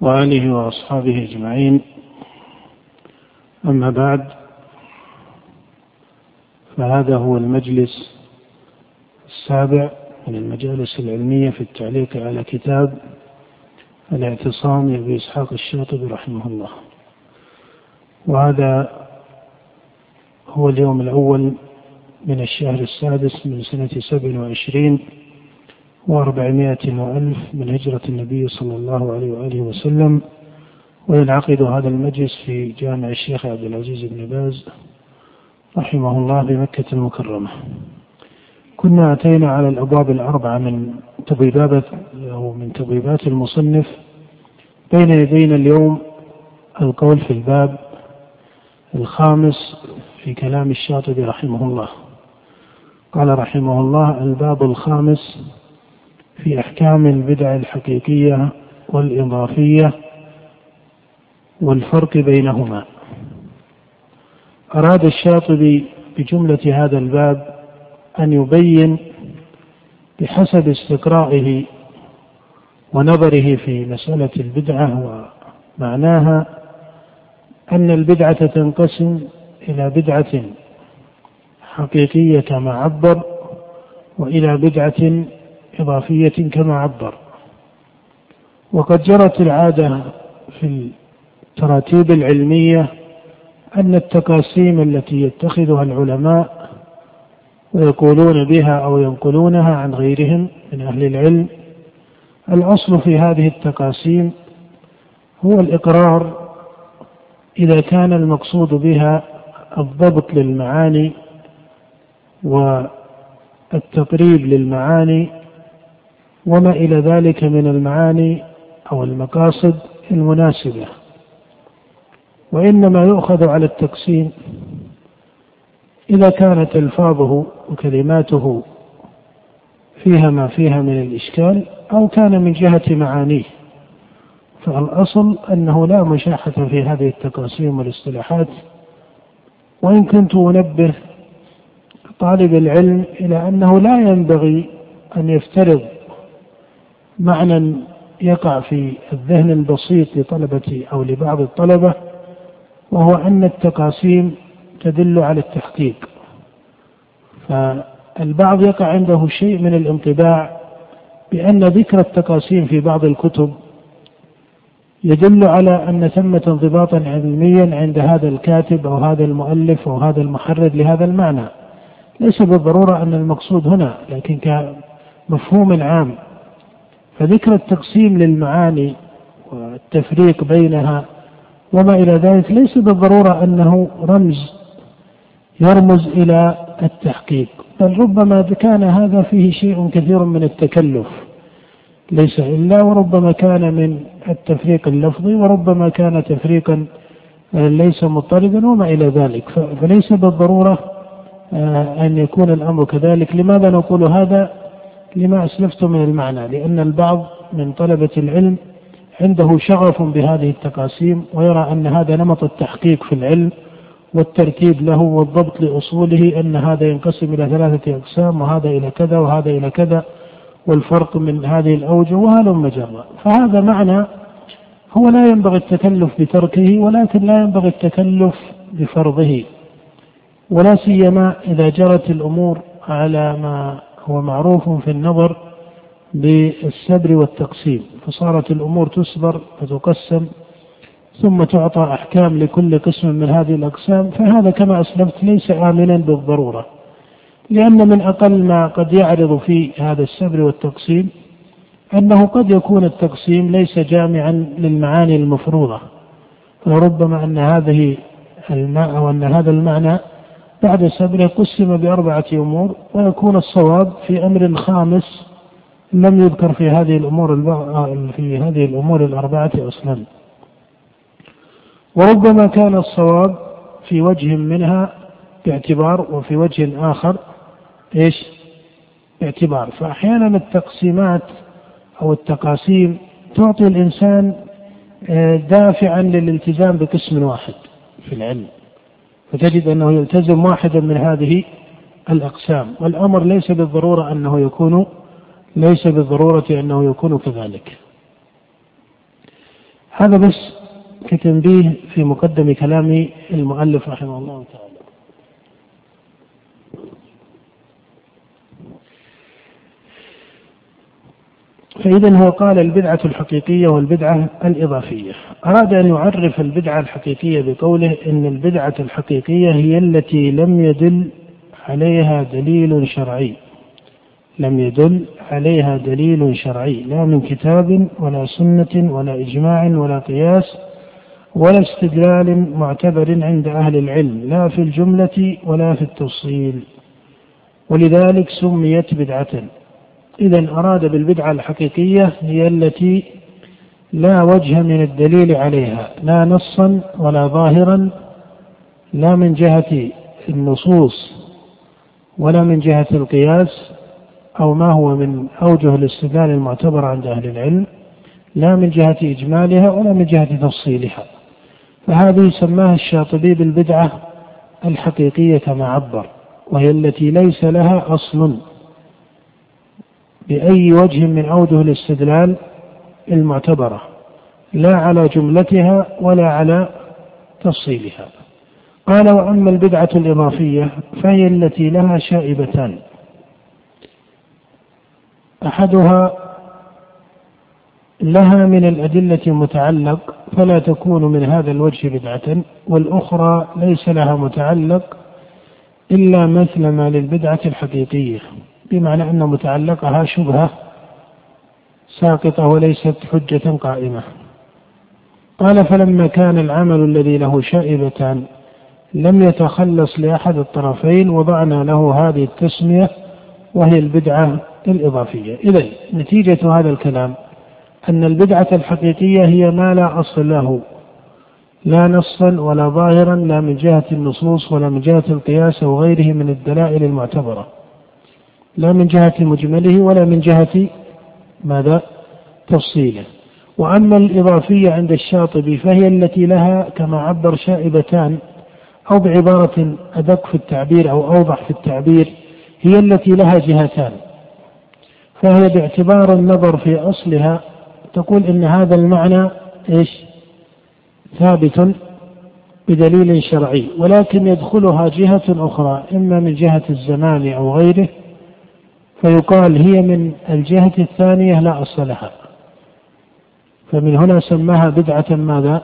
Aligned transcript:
وآله 0.00 0.54
وأصحابه 0.54 1.24
أجمعين. 1.24 1.80
أما 3.64 3.90
بعد 3.90 4.28
فهذا 6.76 7.16
هو 7.16 7.36
المجلس 7.36 8.14
السابع 9.26 9.90
من 10.28 10.34
المجالس 10.34 11.00
العلمية 11.00 11.50
في 11.50 11.60
التعليق 11.60 12.16
على 12.16 12.44
كتاب 12.44 12.98
الاعتصام 14.12 14.90
لأبي 14.90 15.16
إسحاق 15.16 15.52
الشاطبي 15.52 16.04
رحمه 16.04 16.46
الله. 16.46 16.70
وهذا 18.26 19.00
هو 20.48 20.68
اليوم 20.68 21.00
الأول 21.00 21.52
من 22.26 22.40
الشهر 22.40 22.74
السادس 22.80 23.46
من 23.46 23.62
سنة 23.62 24.00
سبع 24.00 24.40
وعشرين 24.40 24.98
وأربعمائة 26.10 26.84
وألف 27.00 27.38
من 27.54 27.70
هجرة 27.74 28.00
النبي 28.08 28.48
صلى 28.48 28.76
الله 28.76 29.12
عليه 29.12 29.30
وآله 29.32 29.60
وسلم. 29.60 30.20
وينعقد 31.08 31.62
هذا 31.62 31.88
المجلس 31.88 32.42
في 32.46 32.72
جامع 32.72 33.08
الشيخ 33.08 33.46
عبد 33.46 33.64
العزيز 33.64 34.04
بن 34.12 34.26
باز 34.26 34.66
رحمه 35.78 36.18
الله 36.18 36.42
بمكة 36.42 36.84
المكرمة. 36.92 37.50
كنا 38.76 39.12
أتينا 39.12 39.52
على 39.52 39.68
الأبواب 39.68 40.10
الأربعة 40.10 40.58
من 40.58 40.94
تبويبات 41.26 41.84
أو 42.30 42.52
من 42.52 42.72
تبويبات 42.72 43.26
المصنف. 43.26 43.86
بين 44.92 45.10
يدينا 45.10 45.54
اليوم 45.54 45.98
القول 46.82 47.18
في 47.18 47.30
الباب 47.30 47.78
الخامس 48.94 49.76
في 50.24 50.34
كلام 50.34 50.70
الشاطبي 50.70 51.24
رحمه 51.24 51.62
الله. 51.68 51.88
قال 53.12 53.38
رحمه 53.38 53.80
الله 53.80 54.22
الباب 54.22 54.62
الخامس 54.62 55.22
في 56.44 56.60
أحكام 56.60 57.06
البدع 57.06 57.56
الحقيقية 57.56 58.48
والإضافية 58.88 59.92
والفرق 61.60 62.16
بينهما. 62.16 62.84
أراد 64.74 65.04
الشاطبي 65.04 65.84
بجملة 66.18 66.84
هذا 66.84 66.98
الباب 66.98 67.54
أن 68.18 68.32
يبين 68.32 68.98
بحسب 70.20 70.68
استقرائه 70.68 71.64
ونظره 72.92 73.56
في 73.56 73.84
مسألة 73.86 74.30
البدعة 74.36 75.22
ومعناها 75.78 76.46
أن 77.72 77.90
البدعة 77.90 78.46
تنقسم 78.46 79.20
إلى 79.68 79.90
بدعة 79.90 80.42
حقيقية 81.62 82.40
كما 82.40 82.72
عبر 82.72 83.22
وإلى 84.18 84.56
بدعة 84.56 85.24
إضافية 85.80 86.50
كما 86.50 86.76
عبر. 86.80 87.14
وقد 88.72 89.02
جرت 89.02 89.40
العادة 89.40 90.00
في 90.60 90.90
التراتيب 91.48 92.10
العلمية 92.10 92.86
أن 93.76 93.94
التقاسيم 93.94 94.80
التي 94.80 95.22
يتخذها 95.22 95.82
العلماء 95.82 96.70
ويقولون 97.72 98.44
بها 98.44 98.78
أو 98.78 98.98
ينقلونها 98.98 99.74
عن 99.76 99.94
غيرهم 99.94 100.48
من 100.72 100.80
أهل 100.80 101.04
العلم 101.04 101.46
الأصل 102.48 103.00
في 103.00 103.18
هذه 103.18 103.48
التقاسيم 103.48 104.32
هو 105.44 105.60
الإقرار 105.60 106.50
إذا 107.58 107.80
كان 107.80 108.12
المقصود 108.12 108.68
بها 108.68 109.22
الضبط 109.78 110.34
للمعاني 110.34 111.12
والتقريب 113.72 114.46
للمعاني 114.46 115.39
وما 116.46 116.70
إلى 116.70 116.96
ذلك 117.00 117.44
من 117.44 117.66
المعاني 117.66 118.42
أو 118.92 119.04
المقاصد 119.04 119.74
المناسبة. 120.10 120.86
وإنما 122.52 123.04
يؤخذ 123.04 123.48
على 123.48 123.64
التقسيم 123.64 124.30
إذا 126.10 126.30
كانت 126.30 126.76
ألفاظه 126.76 127.46
وكلماته 127.68 128.62
فيها 130.02 130.30
ما 130.30 130.46
فيها 130.46 130.82
من 130.82 131.02
الإشكال 131.02 131.64
أو 131.92 132.08
كان 132.08 132.40
من 132.40 132.52
جهة 132.52 132.82
معانيه 132.88 133.44
فالأصل 134.64 135.38
أنه 135.52 135.86
لا 135.86 136.02
مشاحة 136.02 136.50
في 136.50 136.82
هذه 136.82 137.08
التقاسيم 137.08 137.78
والاصطلاحات. 137.78 138.48
وإن 139.82 140.04
كنت 140.04 140.34
أنبه 140.34 140.94
طالب 142.18 142.54
العلم 142.54 143.04
إلى 143.20 143.48
أنه 143.48 143.78
لا 143.80 144.00
ينبغي 144.00 144.70
أن 145.16 145.30
يفترض 145.30 145.80
معنى 147.20 147.72
يقع 148.20 148.60
في 148.60 148.92
الذهن 149.12 149.50
البسيط 149.50 150.16
لطلبة 150.16 150.84
أو 150.92 151.02
لبعض 151.02 151.40
الطلبة 151.40 151.94
وهو 152.92 153.14
أن 153.14 153.44
التقاسيم 153.44 154.34
تدل 154.80 155.18
على 155.18 155.40
التحقيق. 155.40 156.08
فالبعض 157.48 158.62
يقع 158.62 158.86
عنده 158.86 159.26
شيء 159.26 159.58
من 159.58 159.74
الانطباع 159.74 160.60
بأن 161.32 161.64
ذكر 161.64 161.98
التقاسيم 161.98 162.66
في 162.66 162.80
بعض 162.80 163.04
الكتب 163.04 163.52
يدل 165.04 165.44
على 165.44 165.88
أن 165.88 166.08
ثمة 166.08 166.42
انضباطا 166.46 166.96
علميا 166.96 167.76
عند 167.76 167.98
هذا 167.98 168.28
الكاتب 168.28 168.86
أو 168.86 168.96
هذا 168.96 169.24
المؤلف 169.24 169.88
أو 169.88 169.96
هذا 169.96 170.20
المحرر 170.20 170.70
لهذا 170.74 171.04
المعنى. 171.04 171.44
ليس 172.20 172.42
بالضرورة 172.42 173.02
أن 173.02 173.14
المقصود 173.14 173.66
هنا 173.66 173.94
لكن 174.10 174.38
كمفهوم 175.28 175.82
عام 175.82 176.14
فذكر 177.20 177.54
التقسيم 177.54 178.18
للمعاني 178.18 178.94
والتفريق 179.52 180.44
بينها 180.44 181.04
وما 181.72 181.94
إلى 181.94 182.12
ذلك 182.12 182.50
ليس 182.50 182.78
بالضرورة 182.78 183.44
أنه 183.44 183.88
رمز 184.02 184.52
يرمز 185.60 186.06
إلى 186.08 186.54
التحقيق 186.82 187.48
بل 187.80 187.98
ربما 187.98 188.42
كان 188.42 188.82
هذا 188.84 189.22
فيه 189.22 189.50
شيء 189.50 189.88
كثير 189.92 190.24
من 190.24 190.42
التكلف 190.42 191.06
ليس 192.12 192.40
إلا 192.40 192.82
وربما 192.82 193.32
كان 193.32 193.74
من 193.74 194.00
التفريق 194.28 194.88
اللفظي 194.88 195.34
وربما 195.34 195.88
كان 195.88 196.24
تفريقا 196.24 196.86
ليس 197.54 198.04
مضطردا 198.04 198.66
وما 198.66 198.84
إلى 198.84 199.06
ذلك. 199.06 199.44
فليس 199.80 200.12
بالضرورة 200.12 200.78
آه، 201.52 202.06
أن 202.06 202.18
يكون 202.18 202.50
الأمر 202.50 202.84
كذلك. 202.84 203.36
لماذا 203.36 203.70
نقول 203.70 204.04
هذا؟ 204.04 204.59
لما 205.16 205.44
أسلفت 205.44 205.84
من 205.84 206.04
المعنى 206.04 206.48
لأن 206.48 206.78
البعض 206.78 207.26
من 207.52 207.72
طلبة 207.72 208.10
العلم 208.16 208.56
عنده 209.20 209.58
شغف 209.58 210.02
بهذه 210.02 210.50
التقاسيم 210.50 211.24
ويرى 211.34 211.72
أن 211.72 211.86
هذا 211.86 212.16
نمط 212.16 212.44
التحقيق 212.44 213.04
في 213.04 213.14
العلم 213.14 213.50
والترتيب 214.14 214.82
له 214.82 215.00
والضبط 215.00 215.60
لأصوله 215.60 216.40
أن 216.40 216.56
هذا 216.56 216.86
ينقسم 216.86 217.34
إلى 217.34 217.48
ثلاثة 217.48 217.96
أقسام 217.96 218.40
وهذا 218.40 218.68
إلى 218.68 218.90
كذا 218.90 219.18
وهذا 219.18 219.50
إلى 219.50 219.70
كذا 219.70 220.04
والفرق 220.66 221.16
من 221.16 221.44
هذه 221.44 221.74
الأوجه 221.74 222.14
وهلم 222.14 222.68
جرا 222.68 223.04
فهذا 223.24 223.60
معنى 223.60 224.06
هو 224.92 225.08
لا 225.08 225.26
ينبغي 225.26 225.56
التكلف 225.56 226.10
بتركه 226.20 226.78
ولكن 226.78 227.18
لا 227.26 227.42
ينبغي 227.42 227.68
التكلف 227.68 228.34
بفرضه 228.72 229.44
ولا 230.50 230.76
سيما 230.76 231.34
إذا 231.46 231.68
جرت 231.68 232.10
الأمور 232.10 232.58
على 232.88 233.36
ما 233.36 233.80
هو 234.04 234.22
معروف 234.22 234.68
في 234.68 234.90
النظر 234.90 235.36
بالسبر 236.14 237.16
والتقسيم 237.16 237.82
فصارت 238.06 238.50
الأمور 238.50 238.86
تسبر 238.86 239.40
وتقسم 239.62 240.26
ثم 241.22 241.44
تعطى 241.44 241.82
أحكام 241.82 242.38
لكل 242.38 242.78
قسم 242.78 243.08
من 243.08 243.30
هذه 243.30 243.54
الأقسام 243.54 244.10
فهذا 244.10 244.50
كما 244.50 244.80
أسلفت 244.80 245.24
ليس 245.24 245.50
آمنا 245.50 245.96
بالضرورة 245.96 246.66
لأن 247.50 247.88
من 247.88 248.00
أقل 248.00 248.44
ما 248.44 248.66
قد 248.66 248.92
يعرض 248.92 249.38
في 249.38 249.70
هذا 249.78 250.02
السبر 250.02 250.40
والتقسيم 250.40 251.08
أنه 251.94 252.26
قد 252.26 252.50
يكون 252.50 252.84
التقسيم 252.84 253.50
ليس 253.52 253.78
جامعا 253.78 254.32
للمعاني 254.58 255.16
المفروضة 255.16 255.80
وربما 256.66 257.24
أن 257.24 257.38
هذه 257.38 257.96
الماء 258.50 258.96
أو 258.96 259.10
أن 259.10 259.22
هذا 259.22 259.50
المعنى 259.50 259.98
بعد 260.62 260.88
سبره 260.88 261.26
قسم 261.26 261.76
بأربعة 261.76 262.24
أمور 262.32 262.76
ويكون 262.94 263.36
الصواب 263.36 263.92
في 264.06 264.26
أمر 264.26 264.56
خامس 264.56 265.26
لم 265.92 266.20
يذكر 266.20 266.52
في 266.52 266.70
هذه 266.70 266.96
الأمور 266.96 267.34
في 268.16 268.38
هذه 268.38 268.64
الأمور 268.64 269.04
الأربعة 269.04 269.50
أصلا. 269.56 270.04
وربما 271.94 272.46
كان 272.46 272.76
الصواب 272.76 273.36
في 273.88 274.02
وجه 274.02 274.36
منها 274.36 274.92
باعتبار 275.46 276.06
وفي 276.10 276.36
وجه 276.36 276.90
آخر 276.90 277.16
إيش؟ 277.96 278.26
باعتبار. 279.20 279.70
فأحيانا 279.70 280.36
التقسيمات 280.36 281.22
أو 282.02 282.12
التقاسيم 282.12 282.98
تعطي 283.34 283.66
الإنسان 283.66 284.34
آه، 285.10 285.36
دافعا 285.36 286.02
للالتزام 286.02 286.76
بقسم 286.76 287.22
واحد 287.22 287.54
في 288.08 288.14
العلم. 288.14 288.46
فتجد 289.32 289.68
أنه 289.68 289.92
يلتزم 289.92 290.44
واحدا 290.44 290.80
من 290.80 290.96
هذه 290.96 291.44
الأقسام. 292.10 292.74
والأمر 292.80 293.24
ليس 293.24 293.50
بالضرورة 293.50 294.12
أنه 294.12 294.40
يكون 294.40 294.86
ليس 295.56 295.86
بالضرورة 295.86 296.44
أنه 296.50 296.90
يكون 296.90 297.18
كذلك. 297.18 297.78
هذا 299.90 300.16
بس 300.16 300.52
كتنبيه 301.08 301.74
في 301.94 302.04
مقدم 302.04 302.52
كلام 302.54 303.08
المؤلف 303.30 303.88
رحمه 303.88 304.18
الله 304.18 304.44
تعالى. 304.52 304.69
فإذا 311.70 312.16
هو 312.16 312.30
قال 312.30 312.58
البدعة 312.58 312.98
الحقيقية 313.04 313.68
والبدعة 313.68 314.28
الإضافية. 314.44 315.12
أراد 315.46 315.74
أن 315.74 315.86
يعرف 315.86 316.40
البدعة 316.40 316.80
الحقيقية 316.80 317.42
بقوله 317.42 317.96
إن 318.06 318.26
البدعة 318.26 318.74
الحقيقية 318.80 319.50
هي 319.52 319.78
التي 319.78 320.30
لم 320.30 320.64
يدل 320.64 321.06
عليها 321.68 322.22
دليل 322.22 322.88
شرعي. 322.88 323.34
لم 324.38 324.60
يدل 324.60 325.04
عليها 325.30 325.76
دليل 325.76 326.36
شرعي. 326.36 326.82
لا 326.82 327.04
من 327.04 327.20
كتاب 327.20 327.88
ولا 327.98 328.26
سنة 328.26 328.92
ولا 328.92 329.14
إجماع 329.14 329.66
ولا 329.66 329.98
قياس 329.98 330.58
ولا 331.34 331.60
استدلال 331.60 332.50
معتبر 332.56 333.24
عند 333.24 333.48
أهل 333.48 333.76
العلم 333.76 334.22
لا 334.24 334.48
في 334.48 334.58
الجملة 334.62 335.36
ولا 335.44 335.74
في 335.74 335.82
التفصيل. 335.82 336.60
ولذلك 337.70 338.28
سميت 338.40 338.94
بدعة. 338.94 339.59
إذا 340.20 340.50
أراد 340.50 340.84
بالبدعة 340.84 341.30
الحقيقية 341.30 342.12
هي 342.20 342.46
التي 342.46 343.04
لا 343.92 344.22
وجه 344.22 344.62
من 344.62 344.82
الدليل 344.82 345.36
عليها 345.36 345.90
لا 346.02 346.24
نصا 346.24 346.80
ولا 346.98 347.26
ظاهرا 347.26 347.90
لا 348.94 349.16
من 349.16 349.34
جهة 349.34 349.90
النصوص 350.28 351.12
ولا 352.18 352.42
من 352.42 352.58
جهة 352.58 352.86
القياس 352.92 353.70
أو 354.40 354.54
ما 354.54 354.72
هو 354.72 354.96
من 354.96 355.26
أوجه 355.42 355.74
الاستدلال 355.74 356.30
المعتبر 356.30 356.84
عند 356.84 357.06
أهل 357.06 357.26
العلم 357.26 357.66
لا 358.34 358.56
من 358.56 358.70
جهة 358.70 358.96
إجمالها 359.02 359.70
ولا 359.70 359.92
من 359.92 360.04
جهة 360.04 360.36
تفصيلها. 360.36 361.04
فهذه 361.86 362.30
سماها 362.30 362.74
الشاطبي 362.74 363.34
بالبدعة 363.34 363.92
الحقيقية 364.64 365.38
كما 365.38 365.68
عبر 365.68 366.06
وهي 366.50 366.70
التي 366.70 367.10
ليس 367.10 367.44
لها 367.44 367.94
أصل 367.94 368.36
بأي 370.30 370.72
وجه 370.72 371.06
من 371.06 371.24
أوجه 371.24 371.60
الاستدلال 371.60 372.36
المعتبرة 373.08 373.82
لا 374.52 374.76
على 374.76 375.08
جملتها 375.08 375.86
ولا 376.00 376.26
على 376.26 376.68
تفصيلها. 377.40 378.08
قال 378.86 379.14
وأما 379.14 379.50
البدعة 379.50 379.88
الإضافية 379.94 380.70
فهي 381.02 381.26
التي 381.26 381.70
لها 381.70 381.98
شائبتان. 381.98 382.78
أحدها 385.46 386.12
لها 388.00 388.46
من 388.46 388.64
الأدلة 388.64 389.32
متعلق 389.34 390.14
فلا 390.36 390.58
تكون 390.58 391.04
من 391.04 391.24
هذا 391.24 391.50
الوجه 391.50 391.88
بدعة 391.88 392.42
والأخرى 392.68 393.48
ليس 393.56 393.88
لها 393.88 394.16
متعلق 394.16 394.96
إلا 395.90 396.26
مثل 396.26 396.68
ما 396.68 396.90
للبدعة 396.90 397.40
الحقيقية. 397.46 398.20
بمعنى 398.70 399.02
أن 399.02 399.18
متعلقها 399.18 400.04
شبهة 400.04 400.50
ساقطة 402.00 402.46
وليست 402.46 402.94
حجة 403.12 403.50
قائمة. 403.50 404.02
قال 405.38 405.64
فلما 405.64 406.06
كان 406.06 406.38
العمل 406.38 406.80
الذي 406.80 407.18
له 407.18 407.40
شائبتان 407.40 408.22
لم 408.94 409.22
يتخلص 409.22 410.00
لأحد 410.00 410.38
الطرفين 410.38 411.10
وضعنا 411.10 411.64
له 411.64 412.08
هذه 412.08 412.24
التسمية 412.24 412.90
وهي 413.54 413.78
البدعة 413.78 414.36
الإضافية. 414.68 415.36
إذا 415.44 415.64
نتيجة 415.94 416.58
هذا 416.58 416.70
الكلام 416.70 417.14
أن 417.88 418.04
البدعة 418.04 418.48
الحقيقية 418.52 419.24
هي 419.24 419.50
ما 419.50 419.74
لا 419.74 420.00
أصل 420.00 420.28
له 420.28 420.60
لا 421.64 421.88
نصا 421.88 422.40
ولا 422.40 422.68
ظاهرا 422.68 423.16
لا 423.16 423.40
من 423.40 423.56
جهة 423.56 423.84
النصوص 423.92 424.52
ولا 424.52 424.68
من 424.68 424.80
جهة 424.80 425.04
القياس 425.08 425.62
أو 425.62 425.80
غيره 425.80 426.12
من 426.12 426.28
الدلائل 426.28 426.84
المعتبرة. 426.84 427.46
لا 428.56 428.72
من 428.72 428.86
جهة 428.86 429.14
مجمله 429.18 429.80
ولا 429.80 430.04
من 430.04 430.20
جهة 430.20 430.68
ماذا؟ 431.44 431.82
تفصيله. 432.48 433.04
وأما 433.58 433.96
الإضافية 433.96 434.70
عند 434.70 434.92
الشاطبي 434.92 435.56
فهي 435.56 435.88
التي 435.88 436.26
لها 436.26 436.68
كما 436.76 437.00
عبر 437.00 437.36
شائبتان 437.36 438.18
أو 438.90 438.98
بعبارة 438.98 439.74
أدق 439.94 440.26
في 440.26 440.34
التعبير 440.34 440.90
أو 440.90 441.16
أوضح 441.16 441.44
في 441.44 441.50
التعبير 441.50 442.08
هي 442.60 442.78
التي 442.78 443.10
لها 443.10 443.38
جهتان. 443.38 443.92
فهي 445.22 445.48
باعتبار 445.48 446.12
النظر 446.12 446.56
في 446.56 446.76
أصلها 446.76 447.40
تقول 447.92 448.24
إن 448.24 448.44
هذا 448.44 448.74
المعنى 448.74 449.30
إيش؟ 449.68 450.04
ثابت 451.18 451.74
بدليل 452.68 453.22
شرعي 453.22 453.66
ولكن 453.78 454.26
يدخلها 454.26 454.88
جهة 454.88 455.22
أخرى 455.28 455.84
إما 455.92 456.20
من 456.20 456.34
جهة 456.34 456.62
الزمان 456.70 457.32
أو 457.32 457.56
غيره 457.56 457.88
فيقال 459.02 459.56
هي 459.56 459.82
من 459.82 460.12
الجهة 460.28 460.72
الثانية 460.78 461.40
لا 461.40 461.62
أصل 461.62 461.88
لها 461.88 462.10
فمن 463.72 463.96
هنا 463.96 464.20
سماها 464.20 464.68
بدعة 464.68 465.04
ماذا؟ 465.10 465.62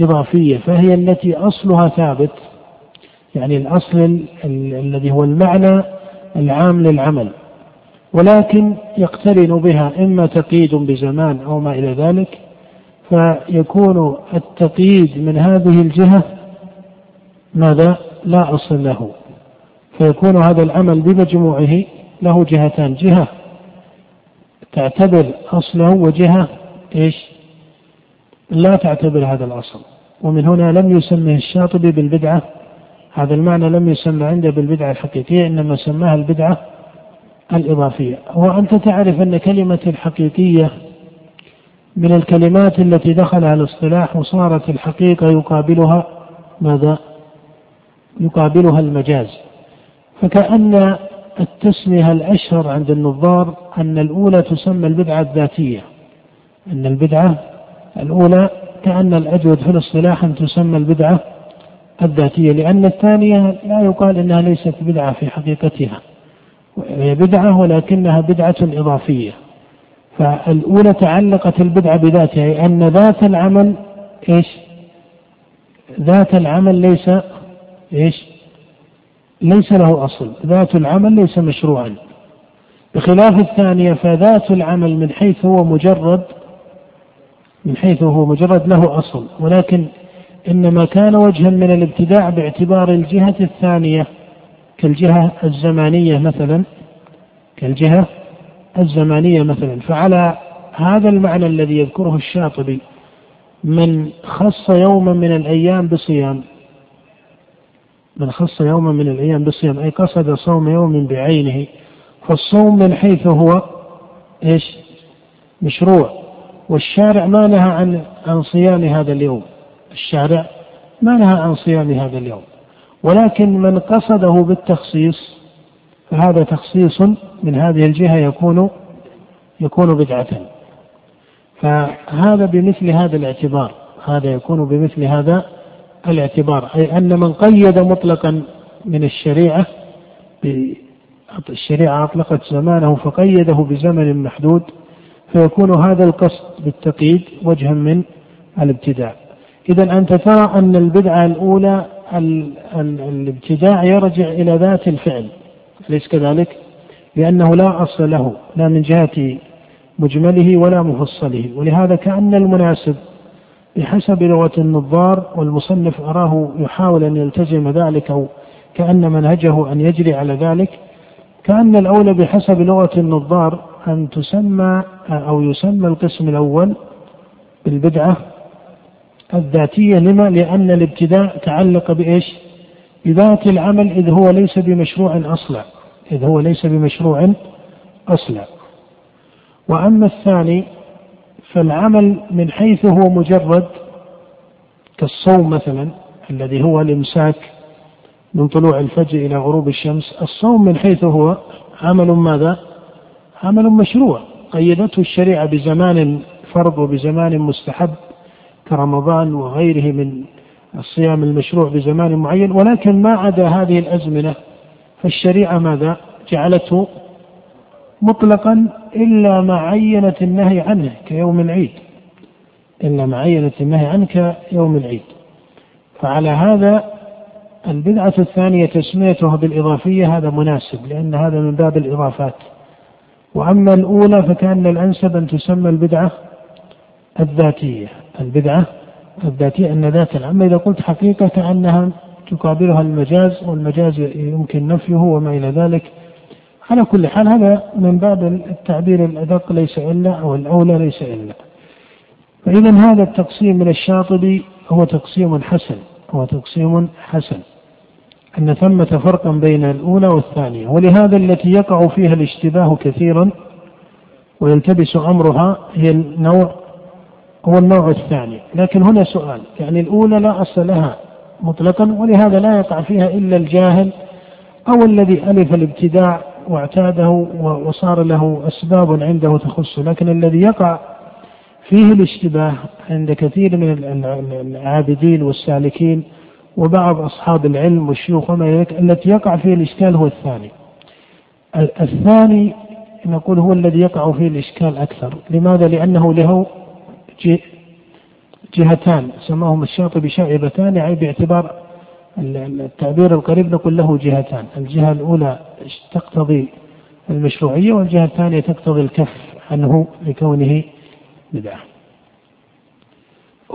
إضافية 0.00 0.58
فهي 0.58 0.94
التي 0.94 1.36
أصلها 1.36 1.88
ثابت 1.88 2.30
يعني 3.34 3.56
الأصل 3.56 4.20
الذي 4.44 5.10
هو 5.10 5.24
المعنى 5.24 5.82
العام 6.36 6.82
للعمل 6.82 7.28
ولكن 8.12 8.74
يقترن 8.98 9.58
بها 9.60 9.92
إما 9.98 10.26
تقييد 10.26 10.74
بزمان 10.74 11.40
أو 11.46 11.60
ما 11.60 11.72
إلى 11.72 11.92
ذلك 11.92 12.38
فيكون 13.08 14.16
التقييد 14.34 15.18
من 15.18 15.38
هذه 15.38 15.80
الجهة 15.80 16.22
ماذا؟ 17.54 17.96
لا 18.24 18.54
أصل 18.54 18.84
له 18.84 19.10
فيكون 19.98 20.42
هذا 20.42 20.62
العمل 20.62 21.00
بمجموعه 21.00 21.84
له 22.22 22.44
جهتان. 22.44 22.94
جهة 22.94 23.28
تعتبر 24.72 25.26
أصله 25.52 25.90
وجهة 25.90 26.48
إيش؟ 26.94 27.16
لا 28.50 28.76
تعتبر 28.76 29.24
هذا 29.24 29.44
الأصل. 29.44 29.80
ومن 30.22 30.46
هنا 30.46 30.80
لم 30.80 30.98
يسمه 30.98 31.34
الشاطبي 31.34 31.92
بالبدعة. 31.92 32.42
هذا 33.14 33.34
المعنى 33.34 33.68
لم 33.68 33.88
يسمى 33.88 34.24
عنده 34.24 34.50
بالبدعة 34.50 34.90
الحقيقية 34.90 35.46
إنما 35.46 35.76
سماها 35.76 36.14
البدعة 36.14 36.60
الإضافية. 37.52 38.18
وأنت 38.34 38.74
تعرف 38.74 39.20
أن 39.20 39.36
كلمة 39.36 39.78
الحقيقية 39.86 40.70
من 41.96 42.12
الكلمات 42.12 42.78
التي 42.78 43.12
دخلها 43.12 43.54
الاصطلاح 43.54 44.16
وصارت 44.16 44.68
الحقيقة 44.68 45.30
يقابلها 45.30 46.06
ماذا؟ 46.60 46.98
يقابلها 48.20 48.80
المجاز. 48.80 49.38
فكأن 50.22 50.96
التسمية 51.40 52.12
الأشهر 52.12 52.68
عند 52.68 52.90
النظار 52.90 53.54
أن 53.78 53.98
الأولى 53.98 54.42
تسمى 54.42 54.86
البدعة 54.86 55.20
الذاتية. 55.20 55.80
أن 56.72 56.86
البدعة 56.86 57.38
الأولى 57.96 58.50
كأن 58.84 59.14
الأجود 59.14 59.58
في 59.58 59.70
الاصطلاح 59.70 60.24
أن 60.24 60.34
تسمى 60.34 60.76
البدعة 60.76 61.20
الذاتية 62.02 62.52
لأن 62.52 62.84
الثانية 62.84 63.54
لا 63.66 63.80
يقال 63.80 64.18
أنها 64.18 64.40
ليست 64.42 64.74
بدعة 64.80 65.12
في 65.12 65.26
حقيقتها. 65.26 66.00
هي 66.88 67.14
بدعة 67.14 67.58
ولكنها 67.58 68.20
بدعة 68.20 68.56
إضافية. 68.60 69.32
فالأولى 70.18 70.92
تعلقت 70.92 71.60
البدعة 71.60 71.96
بذاتها 71.96 72.44
أي 72.44 72.66
أن 72.66 72.88
ذات 72.88 73.22
العمل 73.22 73.74
إيش؟ 74.28 74.46
ذات 76.00 76.34
العمل 76.34 76.74
ليس 76.74 77.10
إيش؟ 77.92 78.37
ليس 79.42 79.72
له 79.72 80.04
أصل. 80.04 80.32
ذات 80.46 80.74
العمل 80.74 81.12
ليس 81.12 81.38
مشروعا. 81.38 81.94
بخلاف 82.94 83.38
الثانية 83.38 83.92
فذات 83.92 84.50
العمل 84.50 84.96
من 84.96 85.10
حيث 85.10 85.44
هو 85.44 85.64
مجرد 85.64 86.24
من 87.64 87.76
حيث 87.76 88.02
هو 88.02 88.26
مجرد 88.26 88.68
له 88.68 88.98
أصل. 88.98 89.26
ولكن 89.40 89.86
إنما 90.48 90.84
كان 90.84 91.16
وجها 91.16 91.50
من 91.50 91.70
الابتداع 91.70 92.30
باعتبار 92.30 92.88
الجهة 92.88 93.34
الثانية 93.40 94.06
كالجهة 94.78 95.32
الزمانية 95.44 96.18
مثلا 96.18 96.62
كالجهة 97.56 98.06
الزمانية 98.78 99.42
مثلا. 99.42 99.80
فعلى 99.80 100.38
هذا 100.74 101.08
المعنى 101.08 101.46
الذي 101.46 101.78
يذكره 101.78 102.16
الشاطبي 102.16 102.80
من 103.64 104.08
خص 104.24 104.70
يوما 104.70 105.12
من 105.12 105.36
الأيام 105.36 105.88
بصيام 105.88 106.42
من 108.18 108.30
خص 108.30 108.60
يوما 108.60 108.92
من 108.92 109.08
الأيام 109.08 109.44
بالصيام 109.44 109.78
أي 109.78 109.90
قصد 109.90 110.34
صوم 110.34 110.68
يوم 110.68 111.06
بعينه 111.06 111.66
فالصوم 112.28 112.78
من 112.78 112.94
حيث 112.94 113.26
هو 113.26 113.62
إيش؟ 114.44 114.76
مشروع. 115.62 116.10
والشارع 116.68 117.26
ما 117.26 117.46
نهى 117.46 117.70
عن 117.70 118.02
عن 118.26 118.42
صيام 118.42 118.84
هذا 118.84 119.12
اليوم. 119.12 119.42
الشارع 119.92 120.46
ما 121.02 121.12
نهى 121.12 121.40
عن 121.40 121.54
صيام 121.54 121.90
هذا 121.90 122.18
اليوم. 122.18 122.42
ولكن 123.02 123.58
من 123.58 123.78
قصده 123.78 124.30
بالتخصيص 124.30 125.38
فهذا 126.10 126.42
تخصيص 126.42 127.00
من 127.42 127.54
هذه 127.54 127.86
الجهة 127.86 128.16
يكون 128.16 128.70
يكون 129.60 129.94
بدعة. 129.94 130.26
فهذا 131.60 132.46
بمثل 132.46 132.90
هذا 132.90 133.16
الاعتبار. 133.16 133.74
هذا 134.04 134.32
يكون 134.32 134.64
بمثل 134.64 135.04
هذا 135.04 135.57
الاعتبار 136.08 136.70
أي 136.74 136.98
أن 136.98 137.20
من 137.20 137.32
قيد 137.32 137.78
مطلقا 137.78 138.42
من 138.84 139.04
الشريعة 139.04 139.66
الشريعة 141.50 142.04
أطلقت 142.04 142.40
زمانه 142.52 142.94
فقيده 142.94 143.54
بزمن 143.54 144.22
محدود 144.22 144.62
فيكون 145.32 145.82
هذا 145.84 146.04
القصد 146.04 146.64
بالتقييد 146.64 147.22
وجها 147.44 147.72
من 147.72 148.02
الابتداع 148.60 149.14
إذا 149.68 149.98
أنت 149.98 150.12
ترى 150.12 150.50
أن 150.54 150.76
البدعة 150.76 151.26
الأولى 151.26 151.86
الابتداع 152.82 153.84
يرجع 153.84 154.28
إلى 154.28 154.56
ذات 154.56 154.88
الفعل 154.88 155.26
أليس 155.90 156.08
كذلك؟ 156.08 156.56
لأنه 157.16 157.56
لا 157.56 157.82
أصل 157.82 158.10
له 158.10 158.32
لا 158.56 158.68
من 158.68 158.82
جهة 158.82 159.38
مجمله 159.98 160.56
ولا 160.56 160.82
مفصله 160.82 161.50
ولهذا 161.56 161.96
كأن 161.96 162.34
المناسب 162.34 162.96
بحسب 163.76 164.22
لغة 164.22 164.52
النظار 164.58 165.32
والمصنف 165.36 166.00
أراه 166.00 166.48
يحاول 166.58 167.04
أن 167.04 167.16
يلتزم 167.16 167.68
ذلك 167.70 168.10
أو 168.10 168.26
كأن 168.74 169.12
منهجه 169.12 169.72
أن 169.72 169.80
يجري 169.80 170.14
على 170.14 170.34
ذلك 170.34 170.70
كأن 171.44 171.76
الأولى 171.76 172.12
بحسب 172.12 172.60
لغة 172.60 172.90
النظار 172.96 173.64
أن 173.86 174.08
تسمى 174.10 174.82
أو 175.10 175.42
يسمى 175.42 175.88
القسم 175.88 176.28
الأول 176.28 176.76
بالبدعة 177.64 178.16
الذاتية 179.34 179.98
لما؟ 179.98 180.30
لأن 180.30 180.70
الابتداء 180.70 181.38
تعلق 181.38 181.92
بإيش؟ 181.92 182.34
بذات 183.04 183.46
العمل 183.46 183.92
إذ 183.92 184.10
هو 184.10 184.30
ليس 184.30 184.58
بمشروع 184.58 185.32
أصلا 185.32 185.64
إذ 186.12 186.24
هو 186.24 186.40
ليس 186.40 186.66
بمشروع 186.66 187.32
أصلا 188.08 188.44
وأما 189.68 190.06
الثاني 190.06 190.64
فالعمل 191.52 192.20
من 192.30 192.50
حيث 192.50 192.86
هو 192.86 193.10
مجرد 193.10 193.66
كالصوم 194.98 195.50
مثلا 195.50 195.88
الذي 196.30 196.62
هو 196.62 196.80
الإمساك 196.80 197.36
من 198.34 198.48
طلوع 198.48 198.80
الفجر 198.80 199.18
إلى 199.18 199.36
غروب 199.36 199.68
الشمس 199.68 200.14
الصوم 200.22 200.64
من 200.64 200.76
حيث 200.76 201.04
هو 201.04 201.38
عمل 201.82 202.06
ماذا؟ 202.06 202.58
عمل 203.42 203.70
مشروع 203.70 204.20
قيدته 204.52 205.00
الشريعة 205.00 205.46
بزمان 205.46 206.20
فرض 206.52 206.78
وبزمان 206.78 207.38
مستحب 207.38 207.90
كرمضان 208.68 209.34
وغيره 209.34 209.92
من 209.92 210.24
الصيام 210.78 211.22
المشروع 211.24 211.68
بزمان 211.68 212.14
معين 212.14 212.52
ولكن 212.52 213.02
ما 213.02 213.10
عدا 213.10 213.48
هذه 213.48 213.78
الأزمنة 213.78 214.34
فالشريعة 215.02 215.58
ماذا؟ 215.58 215.96
جعلته 216.32 216.88
مطلقا 218.02 218.68
إلا 218.96 219.40
ما 219.40 219.58
عينت 219.58 220.22
النهي 220.22 220.60
عنه 220.60 220.90
كيوم 221.06 221.40
العيد. 221.40 221.70
إلا 222.84 223.06
ما 223.06 223.18
عينت 223.18 223.60
النهي 223.60 223.86
عنه 223.86 224.34
كيوم 224.50 224.76
العيد. 224.76 225.02
فعلى 226.00 226.28
هذا 226.28 226.84
البدعة 227.68 228.14
الثانية 228.18 228.66
تسميتها 228.66 229.36
بالإضافية 229.36 230.16
هذا 230.16 230.30
مناسب 230.30 230.86
لأن 230.86 231.14
هذا 231.14 231.40
من 231.40 231.54
باب 231.54 231.76
الإضافات. 231.76 232.34
وأما 233.34 233.74
الأولى 233.74 234.22
فكأن 234.22 234.66
الأنسب 234.66 235.16
أن 235.16 235.26
تسمى 235.26 235.68
البدعة 235.70 236.12
الذاتية. 237.20 237.88
البدعة 238.20 238.64
الذاتية 239.24 239.72
أن 239.72 239.84
ذات 239.84 240.16
أما 240.16 240.46
إذا 240.46 240.56
قلت 240.56 240.80
حقيقة 240.80 241.28
كأنها 241.28 241.88
تقابلها 242.30 242.80
المجاز 242.80 243.44
والمجاز 243.44 244.00
يمكن 244.16 244.68
نفيه 244.68 244.96
وما 244.96 245.30
إلى 245.30 245.50
ذلك. 245.50 245.82
على 246.70 246.84
كل 246.84 247.06
حال 247.06 247.28
هذا 247.28 247.62
من 247.76 247.98
باب 247.98 248.24
التعبير 248.24 249.04
الأدق 249.04 249.52
ليس 249.52 249.78
إلا 249.78 250.10
أو 250.10 250.34
الأولى 250.34 250.78
ليس 250.78 251.02
إلا. 251.02 251.34
فإذا 252.44 252.70
هذا 252.70 253.02
التقسيم 253.02 253.56
من 253.56 253.68
الشاطبي 253.68 254.44
هو 254.68 254.84
تقسيم 254.84 255.42
حسن 255.42 255.76
هو 256.10 256.24
تقسيم 256.24 256.88
حسن. 257.02 257.38
أن 258.38 258.54
ثمة 258.54 258.84
فرقا 258.84 259.30
بين 259.30 259.64
الأولى 259.64 260.08
والثانية. 260.08 260.68
ولهذا 260.68 261.16
التي 261.16 261.50
يقع 261.50 261.86
فيها 261.86 262.14
الاشتباه 262.14 262.76
كثيرا 262.76 263.30
ويلتبس 264.40 264.96
أمرها 264.96 265.58
هي 265.74 265.90
النوع 265.90 266.54
هو 267.44 267.58
النوع 267.58 267.88
الثاني. 267.88 268.40
لكن 268.54 268.82
هنا 268.82 269.04
سؤال 269.04 269.40
يعني 269.60 269.80
الأولى 269.80 270.18
لا 270.18 270.42
أصل 270.42 270.66
لها 270.66 270.96
مطلقا 271.42 271.92
ولهذا 271.98 272.40
لا 272.40 272.58
يقع 272.58 272.80
فيها 272.80 273.08
إلا 273.08 273.36
الجاهل 273.36 273.92
أو 274.68 274.84
الذي 274.84 275.30
ألف 275.30 275.54
الابتداع 275.54 276.27
واعتاده 276.48 277.08
وصار 277.40 278.02
له 278.02 278.42
أسباب 278.46 279.02
عنده 279.02 279.38
تخصه 279.38 279.82
لكن 279.82 280.08
الذي 280.08 280.40
يقع 280.40 280.78
فيه 281.68 281.92
الاشتباه 281.92 282.54
عند 282.90 283.12
كثير 283.12 283.56
من 283.56 284.04
العابدين 284.40 285.22
والسالكين 285.22 286.04
وبعض 286.56 287.00
أصحاب 287.00 287.46
العلم 287.46 287.88
والشيوخ 287.88 288.30
وما 288.30 288.46
ذلك 288.50 288.72
التي 288.72 289.08
يقع 289.10 289.36
فيه 289.36 289.54
الإشكال 289.54 289.96
هو 289.96 290.06
الثاني 290.06 290.50
الثاني 291.56 292.54
نقول 293.06 293.38
هو 293.38 293.52
الذي 293.52 293.80
يقع 293.80 294.12
فيه 294.12 294.28
الإشكال 294.28 294.76
أكثر 294.76 295.14
لماذا؟ 295.30 295.68
لأنه 295.68 296.14
له 296.14 296.46
جهتان 298.54 299.10
سماهما 299.26 299.64
الشاطبي 299.64 300.08
شائبتان 300.08 300.76
يعني 300.76 300.94
باعتبار 300.94 301.67
التعبير 302.18 303.14
القريب 303.14 303.54
نقول 303.54 303.76
له 303.76 303.98
جهتان. 303.98 304.44
الجهة 304.56 304.92
الأولى 304.92 305.38
تقتضي 305.92 306.48
المشروعية 307.10 307.72
والجهة 307.72 308.04
الثانية 308.04 308.40
تقتضي 308.40 308.80
الكف 308.80 309.14
عنه 309.50 309.86
لكونه 310.06 310.62
بدعة. 311.32 311.60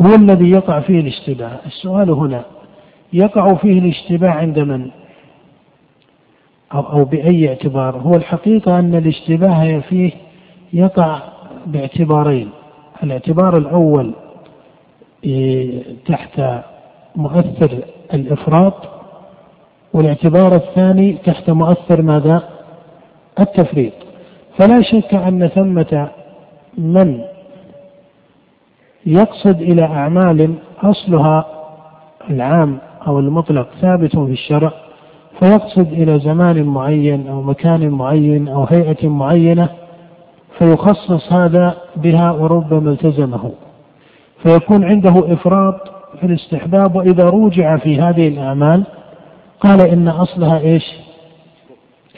هو 0.01 0.15
الذي 0.15 0.49
يقع 0.49 0.79
فيه 0.79 0.99
الاشتباه. 0.99 1.59
السؤال 1.65 2.09
هنا 2.09 2.45
يقع 3.13 3.53
فيه 3.55 3.79
الاشتباه 3.79 4.29
عند 4.29 4.59
من؟ 4.59 4.89
أو, 6.73 6.79
أو 6.79 7.05
بأي 7.05 7.49
اعتبار؟ 7.49 7.97
هو 7.97 8.15
الحقيقة 8.15 8.79
أن 8.79 8.95
الاشتباه 8.95 9.79
فيه 9.79 10.11
يقع 10.73 11.19
باعتبارين. 11.65 12.49
الاعتبار 13.03 13.57
الأول 13.57 14.13
إيه، 15.23 15.83
تحت 16.05 16.41
مؤثر 17.15 17.83
الإفراط 18.13 18.73
والاعتبار 19.93 20.55
الثاني 20.55 21.13
تحت 21.25 21.49
مؤثر 21.49 22.01
ماذا؟ 22.01 22.43
التفريط 23.39 23.93
فلا 24.57 24.81
شك 24.81 25.13
أن 25.13 25.47
ثمة 25.47 26.09
من 26.77 27.21
يقصد 29.05 29.61
إلى 29.61 29.83
أعمال 29.83 30.53
أصلها 30.83 31.45
العام 32.29 32.77
أو 33.07 33.19
المطلق 33.19 33.67
ثابت 33.81 34.11
في 34.17 34.31
الشرع 34.31 34.71
فيقصد 35.39 35.93
إلى 35.93 36.19
زمان 36.19 36.63
معين 36.63 37.27
أو 37.27 37.41
مكان 37.41 37.89
معين 37.89 38.47
أو 38.47 38.63
هيئة 38.63 39.07
معينة 39.07 39.69
فيخصص 40.57 41.33
هذا 41.33 41.77
بها 41.95 42.31
وربما 42.31 42.91
التزمه 42.91 43.51
فيكون 44.43 44.83
عنده 44.83 45.33
إفراط 45.33 46.02
في 46.19 46.25
الاستحباب 46.25 46.95
وإذا 46.95 47.23
روجع 47.23 47.77
في 47.77 48.01
هذه 48.01 48.27
الأعمال 48.27 48.83
قال 49.59 49.81
إن 49.81 50.07
أصلها 50.07 50.59
إيش؟ 50.59 50.83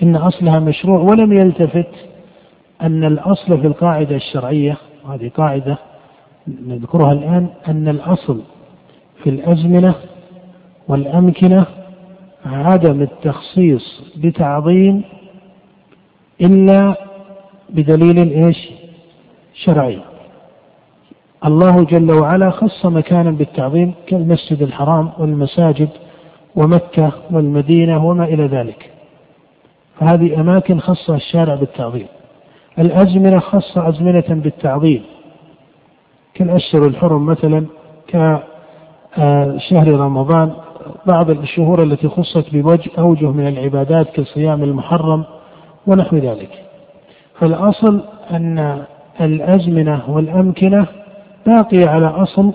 إن 0.04 0.16
أصلها 0.16 0.60
مشروع 0.60 1.00
ولم 1.00 1.34
يلتفت 1.34 1.92
أن 2.82 3.04
الأصل 3.04 3.62
في 3.62 3.68
القاعدة 3.68 4.16
الشرعية 4.16 4.78
وهذه 5.06 5.32
قاعدة 5.38 5.78
نذكرها 6.68 7.12
الآن 7.12 7.48
أن 7.68 7.88
الأصل 7.88 8.42
في 9.24 9.30
الأزمنة 9.30 9.96
والأمكنة 10.88 11.66
عدم 12.46 13.02
التخصيص 13.02 14.02
بتعظيم 14.18 15.04
إلا 16.42 16.96
بدليل 17.70 18.46
إيش؟ 18.46 18.70
شرعي. 19.54 20.00
الله 21.46 21.84
جل 21.84 22.12
وعلا 22.12 22.50
خص 22.50 22.86
مكانا 22.86 23.32
بالتعظيم 23.32 23.94
كالمسجد 24.08 24.62
الحرام 24.62 25.10
والمساجد 25.20 25.90
ومكة 26.56 27.12
والمدينة 27.32 28.06
وما 28.06 28.24
إلى 28.24 28.48
ذلك. 28.48 28.92
فهذه 30.00 30.42
أماكن 30.42 30.80
خصها 30.80 31.16
الشارع 31.16 31.56
بالتعظيم. 31.56 32.08
الأزمنة 32.80 33.40
خص 33.40 33.78
أزمنة 33.78 34.24
بالتعظيم. 34.30 35.04
كالأشهر 36.34 36.88
الحرم 36.88 37.26
مثلا 37.26 37.66
كشهر 38.08 39.88
رمضان 39.88 40.52
بعض 41.06 41.30
الشهور 41.30 41.84
التي 41.84 42.08
خصت 42.08 42.54
بوجه 42.54 42.92
أوجه 43.00 43.32
من 43.32 43.48
العبادات 43.48 44.10
كصيام 44.10 44.64
المحرم 44.64 45.24
ونحو 45.88 46.18
ذلك. 46.18 46.50
فالأصل 47.40 48.02
أن 48.32 48.84
الأزمنة 49.22 50.02
والأمكنة 50.08 50.88
باقية 51.46 51.88
على 51.88 52.06
أصل 52.08 52.54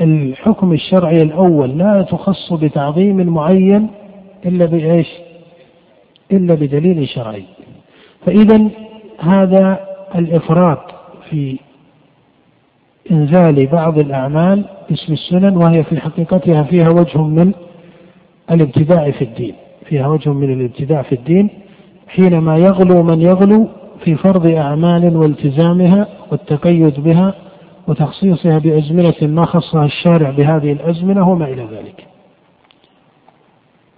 الحكم 0.00 0.72
الشرعي 0.72 1.22
الأول 1.22 1.78
لا 1.78 2.02
تخص 2.02 2.52
بتعظيم 2.52 3.16
معين 3.26 3.90
إلا 4.46 4.66
بإيش؟ 4.66 5.08
إلا 6.32 6.54
بدليل 6.54 7.08
شرعي. 7.08 7.44
فإذا 8.26 8.68
هذا 9.18 9.80
الإفراط 10.14 10.78
في 11.30 11.58
إنزال 13.10 13.66
بعض 13.66 13.98
الأعمال 13.98 14.64
باسم 14.90 15.12
السنن 15.12 15.56
وهي 15.56 15.84
في 15.84 16.00
حقيقتها 16.00 16.62
فيها 16.62 16.88
وجه 16.88 17.22
من 17.22 17.52
الابتداع 18.50 19.10
في 19.10 19.24
الدين 19.24 19.54
فيها 19.84 20.08
وجه 20.08 20.32
من 20.32 20.52
الابتداع 20.52 21.02
في 21.02 21.14
الدين 21.14 21.48
حينما 22.08 22.56
يغلو 22.56 23.02
من 23.02 23.20
يغلو 23.22 23.68
في 24.04 24.14
فرض 24.14 24.46
أعمال 24.46 25.16
والتزامها 25.16 26.08
والتقيد 26.30 27.00
بها 27.00 27.34
وتخصيصها 27.88 28.58
بأزمنة 28.58 29.14
ما 29.22 29.44
خصها 29.44 29.84
الشارع 29.84 30.30
بهذه 30.30 30.72
الأزمنة 30.72 31.28
وما 31.28 31.44
إلى 31.44 31.62
ذلك. 31.62 32.06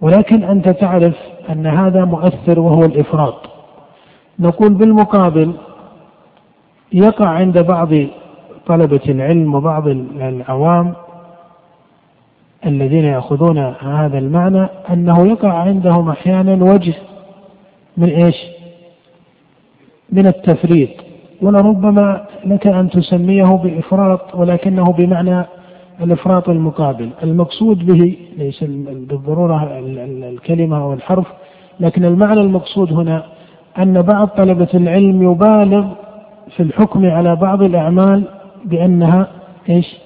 ولكن 0.00 0.44
أنت 0.44 0.68
تعرف 0.68 1.14
أن 1.50 1.66
هذا 1.66 2.04
مؤثر 2.04 2.60
وهو 2.60 2.84
الإفراط. 2.84 3.34
نقول 4.38 4.74
بالمقابل 4.74 5.54
يقع 6.92 7.28
عند 7.28 7.58
بعض 7.58 7.88
طلبة 8.66 9.00
العلم 9.08 9.54
وبعض 9.54 9.88
العوام 9.88 10.94
الذين 12.66 13.04
يأخذون 13.04 13.58
هذا 13.80 14.18
المعنى 14.18 14.68
أنه 14.90 15.26
يقع 15.28 15.52
عندهم 15.52 16.08
أحيانا 16.08 16.64
وجه 16.64 16.94
من 17.96 18.08
إيش؟ 18.08 18.36
من 20.12 20.26
التفريط. 20.26 21.11
ولربما 21.42 22.24
لك 22.44 22.66
أن 22.66 22.90
تسميه 22.90 23.44
بإفراط 23.44 24.34
ولكنه 24.34 24.92
بمعنى 24.92 25.44
الإفراط 26.00 26.48
المقابل. 26.48 27.10
المقصود 27.22 27.86
به 27.86 28.16
ليس 28.38 28.64
بالضرورة 28.64 29.78
الكلمة 30.28 30.82
أو 30.82 30.92
الحرف 30.92 31.26
لكن 31.80 32.04
المعنى 32.04 32.40
المقصود 32.40 32.92
هنا 32.92 33.24
أن 33.78 34.02
بعض 34.02 34.28
طلبة 34.28 34.68
العلم 34.74 35.22
يبالغ 35.32 35.84
في 36.56 36.62
الحكم 36.62 37.06
على 37.06 37.36
بعض 37.36 37.62
الأعمال 37.62 38.24
بأنها 38.64 39.28
إيش؟ 39.68 39.96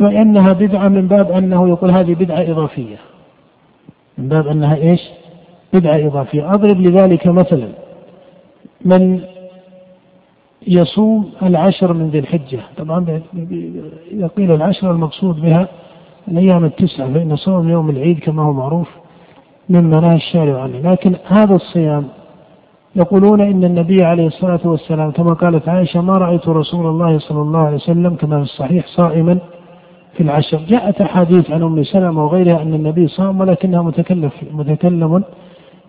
بأنها 0.00 0.52
بدعة 0.52 0.88
من 0.88 1.08
باب 1.08 1.30
أنه 1.30 1.68
يقول 1.68 1.90
هذه 1.90 2.14
بدعة 2.14 2.42
إضافية. 2.42 2.96
من 4.18 4.28
باب 4.28 4.46
أنها 4.46 4.76
إيش؟ 4.76 5.00
بدعة 5.72 6.06
إضافية. 6.06 6.54
أضرب 6.54 6.80
لذلك 6.80 7.26
مثلا 7.26 7.68
من 8.84 9.20
يصوم 10.68 11.30
العشر 11.42 11.92
من 11.92 12.10
ذي 12.10 12.18
الحجة. 12.18 12.60
طبعا 12.76 13.20
إذا 14.12 14.26
قيل 14.26 14.52
العشر 14.52 14.90
المقصود 14.90 15.40
بها 15.40 15.68
الأيام 16.28 16.64
التسعة 16.64 17.12
فإن 17.12 17.36
صوم 17.36 17.68
يوم 17.68 17.90
العيد 17.90 18.18
كما 18.18 18.42
هو 18.42 18.52
معروف 18.52 18.88
مما 19.68 20.00
نهى 20.00 20.16
الشارع 20.16 20.62
عنه. 20.62 20.92
لكن 20.92 21.14
هذا 21.26 21.54
الصيام 21.54 22.04
يقولون 22.96 23.40
إن 23.40 23.64
النبي 23.64 24.04
عليه 24.04 24.26
الصلاة 24.26 24.60
والسلام 24.64 25.10
كما 25.10 25.32
قالت 25.32 25.68
عائشة 25.68 26.00
ما 26.00 26.12
رأيت 26.12 26.48
رسول 26.48 26.86
الله 26.86 27.18
صلى 27.18 27.42
الله 27.42 27.58
عليه 27.58 27.76
وسلم 27.76 28.14
كما 28.14 28.36
في 28.36 28.42
الصحيح 28.42 28.86
صائما 28.86 29.38
في 30.14 30.22
العشر. 30.22 30.60
جاءت 30.68 31.00
أحاديث 31.00 31.50
عن 31.50 31.62
أم 31.62 31.84
سلمة 31.84 32.24
وغيرها 32.24 32.62
أن 32.62 32.74
النبي 32.74 33.08
صام 33.08 33.40
ولكنها 33.40 33.82
متكلم 33.82 34.30
متكلم 34.52 35.24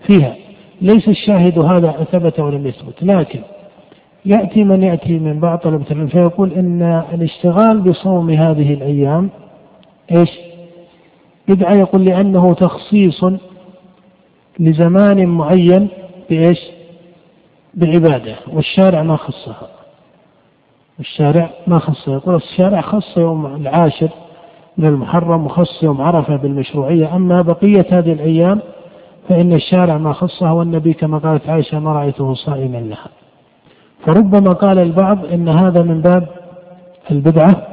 فيها. 0.08 0.36
ليس 0.82 1.10
الشاهد 1.10 1.60
هذا 1.60 1.92
ثبت 2.12 2.40
ولم 2.40 2.68
يثبت 2.68 3.04
لكن 3.04 3.40
يأتي 4.26 4.64
من 4.64 4.84
يأتي 4.84 5.20
من 5.20 5.40
بعض 5.40 5.58
طلبة 5.58 5.86
العلم. 5.92 6.08
فيقول 6.08 6.54
إن 6.54 7.04
الاشتغال 7.14 7.82
بصوم 7.82 8.30
هذه 8.30 8.74
الأيام 8.74 9.30
إيش؟ 10.12 10.30
بدعة 11.48 11.74
يقول 11.74 12.06
لأنه 12.06 12.54
تخصيص 12.54 13.26
لزمان 14.60 15.28
معين 15.28 15.88
بإيش؟ 16.30 16.60
بعبادة 17.74 18.36
والشارع 18.54 19.04
ما 19.04 19.16
خصها. 19.16 19.68
الشارع 21.00 21.50
ما 21.68 21.80
خصها. 21.80 22.14
يقول 22.14 22.36
الشارع 22.36 22.82
خص 22.82 23.18
يوم 23.18 23.46
العاشر 23.46 24.10
من 24.78 24.86
المحرم 24.86 25.46
وخص 25.46 25.84
يوم 25.84 26.02
عرفة 26.02 26.36
بالمشروعية. 26.36 27.16
أما 27.16 27.42
بقية 27.42 27.86
هذه 27.90 28.14
الأيام 28.14 28.60
فإن 29.30 29.54
الشارع 29.54 29.98
ما 29.98 30.14
خصها 30.14 30.52
والنبي 30.52 30.94
كما 30.94 31.18
قالت 31.18 31.50
عائشة 31.50 31.80
ما 31.80 31.94
رأيته 31.94 32.34
صائما 32.34 32.78
لها. 32.78 33.08
فربما 34.06 34.54
قال 34.54 34.80
البعض 34.80 35.26
إن 35.26 35.50
هذا 35.50 35.82
من 35.84 36.02
باب 36.02 36.28
البدعة 37.12 37.68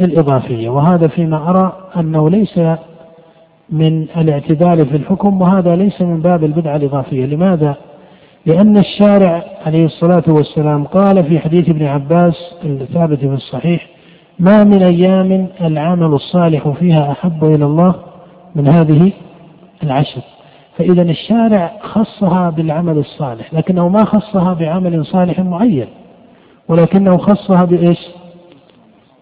الإضافية 0.00 0.68
وهذا 0.68 1.08
فيما 1.08 1.50
أرى 1.50 1.72
أنه 1.96 2.30
ليس 2.30 2.60
من 3.70 4.02
الاعتدال 4.16 4.86
في 4.86 4.96
الحكم 4.96 5.42
وهذا 5.42 5.76
ليس 5.76 6.02
من 6.02 6.20
باب 6.20 6.44
البدعة 6.44 6.76
الإضافية 6.76 7.26
لماذا؟ 7.26 7.76
لأن 8.46 8.76
الشارع 8.76 9.44
عليه 9.66 9.84
الصلاة 9.84 10.24
والسلام 10.28 10.84
قال 10.84 11.24
في 11.24 11.38
حديث 11.38 11.68
ابن 11.68 11.86
عباس 11.86 12.54
الثابت 12.64 13.18
في 13.18 13.26
الصحيح 13.26 13.86
ما 14.38 14.64
من 14.64 14.82
أيام 14.82 15.48
العمل 15.60 16.14
الصالح 16.14 16.68
فيها 16.68 17.12
أحب 17.12 17.44
إلى 17.44 17.64
الله 17.64 17.94
من 18.54 18.68
هذه 18.68 19.12
العشر 19.82 20.20
فإذا 20.76 21.02
الشارع 21.02 21.72
خصها 21.80 22.50
بالعمل 22.50 22.98
الصالح 22.98 23.54
لكنه 23.54 23.88
ما 23.88 24.04
خصها 24.04 24.54
بعمل 24.54 25.06
صالح 25.06 25.40
معين 25.40 25.86
ولكنه 26.68 27.16
خصها 27.16 27.64
بإيش؟ 27.64 27.98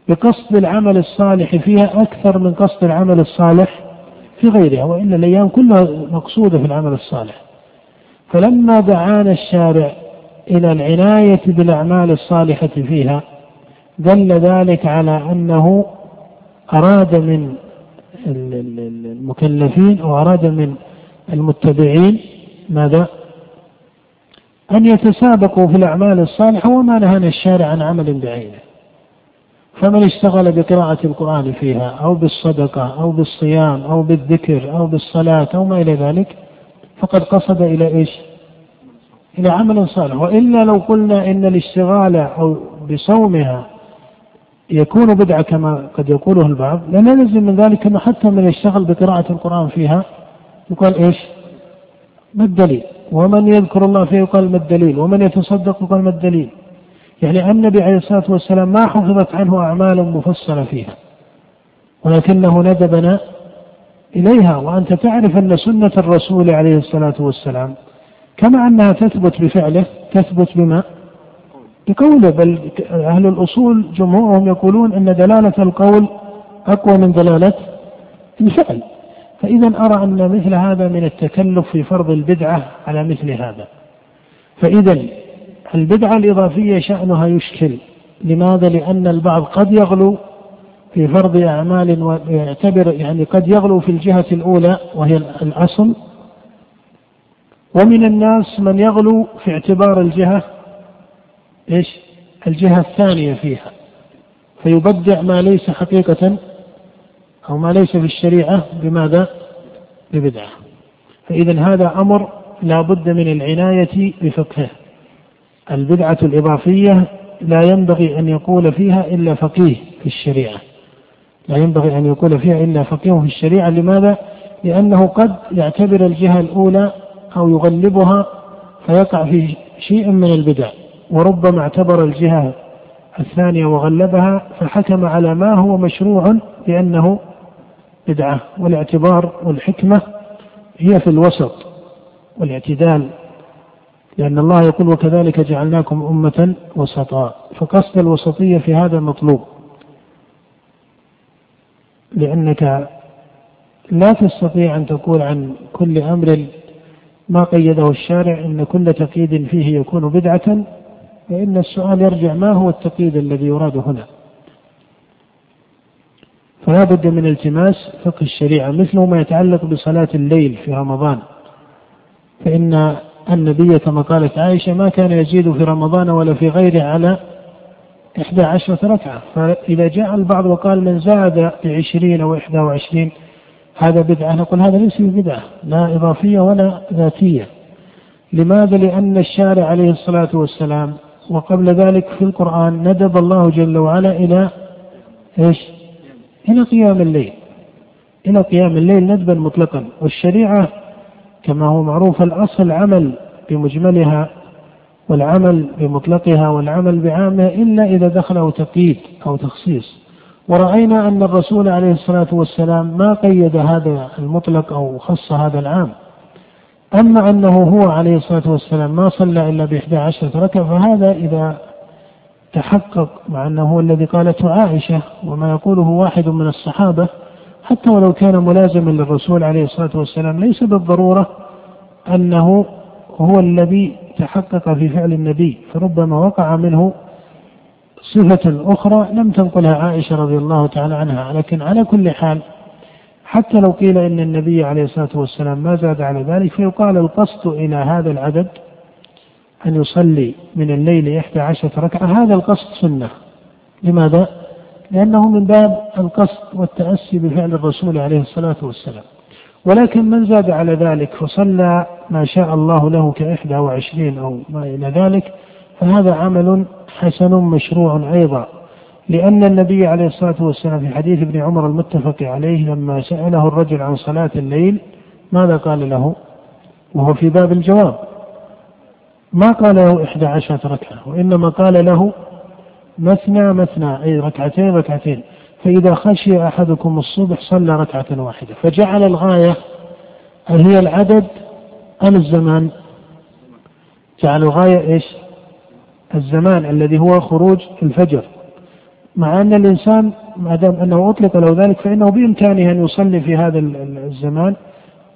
بقصد 0.09 0.57
العمل 0.57 0.99
الصالح 0.99 1.57
فيها 1.57 2.03
أكثر 2.03 2.39
من 2.39 2.55
قصد 2.55 2.85
العمل 2.85 3.21
الصالح 3.21 3.81
في 4.41 4.49
غيرها 4.49 4.85
وإلا 4.85 5.17
الأيام 5.17 5.49
كلها 5.49 5.89
مقصودة 6.13 6.59
في 6.59 6.65
العمل 6.65 6.93
الصالح. 6.93 7.35
فلما 8.33 8.81
دعانا 8.81 9.33
الشارع 9.33 9.93
إلى 10.51 10.73
العناية 10.73 11.41
بالأعمال 11.47 12.11
الصالحة 12.11 12.67
فيها 12.67 13.23
دل 13.99 14.33
ذلك 14.33 14.87
على 14.87 15.17
أنه 15.33 15.85
أراد 16.75 17.17
من 17.17 17.55
المكلفين 18.27 20.01
أو 20.01 20.19
أراد 20.19 20.47
من 20.47 20.75
المتبعين 21.33 22.21
ماذا؟ 22.69 23.07
أن 24.73 24.87
يتسابقوا 24.87 25.67
في 25.67 25.77
الأعمال 25.77 26.21
الصالحة 26.21 26.71
وما 26.71 26.99
نهانا 26.99 27.27
الشارع 27.29 27.67
عن 27.67 27.83
عمل 27.83 28.21
بعينه. 28.21 28.59
فمن 29.81 30.05
اشتغل 30.05 30.53
بقراءة 30.53 31.07
القرآن 31.07 31.53
فيها 31.53 31.89
أو 31.91 32.15
بالصدقة 32.15 33.03
أو 33.03 33.11
بالصيام 33.11 33.83
أو 33.83 34.03
بالذكر 34.03 34.77
أو 34.77 34.87
بالصلاة 34.87 35.49
أو 35.55 35.65
ما 35.65 35.81
إلى 35.81 35.95
ذلك 35.95 36.37
فقد 36.99 37.23
قصد 37.23 37.63
إلى 37.63 37.87
إيش؟ 37.87 38.11
إلى 39.39 39.49
عمل 39.49 39.89
صالح 39.89 40.15
وإلا 40.15 40.65
لو 40.65 40.75
قلنا 40.75 41.31
إن 41.31 41.45
الاشتغال 41.45 42.17
أو 42.17 42.57
بصومها 42.91 43.67
يكون 44.71 45.15
بدعة 45.15 45.43
كما 45.43 45.89
قد 45.95 46.09
يقوله 46.09 46.47
البعض 46.47 46.81
لا 46.91 47.01
نلزم 47.01 47.43
من 47.43 47.57
ذلك 47.57 47.87
أنه 47.87 47.99
حتى 47.99 48.31
من 48.31 48.49
يشتغل 48.49 48.85
بقراءة 48.85 49.33
القرآن 49.33 49.69
فيها 49.69 50.05
يقال 50.71 50.95
إيش؟ 50.95 51.17
ما 52.35 52.45
الدليل؟ 52.45 52.83
ومن 53.13 53.49
يذكر 53.49 53.85
الله 53.85 54.05
فيه 54.05 54.19
يقال 54.19 54.51
ما 54.51 54.57
الدليل؟ 54.57 54.99
ومن 54.99 55.23
يتصدق 55.23 55.83
يقال 55.83 56.03
ما 56.03 56.11
الدليل؟ 56.11 56.49
يعني 57.23 57.51
النبي 57.51 57.83
عليه 57.83 57.97
الصلاة 57.97 58.25
والسلام 58.29 58.69
ما 58.69 58.87
حفظت 58.87 59.35
عنه 59.35 59.59
اعمال 59.59 60.03
مفصلة 60.03 60.65
فيها 60.65 60.97
ولكنه 62.05 62.63
ندبنا 62.63 63.21
إليها 64.17 64.57
وأنت 64.57 64.93
تعرف 64.93 65.37
أن 65.37 65.57
سنة 65.57 65.93
الرسول 65.97 66.51
عليه 66.51 66.79
الصلاة 66.79 67.15
والسلام 67.19 67.75
كما 68.37 68.67
أنها 68.67 68.93
تثبت 68.93 69.41
بفعله 69.41 69.85
تثبت 70.13 70.49
بما؟ 70.57 70.83
بقوله 71.89 72.31
بل 72.31 72.59
أهل 72.91 73.27
الأصول 73.27 73.93
جمهورهم 73.95 74.49
يقولون 74.49 74.93
أن 74.93 75.05
دلالة 75.05 75.53
القول 75.59 76.09
أقوى 76.67 76.99
من 76.99 77.13
دلالة 77.13 77.53
الفعل 78.41 78.83
فإذا 79.41 79.67
أرى 79.67 80.05
أن 80.05 80.37
مثل 80.37 80.55
هذا 80.55 80.89
من 80.89 81.05
التكلف 81.05 81.69
في 81.69 81.83
فرض 81.83 82.11
البدعة 82.11 82.71
على 82.87 83.05
مثل 83.05 83.31
هذا 83.31 83.69
فإذا 84.57 84.99
البدعة 85.75 86.17
الإضافية 86.17 86.79
شأنها 86.79 87.27
يشكل 87.27 87.77
لماذا؟ 88.25 88.69
لأن 88.69 89.07
البعض 89.07 89.43
قد 89.43 89.73
يغلو 89.73 90.17
في 90.95 91.09
فرض 91.09 91.37
أعمال 91.37 92.03
ويعتبر 92.03 92.93
يعني 92.93 93.25
قد 93.25 93.49
يغلو 93.49 93.81
في 93.81 93.89
الجهة 93.89 94.25
الأولى 94.33 94.79
وهي 94.95 95.17
الأصل 95.17 95.95
ومن 97.75 98.05
الناس 98.05 98.61
من 98.61 98.79
يغلو 98.79 99.27
في 99.45 99.51
اعتبار 99.51 100.01
الجهة 100.01 100.43
إيش؟ 101.71 101.97
الجهة 102.47 102.81
الثانية 102.81 103.35
فيها 103.35 103.71
فيبدع 104.63 105.21
ما 105.21 105.43
ليس 105.43 105.71
حقيقة 105.71 106.37
أو 107.49 107.59
ما 107.59 107.73
ليس 107.73 107.91
في 107.91 108.05
الشريعة 108.05 108.65
بماذا؟ 108.83 109.29
ببدعة. 110.13 110.49
فإذا 111.29 111.61
هذا 111.61 111.93
أمر 112.01 112.29
لا 112.63 112.81
بد 112.81 113.09
من 113.09 113.33
العناية 113.33 114.13
بفقهه. 114.23 114.71
البدعة 115.71 116.19
الإضافية 116.23 117.05
لا 117.41 117.61
ينبغي 117.63 118.19
أن 118.19 118.29
يقول 118.29 118.73
فيها 118.73 119.07
إلا 119.07 119.35
فقيه 119.35 119.77
في 120.01 120.07
الشريعة. 120.07 120.57
لا 121.49 121.57
ينبغي 121.57 121.99
أن 121.99 122.07
يقول 122.07 122.39
فيها 122.39 122.65
إلا 122.65 122.83
فقيه 122.83 123.21
في 123.21 123.27
الشريعة. 123.27 123.71
لماذا؟ 123.71 124.17
لأنه 124.65 125.07
قد 125.07 125.35
يعتبر 125.53 126.07
الجهة 126.07 126.41
الأولى 126.41 126.93
أو 127.37 127.49
يغلبها 127.49 128.27
فيقع 128.87 129.25
في 129.25 129.57
شيء 129.79 130.11
من 130.11 130.33
البدع. 130.33 130.69
وربما 131.11 131.61
اعتبر 131.61 132.05
الجهة 132.05 132.53
الثانية 133.21 133.67
وغلبها 133.67 134.43
فحكم 134.61 135.05
على 135.07 135.35
ما 135.35 135.55
هو 135.55 135.77
مشروع 135.77 136.37
بأنه 136.67 137.19
بدعة 138.09 138.41
والاعتبار 138.59 139.41
والحكمة 139.45 140.03
هي 140.79 141.01
في 141.01 141.11
الوسط 141.11 141.53
والاعتدال 142.39 143.11
لأن 144.19 144.39
الله 144.39 144.63
يقول 144.63 144.89
وكذلك 144.89 145.41
جعلناكم 145.41 146.03
أمة 146.03 146.55
وسطا. 146.77 147.35
فقصد 147.59 147.99
الوسطية 147.99 148.59
في 148.59 148.75
هذا 148.75 149.01
مطلوب 149.01 149.41
لأنك 152.13 152.89
لا 153.91 154.13
تستطيع 154.13 154.77
أن 154.77 154.87
تقول 154.87 155.23
عن 155.23 155.55
كل 155.73 155.99
أمر 155.99 156.47
ما 157.29 157.45
قيده 157.45 157.91
الشارع 157.91 158.39
أن 158.39 158.65
كل 158.65 158.93
تقييد 158.93 159.47
فيه 159.47 159.79
يكون 159.81 160.09
بدعة 160.09 160.65
فإن 161.29 161.57
السؤال 161.57 162.01
يرجع 162.01 162.35
ما 162.35 162.53
هو 162.53 162.69
التقييد 162.69 163.17
الذي 163.17 163.47
يراد 163.47 163.77
هنا؟ 163.77 164.07
فلا 166.67 166.85
بد 166.85 167.07
من 167.07 167.27
التماس 167.27 167.91
فقه 168.05 168.23
الشريعة 168.23 168.71
مثل 168.71 168.99
ما 168.99 169.21
يتعلق 169.21 169.65
بصلاة 169.65 170.09
الليل 170.15 170.59
في 170.65 170.73
رمضان 170.73 171.19
فإن 172.45 172.97
النبي 173.31 173.79
كما 173.79 174.03
قالت 174.03 174.39
عائشة 174.39 174.73
ما 174.73 174.89
كان 174.89 175.13
يزيد 175.13 175.53
في 175.53 175.65
رمضان 175.65 176.11
ولا 176.11 176.35
في 176.35 176.49
غيره 176.49 176.83
على 176.83 177.19
إحدى 178.21 178.43
عشرة 178.43 178.79
ركعة 178.85 179.23
فإذا 179.35 179.89
جاء 179.89 180.15
البعض 180.15 180.47
وقال 180.47 180.85
من 180.85 181.01
زاد 181.01 181.53
بعشرين 181.65 182.21
أو 182.21 182.35
إحدى 182.35 182.59
وعشرين 182.59 183.11
هذا 183.77 184.01
بدعة 184.01 184.35
نقول 184.35 184.61
هذا 184.61 184.79
ليس 184.79 185.01
بدعة 185.01 185.43
لا 185.65 185.97
إضافية 185.97 186.41
ولا 186.41 186.81
ذاتية 186.93 187.47
لماذا؟ 188.33 188.77
لأن 188.77 189.19
الشارع 189.19 189.65
عليه 189.65 189.91
الصلاة 189.91 190.29
والسلام 190.35 190.95
وقبل 191.31 191.75
ذلك 191.75 192.09
في 192.19 192.25
القرآن 192.25 192.89
ندب 192.89 193.17
الله 193.17 193.51
جل 193.51 193.79
وعلا 193.79 194.11
إلى 194.11 194.49
إيش؟ 195.39 195.59
إلى 196.49 196.63
قيام 196.63 197.01
الليل. 197.01 197.33
إلى 198.27 198.41
قيام 198.41 198.77
الليل 198.77 199.07
ندبا 199.07 199.35
مطلقا. 199.35 199.85
والشريعة 200.01 200.69
كما 201.43 201.67
هو 201.67 201.83
معروف 201.83 202.23
الأصل 202.23 202.71
عمل 202.71 203.13
بمجملها 203.51 204.29
والعمل 205.09 205.67
بمطلقها 205.79 206.49
والعمل 206.49 207.01
بعامها 207.01 207.49
إلا 207.49 207.85
إذا 207.85 208.09
دخله 208.09 208.51
تقييد 208.51 208.97
أو 209.27 209.37
تخصيص. 209.37 210.05
ورأينا 210.49 211.09
أن 211.09 211.23
الرسول 211.23 211.69
عليه 211.69 211.93
الصلاة 211.93 212.29
والسلام 212.33 212.99
ما 212.99 213.15
قيد 213.15 213.57
هذا 213.57 214.09
المطلق 214.19 214.73
أو 214.73 214.99
خص 214.99 215.33
هذا 215.33 215.59
العام. 215.59 215.89
أما 216.95 217.31
أنه 217.31 217.63
هو 217.63 217.91
عليه 217.91 218.17
الصلاة 218.17 218.51
والسلام 218.51 218.97
ما 218.97 219.09
صلى 219.09 219.49
إلا 219.49 219.65
بإحدى 219.65 219.97
عشرة 219.97 220.31
ركعة 220.35 220.65
فهذا 220.65 221.13
إذا 221.13 221.59
تحقق 222.55 223.09
مع 223.29 223.47
أنه 223.47 223.63
هو 223.63 223.81
الذي 223.81 224.05
قالته 224.05 224.51
عائشة 224.51 225.01
وما 225.27 225.51
يقوله 225.51 225.89
واحد 225.89 226.29
من 226.29 226.49
الصحابة 226.49 227.09
حتى 227.65 227.91
ولو 227.91 228.13
كان 228.13 228.37
ملازما 228.37 228.91
للرسول 228.91 229.45
عليه 229.45 229.65
الصلاة 229.65 229.91
والسلام 229.95 230.41
ليس 230.41 230.65
بالضرورة 230.65 231.27
أنه 232.09 232.67
هو 233.21 233.41
الذي 233.41 233.97
تحقق 234.19 234.73
في 234.75 234.89
فعل 234.89 235.13
النبي 235.13 235.59
فربما 235.73 236.19
وقع 236.19 236.57
منه 236.57 236.93
صفة 238.03 238.73
أخرى 238.73 239.09
لم 239.13 239.31
تنقلها 239.31 239.75
عائشة 239.77 240.17
رضي 240.17 240.37
الله 240.37 240.67
تعالى 240.67 240.95
عنها 240.95 241.33
لكن 241.33 241.63
على 241.63 241.85
كل 241.85 242.11
حال 242.11 242.39
حتى 243.25 243.61
لو 243.61 243.71
قيل 243.71 243.99
إن 243.99 244.21
النبي 244.21 244.65
عليه 244.65 244.85
الصلاة 244.85 245.09
والسلام 245.15 245.59
ما 245.59 245.77
زاد 245.77 246.01
على 246.01 246.23
ذلك 246.23 246.53
فيقال 246.53 246.97
القصد 246.97 247.47
إلى 247.47 247.77
هذا 247.77 248.11
العدد 248.11 248.49
أن 249.67 249.75
يصلي 249.75 250.35
من 250.57 250.71
الليل 250.71 251.17
إحدى 251.17 251.41
عشرة 251.41 251.71
ركعة. 251.79 252.07
هذا 252.07 252.35
القصد 252.35 252.69
سنة. 252.81 253.09
لماذا؟ 253.83 254.29
لأنه 254.91 255.29
من 255.29 255.45
باب 255.45 255.79
القصد 255.99 256.39
والتأسي 256.55 257.19
بفعل 257.19 257.55
الرسول 257.55 257.99
عليه 257.99 258.21
الصلاة 258.21 258.57
والسلام. 258.63 259.05
ولكن 259.67 260.11
من 260.11 260.25
زاد 260.25 260.51
على 260.51 260.75
ذلك 260.75 261.15
فصلى 261.15 261.87
ما 262.11 262.25
شاء 262.25 262.55
الله 262.55 262.91
له 262.91 263.13
كإحدى 263.13 263.57
وعشرين 263.57 264.19
أو 264.19 264.39
ما 264.49 264.63
إلى 264.63 264.89
ذلك 264.89 265.35
فهذا 265.81 266.15
عمل 266.15 266.65
حسن 266.99 267.35
مشروع 267.35 268.13
أيضا. 268.13 268.47
لأن 269.09 269.45
النبي 269.45 269.87
عليه 269.87 270.07
الصلاة 270.07 270.35
والسلام 270.41 270.81
في 270.81 270.89
حديث 270.89 271.23
ابن 271.23 271.41
عمر 271.41 271.67
المتفق 271.67 272.23
عليه 272.23 272.67
لما 272.67 273.01
سأله 273.01 273.49
الرجل 273.49 273.83
عن 273.83 273.97
صلاة 273.97 274.31
الليل 274.37 274.81
ماذا 275.33 275.57
قال 275.57 275.91
له؟ 275.91 276.15
وهو 276.95 277.15
في 277.15 277.31
باب 277.31 277.53
الجواب. 277.53 277.99
ما 279.35 279.53
قال 279.53 279.77
له 279.77 280.05
إحدى 280.05 280.27
عشرة 280.27 280.61
ركعة 280.65 281.09
وإنما 281.09 281.49
قال 281.49 281.85
له 281.85 282.13
مثنى 282.99 283.53
مثنى 283.53 284.03
أي 284.05 284.19
ركعتين 284.19 284.71
ركعتين. 284.75 285.23
فإذا 285.65 285.95
خشي 285.95 286.47
أحدكم 286.47 286.99
الصبح 286.99 287.41
صلى 287.41 287.77
ركعة 287.77 288.23
واحدة. 288.23 288.55
فجعل 288.63 289.03
الغاية 289.03 289.57
هل 290.47 290.61
هي 290.61 290.79
العدد 290.79 291.25
أم 292.03 292.17
الزمان؟ 292.17 292.71
جعل 294.23 294.43
الغاية 294.43 294.81
إيش؟ 294.81 295.05
الزمان 296.15 296.65
الذي 296.65 296.99
هو 296.99 297.21
خروج 297.21 297.59
الفجر. 297.83 298.23
مع 299.17 299.41
أن 299.41 299.55
الإنسان 299.55 300.13
ما 300.37 300.57
دام 300.57 300.75
أنه 300.75 301.11
أطلق 301.11 301.37
له 301.37 301.65
ذلك 301.65 301.81
فإنه 301.81 302.11
بإمكانه 302.11 302.71
أن 302.71 302.85
يصلي 302.85 303.21
في 303.21 303.37
هذا 303.37 303.59
الزمان. 303.59 304.57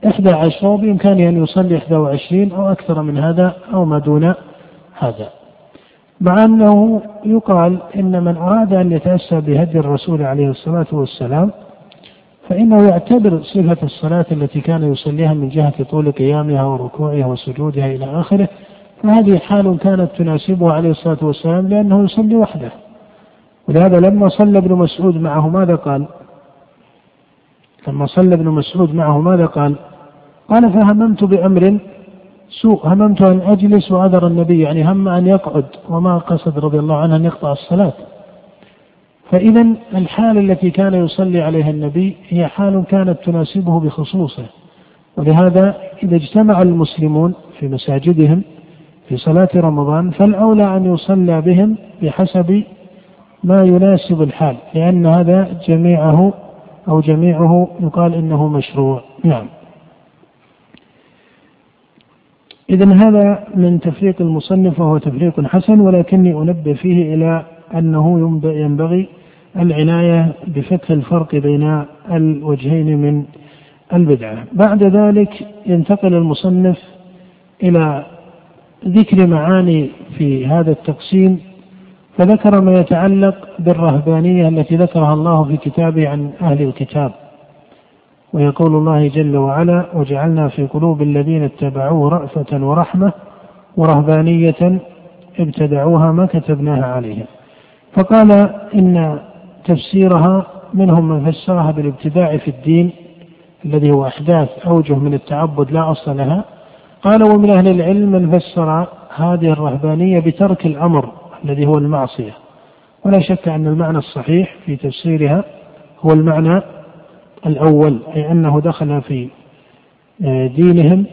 إحدى 0.06 0.30
عشر 0.30 0.66
وبإمكانه 0.66 1.28
أن 1.28 1.42
يصلي 1.42 1.76
إحدى 1.76 1.94
وعشرين 1.94 2.52
أو 2.52 2.68
أكثر 2.72 3.02
من 3.02 3.18
هذا 3.18 3.54
أو 3.74 3.84
ما 3.84 3.98
دون 3.98 4.34
هذا 4.98 5.28
مع 6.20 6.44
أنه 6.44 7.02
يقال 7.24 7.78
إن 7.96 8.24
من 8.24 8.37
أراد 8.37 8.74
أن 8.74 8.92
يتأسى 8.92 9.40
بهدي 9.40 9.78
الرسول 9.78 10.22
عليه 10.22 10.50
الصلاة 10.50 10.87
والسلام 10.92 11.50
فإنه 12.48 12.88
يعتبر 12.88 13.42
صفة 13.42 13.76
الصلاة 13.82 14.26
التي 14.32 14.61
كان 14.61 14.92
يصليها 14.92 15.34
من 15.34 15.48
جهة 15.48 15.82
طول 15.90 16.12
قيامها 16.12 16.64
وركوعها 16.64 17.26
وسجودها 17.26 17.87
إلى 17.87 18.04
آخره 18.20 18.48
فهذه 19.02 19.38
حال 19.38 19.78
كانت 19.78 20.08
تناسبه 20.18 20.72
عليه 20.72 20.90
الصلاة 20.90 21.18
والسلام 21.22 21.68
لأنه 21.68 22.04
يصلي 22.04 22.37
وحده 22.37 22.70
ولهذا 23.68 24.00
لما 24.00 24.28
صلى 24.28 24.58
ابن 24.58 24.74
مسعود 24.74 25.16
معه 25.16 25.48
ماذا 25.48 25.74
قال؟ 25.74 26.06
لما 27.86 28.06
صلى 28.06 28.34
ابن 28.34 28.48
مسعود 28.48 28.94
معه 28.94 29.20
ماذا 29.20 29.46
قال؟ 29.46 29.74
قال 30.48 30.72
فهممت 30.72 31.24
بأمر 31.24 31.78
سوء 32.50 32.86
هممت 32.86 33.22
أن 33.22 33.40
أجلس 33.40 33.92
وأذر 33.92 34.26
النبي 34.26 34.60
يعني 34.60 34.90
هم 34.90 35.08
أن 35.08 35.26
يقعد 35.26 35.64
وما 35.88 36.18
قصد 36.18 36.58
رضي 36.58 36.78
الله 36.78 36.96
عنه 36.96 37.16
أن 37.16 37.24
يقطع 37.24 37.52
الصلاة 37.52 37.92
فإذا 39.30 39.66
الحال 39.94 40.38
التي 40.38 40.70
كان 40.70 40.94
يصلي 40.94 41.40
عليها 41.40 41.70
النبي 41.70 42.16
هي 42.28 42.46
حال 42.46 42.84
كانت 42.88 43.18
تناسبه 43.24 43.80
بخصوصه 43.80 44.44
ولهذا 45.16 45.76
إذا 46.02 46.16
اجتمع 46.16 46.62
المسلمون 46.62 47.34
في 47.58 47.68
مساجدهم 47.68 48.42
في 49.08 49.16
صلاة 49.16 49.48
رمضان 49.56 50.10
فالأولى 50.10 50.76
أن 50.76 50.94
يصلى 50.94 51.40
بهم 51.40 51.76
بحسب 52.02 52.62
ما 53.44 53.62
يناسب 53.62 54.22
الحال 54.22 54.56
لأن 54.74 55.06
هذا 55.06 55.60
جميعه 55.68 56.32
أو 56.88 57.01
جميعه 57.01 57.68
يقال 57.81 58.14
إنه 58.14 58.48
مشروع. 58.48 59.03
نعم. 59.24 59.46
إذا 62.70 62.92
هذا 62.92 63.44
من 63.55 63.81
تفريق 63.81 64.20
المصنف 64.20 64.81
وهو 64.81 64.98
تفريق 64.98 65.40
حسن 65.40 65.81
ولكني 65.81 66.33
أنبه 66.33 66.72
فيه 66.72 67.14
إلى 67.14 67.44
أنه 67.74 68.20
ينبغي 68.44 69.09
العناية 69.57 70.33
بفتح 70.46 70.90
الفرق 70.90 71.35
بين 71.35 71.85
الوجهين 72.11 72.98
من 72.98 73.24
البدعة. 73.92 74.44
بعد 74.53 74.83
ذلك 74.83 75.46
ينتقل 75.66 76.14
المصنف 76.14 76.79
إلى 77.62 78.07
ذكر 78.87 79.27
معاني 79.27 79.90
في 80.18 80.46
هذا 80.46 80.70
التقسيم 80.70 81.47
فذكر 82.18 82.61
ما 82.61 82.72
يتعلق 82.81 83.35
بالرهبانية 83.59 84.48
التي 84.48 84.76
ذكرها 84.76 85.14
الله 85.14 85.44
في 85.44 85.57
كتابه 85.57 86.09
عن 86.09 86.31
أهل 86.42 86.62
الكتاب. 86.62 87.12
ويقول 88.33 88.76
الله 88.76 89.09
جل 89.09 89.37
وعلا 89.37 89.85
وجعلنا 89.94 90.48
في 90.48 90.66
قلوب 90.66 91.02
الذين 91.02 91.42
اتبعوه 91.44 92.09
رأفة 92.09 92.66
ورحمة 92.66 93.12
ورهبانية 93.76 94.81
ابتدعوها 95.40 96.12
ما 96.12 96.26
كتبناها 96.26 96.85
عليهم. 96.87 97.24
فقال 97.92 98.33
إن 98.74 99.18
تفسيرها 99.64 100.46
منهم 100.74 101.09
من 101.09 101.31
فسرها 101.31 101.70
بالابتداع 101.70 102.37
في 102.37 102.48
الدين 102.48 102.90
الذي 103.64 103.90
هو 103.90 104.07
أحداث 104.07 104.48
أوجه 104.66 104.94
من 104.94 105.14
التعبد 105.14 105.70
لا 105.70 105.90
أصل 105.90 106.16
لها 106.16 106.44
قال 107.02 107.22
ومن 107.22 107.50
أهل 107.50 107.68
العلم 107.68 108.12
من 108.12 108.38
فسر 108.38 108.87
هذه 109.16 109.52
الرهبانية 109.52 110.20
بترك 110.20 110.66
الأمر 110.66 111.09
الذي 111.44 111.66
هو 111.66 111.79
المعصية. 111.79 112.33
ولا 113.05 113.20
شك 113.20 113.48
أن 113.48 113.66
المعنى 113.66 113.98
الصحيح 113.98 114.57
في 114.66 114.77
تفسيرها 114.77 115.44
هو 116.01 116.11
المعنى 116.11 116.62
الأول 117.46 117.98
أي 118.16 118.33
أنه 118.33 118.61
دخل 118.61 119.03
في 119.03 119.29
آه، 120.24 120.46
دينهم 120.46 121.05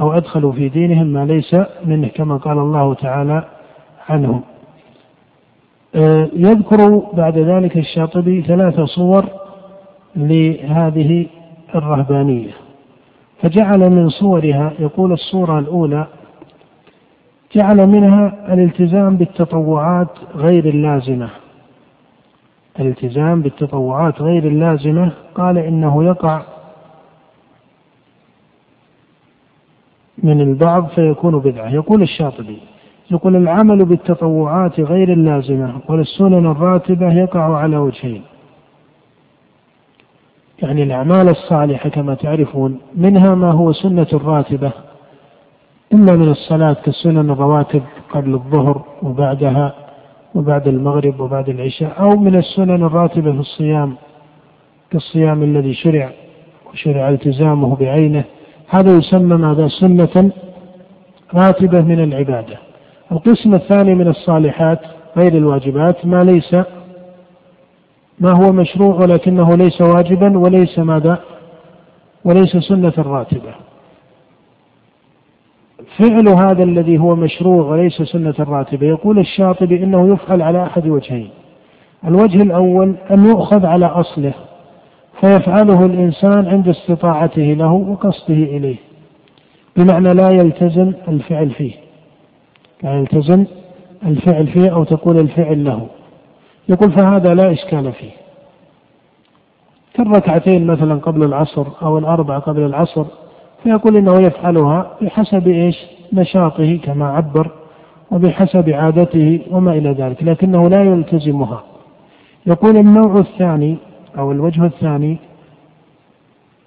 أو 0.00 0.12
أدخلوا 0.12 0.52
في 0.52 0.68
دينهم 0.68 1.06
ما 1.06 1.24
ليس 1.24 1.56
منه 1.84 2.08
كما 2.08 2.36
قال 2.36 2.58
الله 2.58 2.94
تعالى 2.94 3.44
عنهم 4.08 4.42
آه، 5.94 6.28
يذكر 6.36 7.02
بعد 7.12 7.38
ذلك 7.38 7.76
الشاطبي 7.76 8.42
ثلاث 8.42 8.80
صور 8.80 9.24
لهذه 10.16 11.26
الرهبانية. 11.74 12.50
فجعل 13.42 13.90
من 13.90 14.08
صورها 14.08 14.72
يقول 14.78 15.12
الصورة 15.12 15.58
الأولى 15.58 16.06
جعل 17.54 17.86
منها 17.86 18.54
الالتزام 18.54 19.16
بالتطوعات 19.16 20.08
غير 20.34 20.68
اللازمة. 20.68 21.30
الالتزام 22.80 23.42
بالتطوعات 23.42 24.22
غير 24.22 24.46
اللازمة. 24.46 25.12
قال 25.34 25.58
إنه 25.58 26.04
يقع 26.04 26.42
من 30.18 30.40
البعض 30.40 30.86
فيكون 30.86 31.38
بدعة. 31.38 31.68
يقول 31.68 32.02
الشاطبي 32.02 32.58
يقول 33.10 33.36
العمل 33.36 33.84
بالتطوعات 33.84 34.80
غير 34.80 35.12
اللازمة 35.12 35.80
والسنن 35.88 36.46
الراتبة 36.46 37.12
يقع 37.12 37.56
على 37.56 37.76
وجهين. 37.76 38.22
يعني 40.62 40.82
الأعمال 40.82 41.28
الصالحة 41.28 41.88
كما 41.88 42.14
تعرفون 42.14 42.80
منها 42.94 43.34
ما 43.34 43.50
هو 43.50 43.72
سنة 43.72 44.06
راتبة 44.12 44.72
إما 45.92 46.12
من 46.16 46.28
الصلاة 46.28 46.72
كالسنن 46.72 47.30
الرواتب 47.30 47.82
قبل 48.10 48.34
الظهر 48.34 48.84
وبعدها 49.02 49.74
وبعد 50.34 50.68
المغرب 50.68 51.20
وبعد 51.20 51.48
العشاء 51.48 52.00
أو 52.00 52.10
من 52.10 52.36
السنن 52.36 52.82
الراتبة 52.82 53.32
في 53.32 53.40
الصيام 53.40 53.96
كالصيام 54.90 55.42
الذي 55.42 55.74
شرع 55.74 56.10
وشرع 56.72 57.08
التزامه 57.08 57.76
بعينه. 57.76 58.24
هذا 58.68 58.96
يسمى 58.96 59.36
ماذا؟ 59.36 59.68
سنة 59.68 60.30
راتبة 61.34 61.80
من 61.80 62.04
العبادة. 62.04 62.58
القسم 63.12 63.54
الثاني 63.54 63.94
من 63.94 64.08
الصالحات 64.08 64.80
غير 65.16 65.32
الواجبات 65.36 66.06
ما 66.06 66.24
ليس 66.24 66.56
ما 68.20 68.32
هو 68.32 68.52
مشروع 68.52 68.94
ولكنه 68.94 69.56
ليس 69.56 69.80
واجبا 69.80 70.38
وليس 70.38 70.78
ماذا؟ 70.78 71.18
وليس 72.24 72.56
سنة 72.56 72.94
راتبة. 72.98 73.54
فعل 75.98 76.28
هذا 76.28 76.62
الذي 76.62 76.98
هو 76.98 77.16
مشروع 77.16 77.66
وليس 77.66 78.02
سنة 78.02 78.34
راتبة 78.38 78.86
يقول 78.86 79.18
الشاطبي 79.18 79.84
إنه 79.84 80.12
يفعل 80.14 80.42
على 80.42 80.62
أحد 80.62 80.86
وجهين. 80.86 81.30
الوجه 82.06 82.42
الأول 82.42 82.94
أن 83.10 83.26
يؤخذ 83.26 83.66
على 83.66 83.86
أصله 83.86 84.32
فيفعله 85.20 85.86
الإنسان 85.86 86.48
عند 86.48 86.68
استطاعته 86.68 87.42
له 87.42 87.72
وقصده 87.72 88.34
إليه. 88.34 88.76
بمعنى 89.76 90.14
لا 90.14 90.30
يلتزم 90.30 90.92
الفعل 91.08 91.50
فيه. 91.50 91.72
لا 92.82 92.94
يلتزم 92.94 93.44
الفعل 94.06 94.46
فيه 94.46 94.74
أو 94.74 94.84
تقول 94.84 95.18
الفعل 95.18 95.64
له. 95.64 95.86
يقول 96.68 96.92
فهذا 96.92 97.34
لا 97.34 97.52
إشكال 97.52 97.92
فيه. 97.92 98.10
كالركعتين 99.94 100.66
مثلا 100.66 100.94
قبل 100.94 101.22
العصر 101.22 101.66
أو 101.82 101.98
الأربعة 101.98 102.38
قبل 102.38 102.62
العصر 102.62 103.04
فيقول 103.62 103.96
إنه 103.96 104.20
يفعلها 104.20 104.90
بحسب 105.02 105.48
إيش؟ 105.48 105.76
نشاطه 106.12 106.76
كما 106.76 107.06
عبر 107.10 107.50
وبحسب 108.10 108.70
عادته 108.70 109.40
وما 109.50 109.72
إلى 109.72 109.90
ذلك 109.90 110.22
لكنه 110.22 110.68
لا 110.68 110.82
يلتزمها. 110.82 111.62
يقول 112.46 112.76
النوع 112.76 113.18
الثاني 113.18 113.76
أو 114.18 114.32
الوجه 114.32 114.64
الثاني 114.64 115.18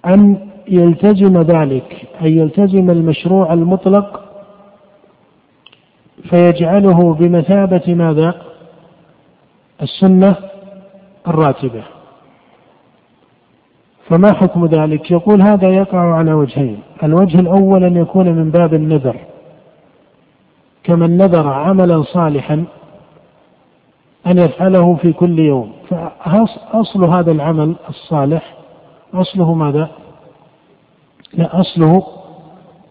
أن 0.06 0.36
يلتزم 0.68 1.40
ذلك 1.42 2.06
أن 2.20 2.26
يلتزم 2.26 2.90
المشروع 2.90 3.52
المطلق 3.52 4.20
فيجعله 6.30 7.14
بمثابة 7.14 7.94
ماذا؟ 7.94 8.34
السنة 9.82 10.36
الراتبة. 11.28 11.95
فما 14.08 14.32
حكم 14.32 14.66
ذلك؟ 14.66 15.10
يقول 15.10 15.42
هذا 15.42 15.68
يقع 15.68 16.14
على 16.14 16.32
وجهين، 16.32 16.78
الوجه 17.02 17.40
الأول 17.40 17.84
أن 17.84 17.96
يكون 17.96 18.28
من 18.28 18.50
باب 18.50 18.74
النذر. 18.74 19.16
كمن 20.84 21.16
نذر 21.16 21.48
عملا 21.48 22.02
صالحا 22.02 22.64
أن 24.26 24.38
يفعله 24.38 24.94
في 24.94 25.12
كل 25.12 25.38
يوم. 25.38 25.72
فأصل 25.88 27.04
هذا 27.04 27.32
العمل 27.32 27.76
الصالح 27.88 28.54
أصله 29.14 29.54
ماذا؟ 29.54 29.88
لا 31.34 31.60
أصله 31.60 32.02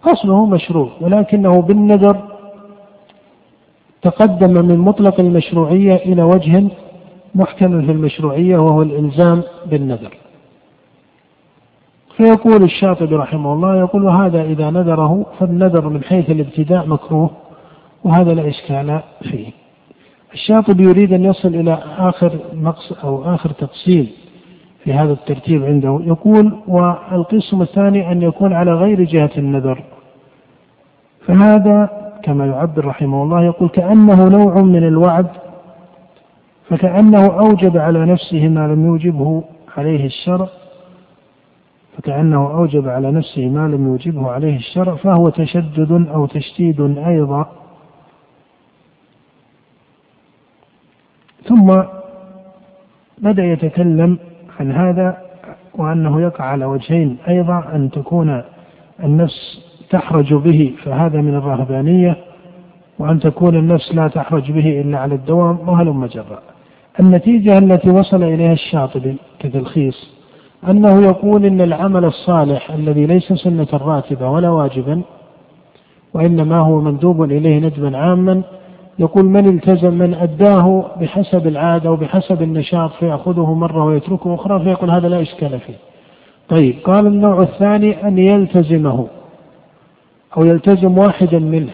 أصله 0.06 0.46
مشروع. 0.46 0.90
ولكنه 1.02 1.62
بالنذر 1.62 2.18
تقدم 4.02 4.66
من 4.66 4.78
مطلق 4.78 5.20
المشروعية 5.20 5.96
إلى 5.96 6.24
وجه 6.24 6.64
محكم 7.36 7.86
في 7.86 7.92
المشروعية 7.92 8.58
وهو 8.58 8.82
الإلزام 8.82 9.44
بالنذر. 9.66 10.25
فيقول 12.18 12.64
الشاطبي 12.64 13.16
رحمه 13.16 13.54
الله 13.54 13.80
يقول 13.80 14.04
وهذا 14.04 14.42
إذا 14.42 14.70
نذره 14.70 15.26
فالنذر 15.40 15.90
من 15.90 16.04
حيث 16.04 16.30
الابتداء 16.30 16.88
مكروه 16.88 17.30
وهذا 18.04 18.34
لا 18.34 18.50
إشكال 18.50 19.00
فيه. 19.22 19.48
الشاطبي 20.34 20.84
يريد 20.84 21.14
أن 21.14 21.24
يصل 21.26 21.48
إلى 21.48 21.80
آخر 21.98 22.32
نقص 22.54 22.94
أو 23.04 23.36
آخر 23.36 23.50
تفصيل 23.50 24.08
في 24.84 24.94
هذا 24.94 25.14
الترتيب 25.14 25.64
عنده. 25.64 26.00
يقول 26.04 26.54
والقسم 26.68 27.62
الثاني 27.62 28.12
أن 28.12 28.22
يكون 28.22 28.54
على 28.54 28.74
غير 28.74 29.04
جهة 29.04 29.32
النذر. 29.38 29.84
فهذا 31.28 31.90
كما 32.24 32.46
يعبر 32.46 32.86
رحمه 32.86 33.24
الله 33.24 33.44
يقول 33.44 33.70
كأنه 33.70 34.28
نوع 34.28 34.62
من 34.62 34.88
الوعد 34.88 35.28
فكأنه 36.70 37.26
أوجب 37.26 37.78
على 37.78 38.06
نفسه 38.06 38.48
ما 38.48 38.68
لم 38.68 38.86
يوجبه 38.86 39.44
عليه 39.78 40.06
الشرع 40.06 40.48
فكأنه 41.98 42.52
أوجب 42.52 42.88
على 42.90 43.12
نفسه 43.12 43.50
ما 43.50 43.68
لم 43.68 43.88
يوجبه 43.88 44.32
عليه 44.32 44.56
الشرع 44.56 44.96
فهو 44.96 45.30
تشدد 45.30 46.08
أو 46.14 46.26
تشديد 46.26 46.98
أيضا. 46.98 47.52
ثم 51.44 51.82
بدأ 53.18 53.44
يتكلم 53.46 54.18
عن 54.60 54.72
هذا 54.72 55.18
وأنه 55.76 56.22
يقع 56.22 56.46
على 56.46 56.66
وجهين 56.66 57.18
أيضا 57.28 57.64
أن 57.74 57.90
تكون 57.92 58.44
النفس 59.04 59.60
تحرج 59.90 60.34
به 60.34 60.74
فهذا 60.84 61.22
من 61.22 61.36
الرهبانية 61.36 62.18
وأن 63.00 63.20
تكون 63.20 63.56
النفس 63.56 63.96
لا 63.96 64.08
تحرج 64.08 64.52
به 64.52 64.82
إلا 64.82 65.00
على 65.00 65.16
الدوام 65.16 65.70
وهلم 65.70 66.06
جرا 66.06 66.40
النتيجة 67.00 67.58
التي 67.58 67.90
وصل 67.90 68.24
إليها 68.24 68.54
الشاطبي 68.54 69.16
كتلخيص 69.40 70.15
أنه 70.70 71.02
يقول 71.02 71.46
إن 71.46 71.62
العمل 71.62 72.06
الصالح 72.06 72.72
الذي 72.72 73.06
ليس 73.06 73.34
سنة 73.34 73.68
راتبة 73.74 74.30
ولا 74.30 74.50
واجبا 74.50 75.02
وإنما 76.14 76.60
هو 76.60 76.82
مندوب 76.82 77.24
إليه 77.24 77.60
ندبا 77.60 77.98
عاما 77.98 78.42
يقول 79.00 79.26
من 79.26 79.50
التزم 79.50 79.94
من 79.94 80.14
أداه 80.14 80.86
بحسب 81.02 81.48
العادة 81.48 81.92
وبحسب 81.92 82.42
النشاط 82.42 82.92
فيأخذه 82.92 83.54
مرة 83.54 83.86
ويتركه 83.86 84.36
أخرى 84.36 84.64
فيقول 84.64 84.92
هذا 84.92 85.08
لا 85.08 85.22
إشكال 85.22 85.60
فيه. 85.60 85.74
طيب 86.50 86.76
قال 86.84 87.08
النوع 87.08 87.42
الثاني 87.42 88.08
أن 88.08 88.18
يلتزمه 88.18 89.08
أو 90.38 90.46
يلتزم 90.46 90.98
واحدا 90.98 91.40
منه. 91.40 91.72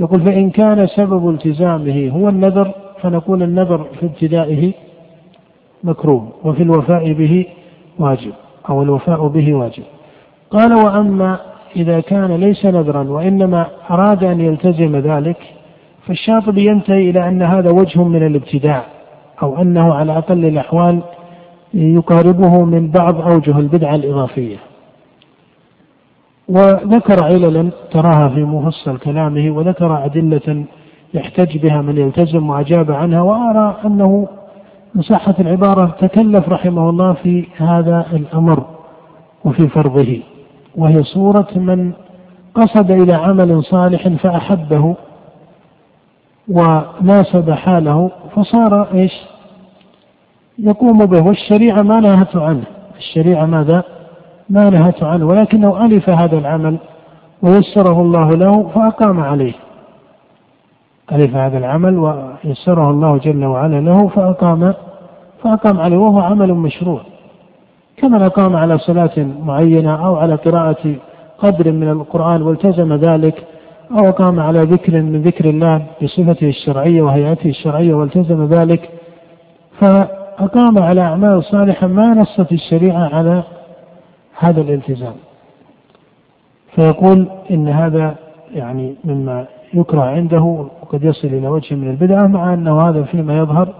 يقول 0.00 0.20
فإن 0.20 0.50
كان 0.50 0.86
سبب 0.86 1.30
التزامه 1.30 2.08
هو 2.08 2.28
النذر 2.28 2.74
فنقول 3.02 3.42
النذر 3.42 3.86
في 4.00 4.06
ابتدائه 4.06 4.72
مكروه 5.84 6.28
وفي 6.44 6.62
الوفاء 6.62 7.12
به 7.12 7.46
واجب 7.98 8.32
أو 8.70 8.82
الوفاء 8.82 9.26
به 9.26 9.54
واجب. 9.54 9.82
قال 10.50 10.72
وأما 10.72 11.38
إذا 11.76 12.00
كان 12.00 12.32
ليس 12.32 12.66
نذرا 12.66 13.02
وإنما 13.02 13.66
أراد 13.90 14.24
أن 14.24 14.40
يلتزم 14.40 14.96
ذلك 14.96 15.36
فالشاطبي 16.06 16.66
ينتهي 16.66 17.10
إلى 17.10 17.28
أن 17.28 17.42
هذا 17.42 17.70
وجه 17.70 18.04
من 18.04 18.26
الابتداع 18.26 18.84
أو 19.42 19.62
أنه 19.62 19.94
على 19.94 20.18
أقل 20.18 20.44
الأحوال 20.44 21.00
يقاربه 21.74 22.64
من 22.64 22.90
بعض 22.90 23.20
أوجه 23.20 23.58
البدعة 23.58 23.94
الإضافية. 23.94 24.56
وذكر 26.48 27.24
عللا 27.24 27.70
تراها 27.90 28.28
في 28.28 28.44
مفصل 28.44 28.98
كلامه 28.98 29.50
وذكر 29.50 30.04
أدلة 30.04 30.64
يحتج 31.14 31.58
بها 31.58 31.82
من 31.82 31.98
يلتزم 31.98 32.50
وأجاب 32.50 32.92
عنها 32.92 33.20
وأرى 33.20 33.76
أنه 33.84 34.28
إن 34.96 35.02
صحة 35.02 35.34
العبارة 35.40 35.96
تكلف 36.00 36.48
رحمه 36.48 36.90
الله 36.90 37.12
في 37.12 37.46
هذا 37.56 38.06
الأمر 38.12 38.64
وفي 39.44 39.68
فرضه 39.68 40.20
وهي 40.76 41.02
صورة 41.02 41.48
من 41.56 41.92
قصد 42.54 42.90
إلى 42.90 43.12
عمل 43.12 43.64
صالح 43.64 44.08
فأحبه 44.08 44.96
وناسب 46.48 47.50
حاله 47.50 48.10
فصار 48.36 48.94
إيش؟ 48.94 49.12
يقوم 50.58 51.06
به 51.06 51.26
والشريعة 51.26 51.82
ما 51.82 52.00
نهته 52.00 52.44
عنه 52.44 52.64
الشريعة 52.98 53.46
ماذا؟ 53.46 53.84
ما 54.50 54.70
نهته 54.70 55.06
عنه 55.06 55.26
ولكنه 55.26 55.84
ألف 55.84 56.10
هذا 56.10 56.38
العمل 56.38 56.78
ويسره 57.42 58.00
الله 58.02 58.30
له 58.30 58.68
فأقام 58.68 59.20
عليه 59.20 59.52
ألف 61.12 61.36
هذا 61.36 61.58
العمل 61.58 61.98
ويسره 61.98 62.90
الله 62.90 63.18
جل 63.18 63.44
وعلا 63.44 63.80
له 63.80 64.08
فأقام 64.08 64.74
فأقام 65.42 65.80
عليه 65.80 65.96
وهو 65.96 66.20
عمل 66.20 66.54
مشروع. 66.54 67.00
كمن 67.96 68.22
أقام 68.22 68.56
على 68.56 68.78
صلاة 68.78 69.26
معينة 69.44 70.06
أو 70.06 70.16
على 70.16 70.34
قراءة 70.34 70.94
قدر 71.38 71.72
من 71.72 71.88
القرآن 71.90 72.42
والتزم 72.42 72.94
ذلك 72.94 73.44
أو 73.90 74.08
أقام 74.08 74.40
على 74.40 74.62
ذكر 74.62 75.02
من 75.02 75.22
ذكر 75.22 75.44
الله 75.44 75.82
بصفته 76.02 76.48
الشرعية 76.48 77.02
وهيئته 77.02 77.48
الشرعية 77.48 77.94
والتزم 77.94 78.44
ذلك. 78.44 78.90
فأقام 79.80 80.78
على 80.78 81.00
أعمال 81.00 81.44
صالحة 81.44 81.86
ما 81.86 82.14
نصت 82.14 82.52
الشريعة 82.52 83.14
على 83.14 83.42
هذا 84.38 84.60
الالتزام. 84.60 85.14
فيقول 86.74 87.28
إن 87.50 87.68
هذا 87.68 88.14
يعني 88.54 88.94
مما 89.04 89.46
يكره 89.74 90.02
عنده 90.02 90.66
وقد 90.82 91.04
يصل 91.04 91.28
إلى 91.28 91.48
وجه 91.48 91.74
من 91.74 91.90
البدعة 91.90 92.26
مع 92.26 92.54
أنه 92.54 92.88
هذا 92.88 93.02
فيما 93.02 93.38
يظهر 93.38 93.74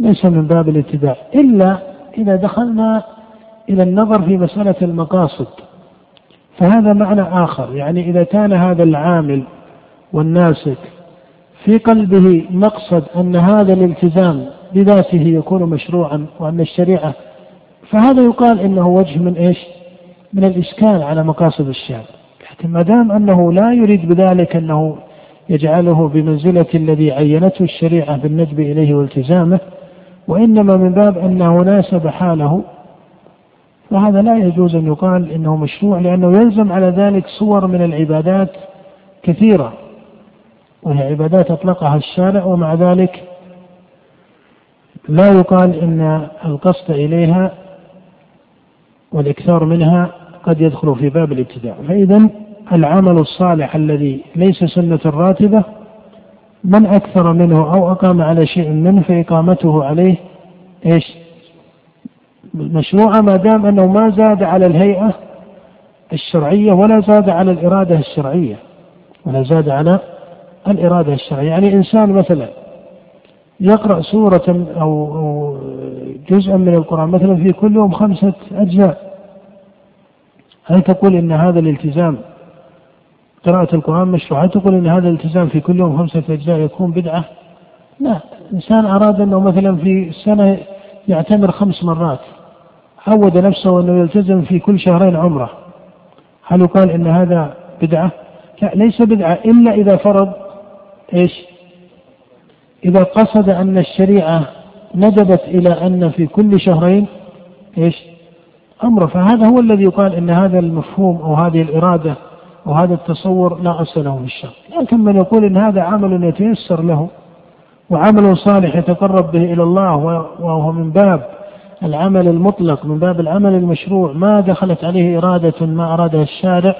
ليس 0.00 0.24
من 0.24 0.46
باب 0.46 0.68
الابتداع 0.68 1.16
إلا 1.34 1.78
إذا 2.18 2.36
دخلنا 2.36 3.02
إلى 3.68 3.82
النظر 3.82 4.22
في 4.22 4.38
مسألة 4.38 4.74
المقاصد. 4.82 5.46
فهذا 6.58 6.92
معنى 6.92 7.22
آخر 7.22 7.76
يعني 7.76 8.10
إذا 8.10 8.22
كان 8.22 8.52
هذا 8.52 8.82
العامل 8.82 9.42
والناسك 10.12 10.78
في 11.64 11.78
قلبه 11.78 12.44
مقصد 12.50 13.04
أن 13.16 13.36
هذا 13.36 13.72
الالتزام 13.72 14.46
بذاته 14.74 15.22
يكون 15.22 15.62
مشروعا 15.62 16.26
وأن 16.40 16.60
الشريعة 16.60 17.14
فهذا 17.90 18.22
يقال 18.22 18.60
إنه 18.60 18.88
وجه 18.88 19.18
من 19.18 19.34
إيش؟ 19.34 19.58
من 20.32 20.44
الإشكال 20.44 21.02
على 21.02 21.22
مقاصد 21.22 21.68
الشارع. 21.68 22.04
ما 22.64 22.82
دام 22.82 23.12
أنه 23.12 23.52
لا 23.52 23.72
يريد 23.72 24.08
بذلك 24.08 24.56
أنه 24.56 24.96
يجعله 25.48 26.08
بمنزلة 26.08 26.66
الذي 26.74 27.12
عينته 27.12 27.62
الشريعة 27.62 28.16
بالندب 28.16 28.60
إليه 28.60 28.94
والتزامه 28.94 29.60
وإنما 30.28 30.76
من 30.76 30.92
باب 30.92 31.18
أنه 31.18 31.62
ناسب 31.62 32.08
حاله. 32.08 32.64
فهذا 33.90 34.22
لا 34.22 34.36
يجوز 34.36 34.74
أن 34.74 34.86
يقال 34.86 35.32
إنه 35.32 35.56
مشروع 35.56 35.98
لأنه 35.98 36.40
يلزم 36.40 36.72
على 36.72 36.86
ذلك 36.86 37.26
صور 37.26 37.66
من 37.66 37.84
العبادات 37.84 38.50
كثيرة 39.22 39.72
وهي 40.82 41.02
عبادات 41.02 41.50
أطلقها 41.50 41.96
الشارع 41.96 42.44
ومع 42.44 42.74
ذلك 42.74 43.22
لا 45.08 45.32
يقال 45.32 45.74
إن 45.74 46.28
القصد 46.44 46.90
إليها 46.90 47.52
والإكثار 49.12 49.64
منها 49.64 50.10
قد 50.44 50.60
يدخل 50.60 50.94
في 50.94 51.08
باب 51.08 51.32
الابتداع. 51.32 51.74
فإذا 51.88 52.28
العمل 52.72 53.18
الصالح 53.18 53.74
الذي 53.76 54.20
ليس 54.36 54.64
سنة 54.64 55.00
راتبة 55.04 55.64
من 56.64 56.86
أكثر 56.86 57.32
منه 57.32 57.74
أو 57.74 57.92
أقام 57.92 58.22
على 58.22 58.46
شيء 58.46 58.70
منه 58.70 59.02
فإقامته 59.02 59.84
عليه 59.84 60.16
إيش؟ 60.86 61.16
مشروعة 62.54 63.20
ما 63.20 63.36
دام 63.36 63.66
أنه 63.66 63.86
ما 63.86 64.10
زاد 64.10 64.42
على 64.42 64.66
الهيئة 64.66 65.14
الشرعية 66.12 66.72
ولا 66.72 67.00
زاد 67.00 67.28
على 67.28 67.50
الإرادة 67.50 67.98
الشرعية 67.98 68.56
ولا 69.26 69.42
زاد 69.42 69.68
على 69.68 69.98
الإرادة 70.68 71.12
الشرعية. 71.14 71.48
يعني 71.48 71.72
إنسان 71.72 72.12
مثلا 72.12 72.48
يقرأ 73.60 74.00
سورة 74.00 74.66
أو 74.80 75.22
جزءا 76.28 76.56
من 76.56 76.74
القرآن 76.74 77.08
مثلا 77.08 77.36
في 77.36 77.52
كل 77.52 77.74
يوم 77.74 77.92
خمسة 77.92 78.32
أجزاء 78.54 79.12
هل 80.64 80.82
تقول 80.82 81.14
إن 81.14 81.32
هذا 81.32 81.58
الالتزام 81.60 82.18
قراءة 83.46 83.74
القرآن 83.74 84.08
مشروع 84.08 84.44
هل 84.44 84.50
تقول 84.50 84.74
إن 84.74 84.86
هذا 84.86 85.08
الالتزام 85.08 85.48
في 85.48 85.60
كل 85.60 85.78
يوم 85.78 85.98
خمسة 85.98 86.22
أجزاء 86.30 86.60
يكون 86.60 86.90
بدعة. 86.90 87.24
لا 88.00 88.20
إنسان 88.52 88.86
أراد 88.86 89.20
أنه 89.20 89.40
مثلا 89.40 89.76
في 89.76 90.08
السنة 90.08 90.58
يعتمر 91.08 91.50
خمس 91.50 91.84
مرات. 91.84 92.20
عود 93.06 93.38
نفسه 93.38 93.80
أنه 93.80 94.00
يلتزم 94.00 94.42
في 94.42 94.58
كل 94.58 94.78
شهرين 94.78 95.16
عمرة. 95.16 95.50
هل 96.46 96.60
يقال 96.60 96.90
إن 96.90 97.06
هذا 97.06 97.54
بدعة؟ 97.82 98.10
لا 98.62 98.70
ليس 98.74 99.02
بدعة. 99.02 99.38
إلا 99.44 99.74
إذا 99.74 99.96
فرض 99.96 100.32
إيش؟ 101.14 101.32
إذا 102.84 103.02
قصد 103.02 103.48
أن 103.48 103.78
الشريعة 103.78 104.46
ندبت 104.94 105.42
إلى 105.48 105.68
أن 105.68 106.10
في 106.10 106.26
كل 106.26 106.60
شهرين 106.60 107.06
إيش؟ 107.78 108.02
أمره 108.84 109.06
فهذا 109.06 109.46
هو 109.46 109.60
الذي 109.60 109.82
يقال 109.82 110.14
أن 110.14 110.30
هذا 110.30 110.58
المفهوم 110.58 111.16
أو 111.16 111.34
هذه 111.34 111.62
الإرادة 111.62 112.14
أو 112.66 112.72
هذا 112.72 112.94
التصور 112.94 113.60
لا 113.60 113.82
أصل 113.82 114.04
له 114.04 114.16
في 114.16 114.24
الشرع 114.24 114.50
لكن 114.80 115.00
من 115.00 115.16
يقول 115.16 115.44
أن 115.44 115.56
هذا 115.56 115.82
عمل 115.82 116.24
يتيسر 116.24 116.82
له 116.82 117.08
وعمل 117.90 118.36
صالح 118.36 118.76
يتقرب 118.76 119.32
به 119.32 119.52
إلى 119.52 119.62
الله 119.62 119.96
وهو 120.40 120.72
من 120.72 120.90
باب 120.90 121.28
العمل 121.82 122.28
المطلق 122.28 122.84
من 122.86 122.98
باب 122.98 123.20
العمل 123.20 123.54
المشروع 123.54 124.12
ما 124.12 124.40
دخلت 124.40 124.84
عليه 124.84 125.18
إرادة 125.18 125.66
ما 125.66 125.94
أرادها 125.94 126.22
الشارع 126.22 126.76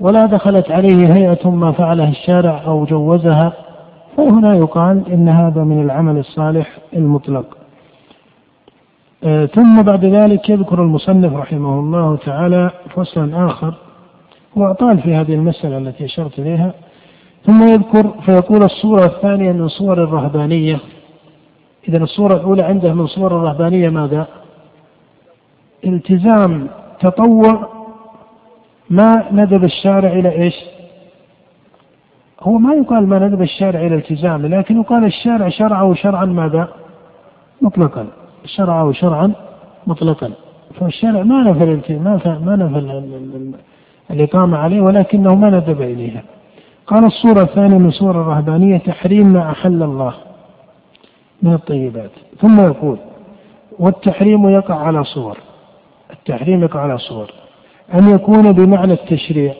ولا 0.00 0.26
دخلت 0.26 0.70
عليه 0.70 1.14
هيئة 1.14 1.50
ما 1.50 1.72
فعلها 1.72 2.08
الشارع 2.08 2.62
أو 2.66 2.84
جوزها. 2.84 3.52
فهنا 4.16 4.54
يقال 4.54 5.12
إن 5.12 5.28
هذا 5.28 5.64
من 5.64 5.82
العمل 5.82 6.18
الصالح 6.18 6.78
المطلق. 6.96 7.44
آه، 9.24 9.46
ثم 9.46 9.82
بعد 9.82 10.04
ذلك 10.04 10.50
يذكر 10.50 10.82
المصنف 10.82 11.36
رحمه 11.36 11.78
الله 11.80 12.16
تعالى 12.16 12.70
فصلا 12.94 13.46
آخر. 13.46 13.74
وأطال 14.56 15.02
في 15.02 15.14
هذه 15.14 15.34
المسألة 15.34 15.78
التي 15.78 16.04
أشرت 16.04 16.38
إليها 16.38 16.74
ثم 17.46 17.62
يذكر 17.62 18.14
فيقول 18.26 18.62
الصورة 18.62 19.04
الثانية 19.04 19.52
من 19.52 19.68
صور 19.68 20.04
الرهبانية 20.04 20.80
إذا 21.88 21.98
الصورة 21.98 22.34
الأولى 22.34 22.62
عنده 22.62 22.94
من 22.94 23.06
صور 23.06 23.36
الرهبانية 23.36 23.88
ماذا؟ 23.88 24.26
التزام 25.86 26.68
تطوع 27.00 27.68
ما 28.90 29.28
ندب 29.32 29.64
الشارع 29.64 30.12
إلى 30.12 30.32
إيش؟ 30.42 30.54
هو 32.40 32.58
ما 32.58 32.74
يقال 32.74 33.06
ما 33.06 33.18
ندب 33.18 33.42
الشارع 33.42 33.80
إلى 33.80 33.94
التزام 33.94 34.46
لكن 34.46 34.80
يقال 34.80 35.04
الشارع 35.04 35.48
شرعه 35.48 35.94
شرعا 35.94 36.24
ماذا؟ 36.24 36.68
مطلقا 37.62 38.06
شرعه 38.44 38.92
شرعا 38.92 39.32
مطلقا 39.86 40.32
فالشارع 40.80 41.22
ما 41.22 41.42
نفى 41.42 41.92
ما 42.44 42.56
نفى 42.56 43.52
الإقامة 44.12 44.58
عليه 44.58 44.80
ولكنه 44.80 45.34
ما 45.34 45.50
ندب 45.50 45.82
إليها. 45.82 46.22
قال 46.86 47.04
الصورة 47.04 47.42
الثانية 47.42 47.78
من 47.78 47.90
صور 47.90 48.10
الرهبانية 48.10 48.78
تحريم 48.78 49.26
ما 49.26 49.50
أحل 49.50 49.82
الله 49.82 50.14
من 51.42 51.52
الطيبات. 51.52 52.10
ثم 52.40 52.60
يقول 52.60 52.98
والتحريم 53.78 54.48
يقع 54.48 54.74
على 54.74 55.04
صور. 55.04 55.38
التحريم 56.10 56.62
يقع 56.62 56.80
على 56.80 56.98
صور. 56.98 57.30
أن 57.94 58.10
يكون 58.10 58.52
بمعنى 58.52 58.92
التشريع. 58.92 59.54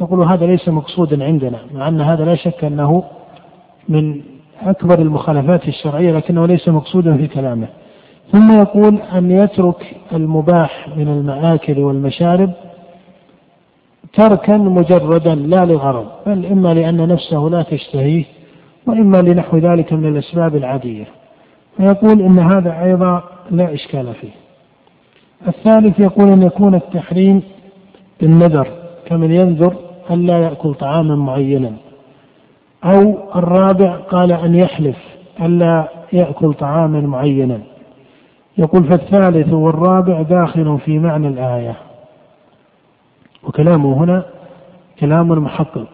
يقول 0.00 0.20
هذا 0.28 0.46
ليس 0.46 0.68
مقصودا 0.68 1.24
عندنا 1.24 1.58
مع 1.74 1.88
أن 1.88 2.00
هذا 2.00 2.24
لا 2.24 2.34
شك 2.34 2.64
أنه 2.64 3.04
من 3.88 4.20
أكبر 4.62 4.98
المخالفات 4.98 5.68
الشرعية 5.68 6.12
لكنه 6.12 6.46
ليس 6.46 6.68
مقصودا 6.68 7.16
في 7.16 7.26
كلامه. 7.26 7.68
ثم 8.32 8.58
يقول 8.58 8.98
أن 9.14 9.30
يترك 9.30 9.96
المباح 10.12 10.88
من 10.96 11.08
المآكل 11.08 11.78
والمشارب 11.78 12.50
تركا 14.12 14.56
مجردا 14.56 15.34
لا 15.34 15.64
لغرض 15.64 16.06
بل 16.26 16.46
إما 16.46 16.74
لأن 16.74 17.08
نفسه 17.08 17.38
لا 17.38 17.62
تشتهيه 17.62 18.24
وإما 18.86 19.22
لنحو 19.22 19.58
ذلك 19.58 19.92
من 19.92 20.06
الأسباب 20.06 20.56
العادية. 20.56 21.04
فيقول 21.76 22.20
إن 22.20 22.38
هذا 22.38 22.84
أيضا 22.84 23.22
لا 23.50 23.74
إشكال 23.74 24.14
فيه. 24.14 24.30
الثالث 25.48 26.00
يقول 26.00 26.28
أن 26.28 26.42
يكون 26.42 26.74
التحريم 26.74 27.42
بالنذر 28.20 28.68
كمن 29.06 29.32
ينذر 29.32 29.74
ألا 30.10 30.38
يأكل 30.38 30.74
طعاما 30.74 31.16
معينا. 31.16 31.72
أو 32.84 33.16
الرابع 33.36 33.96
قال 33.96 34.32
أن 34.32 34.54
يحلف 34.54 34.96
ألا 35.42 35.88
يأكل 36.12 36.54
طعاما 36.54 37.00
معينا. 37.00 37.58
يقول 38.58 38.84
فالثالث 38.84 39.52
والرابع 39.52 40.22
داخل 40.22 40.78
في 40.84 40.98
معنى 40.98 41.28
الآية. 41.28 41.76
وكلامه 43.44 44.04
هنا 44.04 44.24
كلام 45.00 45.28
محقق. 45.28 45.88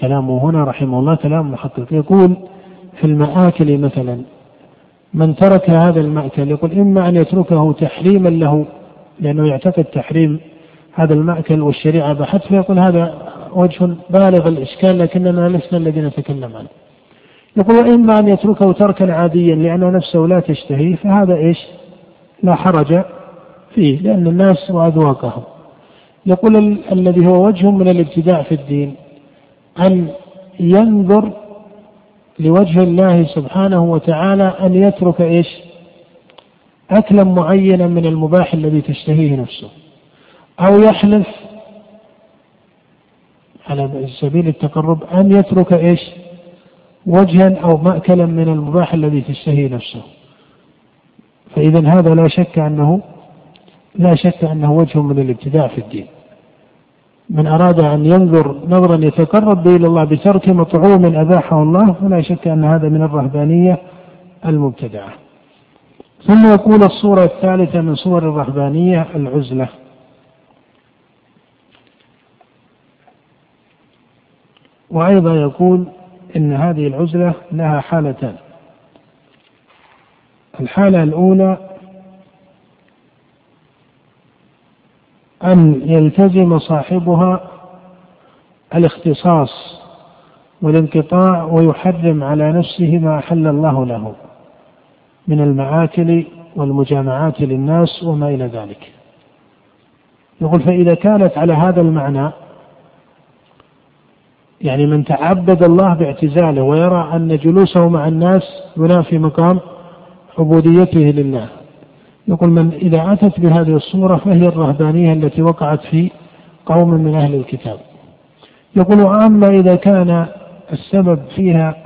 كلامه 0.00 0.44
هنا 0.44 0.64
رحمه 0.64 0.98
الله 0.98 1.14
كلام 1.14 1.52
محقق. 1.52 1.92
يقول 1.92 2.36
في 3.00 3.04
المآكل 3.04 3.78
مثلا 3.78 4.22
من 5.14 5.34
ترك 5.36 5.70
هذا 5.70 6.00
المأكل 6.00 6.50
يقول 6.50 6.72
إما 6.72 7.08
أن 7.08 7.16
يتركه 7.16 7.72
تحريما 7.72 8.28
له 8.28 8.66
لأنه 9.20 9.48
يعتقد 9.48 9.84
تحريم 9.84 10.40
هذا 10.94 11.14
المأكل 11.14 11.60
والشريعة 11.60 12.12
بحث 12.12 12.46
فيقول 12.46 12.78
هذا 12.78 13.14
وجه 13.52 13.94
بالغ 14.10 14.48
الإشكال 14.48 14.98
لكننا 14.98 15.48
لسنا 15.48 15.78
الذين 15.78 16.06
نتكلم 16.06 16.56
عنه. 16.56 16.68
يقول 17.56 17.88
إما 17.88 18.18
أن 18.18 18.28
يتركه 18.28 18.72
تركا 18.72 19.12
عاديا 19.12 19.54
لأن 19.54 19.92
نفسه 19.92 20.18
لا 20.18 20.40
تشتهيه 20.40 20.96
فهذا 20.96 21.34
إيش؟ 21.34 21.58
لا 22.42 22.54
حرج 22.54 23.02
فيه 23.74 24.00
لأن 24.00 24.26
الناس 24.26 24.70
وأذواقهم. 24.70 25.42
يقول 26.26 26.56
ال- 26.56 26.92
الذي 26.92 27.26
هو 27.26 27.46
وجه 27.46 27.70
من 27.70 27.88
الابتداع 27.88 28.42
في 28.42 28.54
الدين 28.54 28.94
أن 29.78 30.08
ينظر 30.60 31.32
لوجه 32.38 32.82
الله 32.82 33.24
سبحانه 33.24 33.84
وتعالى 33.92 34.44
أن 34.60 34.74
يترك 34.74 35.20
إيش؟ 35.20 35.48
أكلا 36.90 37.24
معينا 37.24 37.86
من 37.86 38.06
المباح 38.06 38.54
الذي 38.54 38.80
تشتهيه 38.80 39.36
نفسه 39.36 39.68
أو 40.60 40.80
يحلف 40.82 41.26
على 43.66 44.06
سبيل 44.20 44.48
التقرب 44.48 45.04
أن 45.04 45.32
يترك 45.32 45.72
إيش؟ 45.72 46.00
وجها 47.06 47.58
أو 47.58 47.76
مأكلا 47.76 48.26
من 48.26 48.48
المباح 48.48 48.94
الذي 48.94 49.20
تشتهي 49.20 49.68
نفسه. 49.68 50.02
فإذا 51.56 51.88
هذا 51.88 52.14
لا 52.14 52.28
شك 52.28 52.58
أنه 52.58 53.00
لا 53.94 54.14
شك 54.14 54.44
أنه 54.44 54.72
وجه 54.72 55.02
من 55.02 55.18
الابتداع 55.18 55.68
في 55.68 55.78
الدين. 55.78 56.06
من 57.30 57.46
أراد 57.46 57.80
أن 57.80 58.06
ينظر 58.06 58.56
نظرا 58.68 59.04
يتقرب 59.04 59.62
به 59.62 59.76
إلى 59.76 59.86
الله 59.86 60.04
بترك 60.04 60.48
مطعوم 60.48 61.16
أباحه 61.16 61.62
الله 61.62 61.92
فلا 61.92 62.22
شك 62.22 62.48
أن 62.48 62.64
هذا 62.64 62.88
من 62.88 63.02
الرهبانية 63.02 63.78
المبتدعة. 64.46 65.12
ثم 66.26 66.46
يقول 66.46 66.82
الصورة 66.82 67.24
الثالثة 67.24 67.80
من 67.80 67.94
صور 67.94 68.18
الرهبانية 68.18 69.06
العزلة. 69.14 69.68
وأيضا 74.90 75.34
يقول 75.34 75.86
إن 76.36 76.52
هذه 76.52 76.86
العزلة 76.86 77.34
لها 77.52 77.80
حالتان. 77.80 78.34
الحالة 80.60 81.02
الأولى 81.02 81.71
أن 85.44 85.82
يلتزم 85.84 86.58
صاحبها 86.58 87.40
الاختصاص 88.74 89.82
والانقطاع 90.62 91.44
ويحرم 91.44 92.24
على 92.24 92.52
نفسه 92.52 92.98
ما 92.98 93.18
أحل 93.18 93.46
الله 93.46 93.86
له 93.86 94.14
من 95.28 95.40
المعاكل 95.40 96.24
والمجامعات 96.56 97.40
للناس 97.40 98.02
وما 98.02 98.28
إلى 98.28 98.44
ذلك. 98.46 98.92
يقول 100.40 100.60
فإذا 100.60 100.94
كانت 100.94 101.38
على 101.38 101.52
هذا 101.52 101.80
المعنى 101.80 102.30
يعني 104.60 104.86
من 104.86 105.04
تعبد 105.04 105.62
الله 105.64 105.94
باعتزاله 105.94 106.62
ويرى 106.62 107.10
أن 107.12 107.36
جلوسه 107.36 107.88
مع 107.88 108.08
الناس 108.08 108.42
ينافي 108.76 109.18
مقام 109.18 109.60
عبوديته 110.38 111.00
لله. 111.00 111.48
يقول 112.28 112.50
من 112.50 112.72
إذا 112.72 113.12
أتت 113.12 113.40
بهذه 113.40 113.76
الصورة 113.76 114.16
فهي 114.16 114.48
الرهبانية 114.48 115.12
التي 115.12 115.42
وقعت 115.42 115.80
في 115.80 116.10
قوم 116.66 116.90
من 116.90 117.14
أهل 117.14 117.34
الكتاب. 117.34 117.78
يقول 118.76 119.00
أما 119.00 119.48
إذا 119.48 119.74
كان 119.74 120.26
السبب 120.72 121.18
فيها 121.36 121.76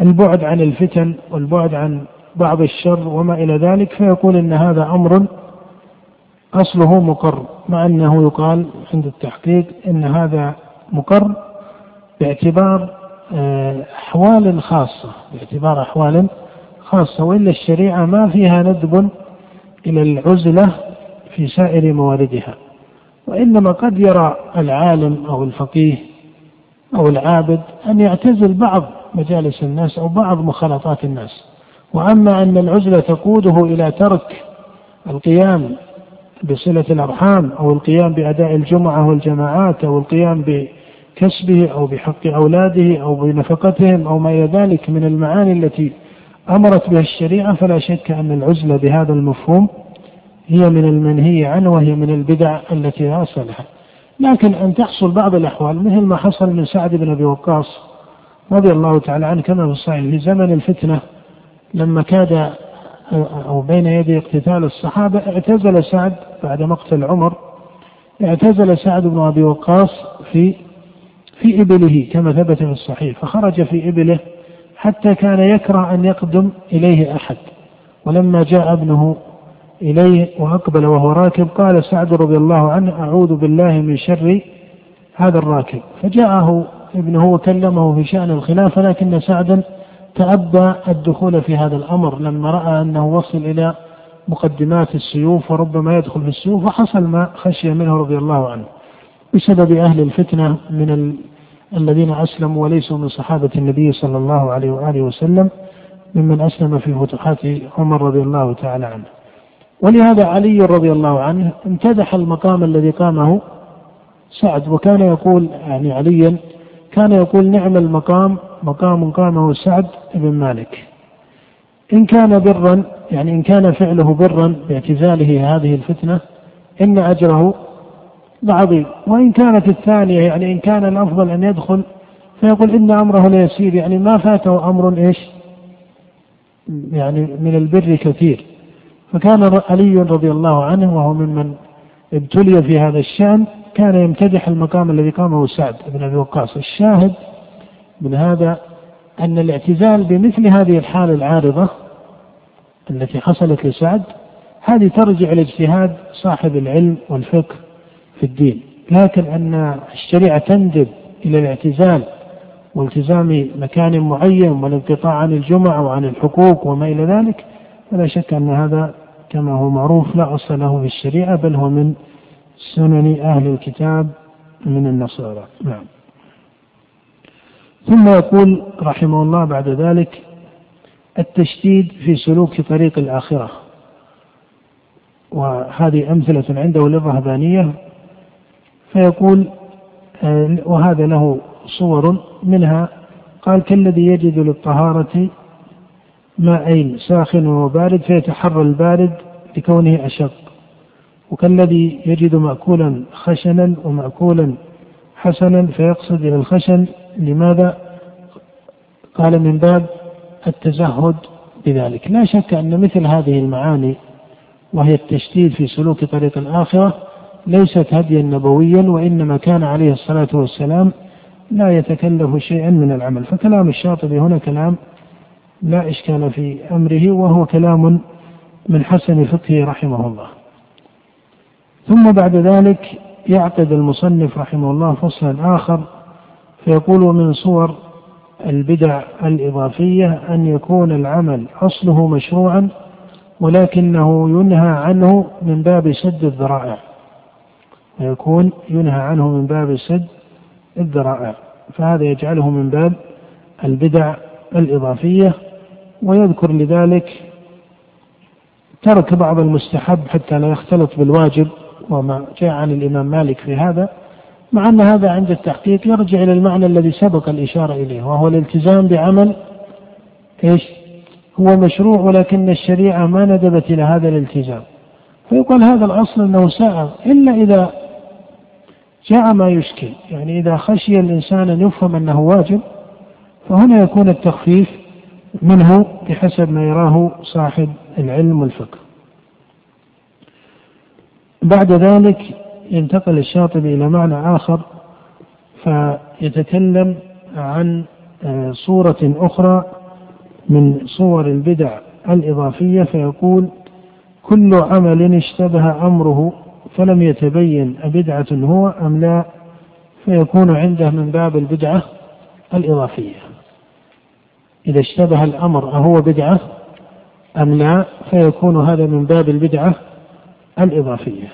البعد 0.00 0.44
عن 0.44 0.60
الفتن 0.60 1.14
والبعد 1.30 1.74
عن 1.74 2.04
بعض 2.36 2.60
الشر 2.60 3.08
وما 3.08 3.34
إلى 3.34 3.56
ذلك 3.56 3.92
فيقول 3.92 4.36
إن 4.36 4.52
هذا 4.52 4.82
أمر 4.82 5.26
أصله 6.54 7.00
مقر 7.00 7.46
مع 7.68 7.86
أنه 7.86 8.22
يقال 8.22 8.66
عند 8.94 9.06
التحقيق 9.06 9.66
إن 9.86 10.04
هذا 10.04 10.54
مقر 10.92 11.32
باعتبار 12.20 12.94
آه، 13.34 13.84
أحوال 13.98 14.62
خاصة 14.62 15.08
باعتبار 15.32 15.82
أحوال 15.82 16.26
خاصة 16.80 17.24
وإلا 17.24 17.50
الشريعة 17.50 18.06
ما 18.06 18.28
فيها 18.28 18.62
ندب 18.62 19.08
إلى 19.86 20.02
العزلة 20.02 20.70
في 21.34 21.46
سائر 21.46 21.92
مواردها 21.92 22.54
وإنما 23.26 23.72
قد 23.72 23.98
يرى 23.98 24.36
العالم 24.56 25.26
أو 25.26 25.44
الفقيه 25.44 25.96
أو 26.94 27.08
العابد 27.08 27.60
أن 27.86 28.00
يعتزل 28.00 28.54
بعض 28.54 28.84
مجالس 29.14 29.62
الناس 29.62 29.98
أو 29.98 30.08
بعض 30.08 30.38
مخالطات 30.44 31.04
الناس. 31.04 31.44
وأما 31.92 32.42
أن 32.42 32.58
العزلة 32.58 33.00
تقوده 33.00 33.64
إلى 33.64 33.90
ترك 33.90 34.42
القيام 35.10 35.76
بصلة 36.44 36.84
الأرحام 36.90 37.52
أو 37.58 37.72
القيام 37.72 38.12
بأداء 38.12 38.54
الجمعة 38.54 39.08
والجماعات 39.08 39.84
أو 39.84 39.98
القيام 39.98 40.44
بكسبه 40.46 41.68
أو 41.72 41.86
بحق 41.86 42.26
أولاده 42.26 43.02
أو 43.02 43.14
بنفقتهم 43.14 44.06
أو 44.06 44.18
ما 44.18 44.30
إلى 44.30 44.44
ذلك 44.44 44.90
من 44.90 45.04
المعاني 45.04 45.52
التي 45.52 45.92
أمرت 46.50 46.90
بها 46.90 47.00
الشريعة 47.00 47.54
فلا 47.54 47.78
شك 47.78 48.10
أن 48.10 48.32
العزلة 48.32 48.76
بهذا 48.76 49.12
المفهوم 49.12 49.68
هي 50.46 50.70
من 50.70 50.84
المنهي 50.84 51.44
عنه 51.46 51.72
وهي 51.72 51.94
من 51.94 52.10
البدع 52.10 52.60
التي 52.72 53.04
لا 53.04 53.22
أصل 53.22 53.46
لها. 53.46 53.64
لكن 54.20 54.54
أن 54.54 54.74
تحصل 54.74 55.10
بعض 55.10 55.34
الأحوال 55.34 55.84
مثل 55.84 56.00
ما 56.00 56.16
حصل 56.16 56.50
من 56.50 56.64
سعد 56.64 56.94
بن 56.94 57.10
أبي 57.10 57.24
وقاص 57.24 57.78
رضي 58.52 58.72
الله 58.72 58.98
تعالى 58.98 59.26
عنه 59.26 59.42
كما 59.42 59.66
في 59.66 59.72
الصحيح 59.72 60.00
في 60.00 60.18
زمن 60.18 60.52
الفتنة 60.52 61.00
لما 61.74 62.02
كاد 62.02 62.52
أو 63.46 63.60
بين 63.60 63.86
يدي 63.86 64.18
اقتتال 64.18 64.64
الصحابة 64.64 65.18
اعتزل 65.18 65.84
سعد 65.84 66.12
بعد 66.42 66.62
مقتل 66.62 67.04
عمر 67.04 67.34
اعتزل 68.24 68.78
سعد 68.78 69.02
بن 69.06 69.18
أبي 69.18 69.42
وقاص 69.42 69.90
في 70.32 70.54
في 71.40 71.60
إبله 71.60 72.08
كما 72.12 72.32
ثبت 72.32 72.58
في 72.58 72.64
الصحيح 72.64 73.18
فخرج 73.18 73.62
في 73.62 73.88
إبله 73.88 74.18
حتى 74.84 75.14
كان 75.14 75.40
يكره 75.40 75.94
أن 75.94 76.04
يقدم 76.04 76.50
إليه 76.72 77.16
أحد. 77.16 77.36
ولما 78.06 78.42
جاء 78.42 78.72
ابنه 78.72 79.16
إليه 79.82 80.28
وأقبل 80.38 80.86
وهو 80.86 81.12
راكب 81.12 81.48
قال 81.48 81.84
سعد 81.84 82.14
رضي 82.14 82.36
الله 82.36 82.72
عنه 82.72 83.02
أعوذ 83.02 83.34
بالله 83.36 83.72
من 83.72 83.96
شر 83.96 84.40
هذا 85.16 85.38
الراكب. 85.38 85.80
فجاءه 86.02 86.66
ابنه 86.94 87.32
وكلمه 87.32 87.94
في 87.94 88.04
شأن 88.04 88.30
الخلافة 88.30 88.82
لكن 88.82 89.20
سعدا 89.20 89.62
تأبى 90.14 90.74
الدخول 90.88 91.42
في 91.42 91.56
هذا 91.56 91.76
الأمر 91.76 92.18
لما 92.18 92.50
رأى 92.50 92.82
أنه 92.82 93.06
وصل 93.06 93.38
إلى 93.38 93.74
مقدمات 94.28 94.94
السيوف 94.94 95.50
وربما 95.50 95.98
يدخل 95.98 96.20
في 96.20 96.28
السيوف 96.28 96.64
وحصل 96.64 97.02
ما 97.02 97.30
خشي 97.34 97.70
منه 97.70 97.96
رضي 97.96 98.18
الله 98.18 98.48
عنه. 98.50 98.64
بسبب 99.34 99.72
أهل 99.72 100.00
الفتنة 100.00 100.56
من 100.70 101.14
الذين 101.76 102.10
أسلموا 102.10 102.62
وليسوا 102.62 102.98
من 102.98 103.08
صحابة 103.08 103.50
النبي 103.56 103.92
صلى 103.92 104.16
الله 104.16 104.52
عليه 104.52 104.70
وآله 104.70 105.02
وسلم 105.02 105.50
ممن 106.14 106.40
أسلم 106.40 106.78
في 106.78 106.94
فتوحات 106.94 107.38
عمر 107.78 108.02
رضي 108.02 108.22
الله 108.22 108.52
تعالى 108.52 108.86
عنه. 108.86 109.04
ولهذا 109.82 110.26
علي 110.26 110.58
رضي 110.58 110.92
الله 110.92 111.20
عنه 111.20 111.52
امتدح 111.66 112.14
المقام 112.14 112.64
الذي 112.64 112.90
قامه 112.90 113.40
سعد 114.40 114.68
وكان 114.68 115.00
يقول 115.00 115.48
يعني 115.68 115.92
عليا 115.92 116.36
كان 116.92 117.12
يقول 117.12 117.50
نعم 117.50 117.76
المقام 117.76 118.38
مقام 118.62 119.10
قامه 119.10 119.52
سعد 119.52 119.86
بن 120.14 120.32
مالك. 120.32 120.84
إن 121.92 122.06
كان 122.06 122.38
برا 122.38 122.82
يعني 123.10 123.30
إن 123.32 123.42
كان 123.42 123.72
فعله 123.72 124.14
برا 124.14 124.56
باعتزاله 124.68 125.56
هذه 125.56 125.74
الفتنة 125.74 126.20
إن 126.80 126.98
أجره 126.98 127.54
لعظيم 128.44 128.86
وإن 129.06 129.32
كانت 129.32 129.68
الثانية 129.68 130.20
يعني 130.20 130.52
إن 130.52 130.58
كان 130.58 130.84
الأفضل 130.84 131.30
أن 131.30 131.42
يدخل 131.42 131.82
فيقول 132.40 132.70
إن 132.70 132.90
أمره 132.90 133.28
ليسير. 133.28 133.74
يعني 133.74 133.98
ما 133.98 134.18
فاته 134.18 134.70
أمر 134.70 134.98
إيش؟ 134.98 135.18
يعني 136.92 137.20
من 137.40 137.54
البر 137.56 137.96
كثير. 137.96 138.44
فكان 139.12 139.60
علي 139.70 139.96
رضي 139.96 140.30
الله 140.30 140.64
عنه 140.64 140.96
وهو 140.96 141.14
ممن 141.14 141.54
ابتلي 142.12 142.62
في 142.62 142.78
هذا 142.78 142.98
الشأن 142.98 143.44
كان 143.74 143.94
يمتدح 143.94 144.48
المقام 144.48 144.90
الذي 144.90 145.10
قامه 145.10 145.46
سعد 145.46 145.74
بن 145.94 146.02
أبي 146.02 146.16
وقاص. 146.16 146.56
الشاهد 146.56 147.12
من 148.00 148.14
هذا 148.14 148.58
أن 149.20 149.38
الاعتزال 149.38 150.04
بمثل 150.04 150.46
هذه 150.46 150.78
الحالة 150.78 151.14
العارضة 151.14 151.68
التي 152.90 153.20
حصلت 153.20 153.66
لسعد 153.66 154.02
هذه 154.60 154.88
ترجع 154.88 155.32
إلى 155.32 155.40
اجتهاد 155.40 155.96
صاحب 156.12 156.56
العلم 156.56 156.96
والفقه 157.08 157.54
في 158.24 158.30
الدين. 158.30 158.60
لكن 158.90 159.24
أن 159.24 159.80
الشريعة 159.92 160.38
تندب 160.38 160.88
إلى 161.24 161.38
الاعتزال 161.38 162.02
والتزام 162.74 163.50
مكان 163.58 164.00
معين 164.00 164.52
والانقطاع 164.52 165.12
عن 165.12 165.32
الجمع 165.32 165.80
وعن 165.80 166.04
الحقوق 166.04 166.66
وما 166.66 166.88
إلى 166.88 167.04
ذلك 167.04 167.44
فلا 167.90 168.06
شك 168.06 168.34
أن 168.34 168.50
هذا 168.50 168.94
كما 169.30 169.52
هو 169.52 169.70
معروف 169.70 170.16
لا 170.16 170.34
أصل 170.34 170.60
له 170.60 170.80
في 170.80 170.86
الشريعة 170.86 171.36
بل 171.36 171.54
هو 171.54 171.68
من 171.68 171.94
سنن 172.74 173.20
أهل 173.20 173.46
الكتاب 173.46 174.08
من 174.66 174.86
النصارى. 174.86 175.44
نعم. 175.64 175.84
ثم 177.86 178.08
يقول 178.08 178.62
رحمه 178.82 179.22
الله 179.22 179.44
بعد 179.44 179.68
ذلك 179.68 180.22
التشديد 181.18 181.92
في 182.04 182.16
سلوك 182.16 182.60
طريق 182.60 182.98
الآخرة. 182.98 183.50
وهذه 185.32 186.12
أمثلة 186.12 186.60
عنده 186.60 186.88
للرهبانية 186.88 187.72
فيقول 188.94 189.48
آه، 190.22 190.58
وهذا 190.66 191.06
له 191.06 191.40
صور 191.78 192.16
منها 192.42 192.88
قال 193.42 193.62
كالذي 193.62 194.06
يجد 194.06 194.38
للطهارة 194.38 195.28
ماءين 196.38 196.98
ساخن 196.98 197.46
وبارد 197.46 198.02
فيتحرى 198.02 198.62
البارد 198.62 199.12
لكونه 199.56 200.06
أشق. 200.06 200.32
وكالذي 201.30 202.00
يجد 202.06 202.34
مأكولا 202.34 203.04
خشنا 203.12 203.74
ومأكولا 203.84 204.54
حسنا 205.16 205.66
فيقصد 205.66 206.24
إلى 206.24 206.36
الخشن. 206.36 206.86
لماذا؟ 207.18 207.78
قال 209.14 209.38
من 209.38 209.58
باب 209.58 209.86
التزهد 210.46 211.16
بذلك. 211.66 212.10
لا 212.10 212.24
شك 212.24 212.54
أن 212.54 212.80
مثل 212.80 213.06
هذه 213.06 213.38
المعاني 213.38 213.94
وهي 214.72 214.94
التشديد 214.94 215.52
في 215.52 215.66
سلوك 215.66 216.04
طريق 216.04 216.38
الآخرة 216.38 217.13
ليست 217.46 217.94
هديا 217.94 218.22
نبويا 218.22 218.82
وإنما 218.82 219.36
كان 219.36 219.62
عليه 219.62 219.92
الصلاة 219.92 220.28
والسلام 220.32 220.92
لا 221.50 221.78
يتكلف 221.78 222.36
شيئا 222.36 222.70
من 222.70 222.92
العمل. 222.92 223.24
فكلام 223.24 223.68
الشاطبي 223.68 224.18
هنا 224.18 224.38
كلام 224.38 224.76
لا 225.62 225.88
إشكال 225.88 226.30
في 226.30 226.58
أمره 226.70 227.10
وهو 227.10 227.46
كلام 227.46 228.00
من 228.68 228.84
حسن 228.84 229.24
فقهه 229.24 229.64
رحمه 229.64 230.06
الله. 230.06 230.26
ثم 231.86 232.12
بعد 232.12 232.36
ذلك 232.36 233.00
يعقد 233.28 233.72
المصنف 233.72 234.38
رحمه 234.38 234.70
الله 234.70 234.94
فصلا 234.94 235.54
آخر 235.54 235.80
فيقول 236.64 237.00
من 237.00 237.32
صور 237.32 237.74
البدع 238.46 239.02
الإضافية 239.24 240.20
أن 240.28 240.46
يكون 240.46 240.92
العمل 240.92 241.46
أصله 241.60 242.08
مشروعا 242.08 242.68
ولكنه 243.40 244.28
ينهى 244.30 244.68
عنه 244.68 245.26
من 245.42 245.62
باب 245.62 245.92
سد 245.92 246.24
الذرائع. 246.24 246.78
ويكون 248.00 248.52
ينهى 248.68 249.00
عنه 249.00 249.28
من 249.28 249.46
باب 249.46 249.76
سد 249.76 250.06
الذرائع 250.78 251.34
فهذا 251.72 252.04
يجعله 252.04 252.50
من 252.50 252.70
باب 252.70 252.92
البدع 253.64 254.14
الإضافية 254.56 255.34
ويذكر 256.02 256.52
لذلك 256.52 257.22
ترك 258.82 259.14
بعض 259.14 259.38
المستحب 259.38 259.98
حتى 260.08 260.38
لا 260.38 260.48
يختلط 260.48 260.90
بالواجب 260.98 261.48
وما 261.90 262.24
جاء 262.40 262.50
عن 262.50 262.70
الإمام 262.70 263.06
مالك 263.06 263.38
في 263.38 263.56
هذا 263.56 263.88
مع 264.52 264.68
أن 264.68 264.80
هذا 264.80 265.10
عند 265.10 265.30
التحقيق 265.30 265.86
يرجع 265.86 266.22
إلى 266.22 266.32
المعنى 266.32 266.66
الذي 266.66 266.92
سبق 266.92 267.28
الإشارة 267.28 267.74
إليه 267.74 268.02
وهو 268.02 268.28
الالتزام 268.28 268.86
بعمل 268.86 269.36
إيش؟ 270.44 270.68
هو 271.40 271.56
مشروع 271.56 272.00
ولكن 272.00 272.48
الشريعة 272.48 273.06
ما 273.06 273.24
ندبت 273.24 273.70
إلى 273.70 273.82
هذا 273.82 274.08
الالتزام. 274.08 274.62
فيقال 275.28 275.62
هذا 275.62 275.84
الأصل 275.84 276.22
أنه 276.22 276.48
سائغ 276.48 276.88
إلا 277.06 277.34
إذا 277.34 277.72
جاء 279.10 279.32
ما 279.34 279.50
يشكل. 279.50 279.88
يعني 280.10 280.38
إذا 280.38 280.56
خشي 280.56 281.00
الإنسان 281.00 281.50
أن 281.50 281.60
يفهم 281.60 281.96
أنه 281.96 282.20
واجب 282.20 282.60
فهنا 283.48 283.82
يكون 283.82 284.08
التخفيف 284.08 284.68
منه 285.42 285.86
بحسب 286.08 286.50
ما 286.50 286.64
يراه 286.68 287.12
صاحب 287.22 287.68
العلم 287.98 288.40
والفقه. 288.40 288.78
بعد 291.42 291.72
ذلك 291.72 292.18
ينتقل 292.70 293.18
الشاطبي 293.18 293.74
إلى 293.74 293.88
معنى 293.88 294.36
آخر 294.36 294.60
فيتكلم 295.64 296.96
عن 297.36 297.84
آه، 298.24 298.52
صورة 298.52 298.96
أخرى 299.02 299.64
من 300.48 300.86
صور 300.86 301.26
البدع 301.26 301.78
الإضافية 302.08 302.82
فيقول 302.82 303.48
كل 304.22 304.54
عمل 304.54 305.14
اشتبه 305.14 305.86
أمره 305.86 306.32
فلم 306.76 307.02
يتبين 307.02 307.76
أبدعة 307.82 308.26
هو 308.32 308.68
أم 308.68 309.00
لا 309.00 309.24
فيكون 310.04 310.56
عنده 310.56 310.90
من 310.90 311.10
باب 311.10 311.36
البدعة 311.36 311.82
الإضافية. 312.54 313.14
إذا 314.66 314.80
اشتبه 314.80 315.24
الأمر 315.24 315.72
أهو 315.72 315.94
بدعة 315.94 316.40
أم 317.36 317.54
لا 317.54 317.84
فيكون 318.10 318.68
هذا 318.68 318.86
من 318.86 319.04
باب 319.04 319.28
البدعة 319.28 319.74
الإضافية. 320.60 321.28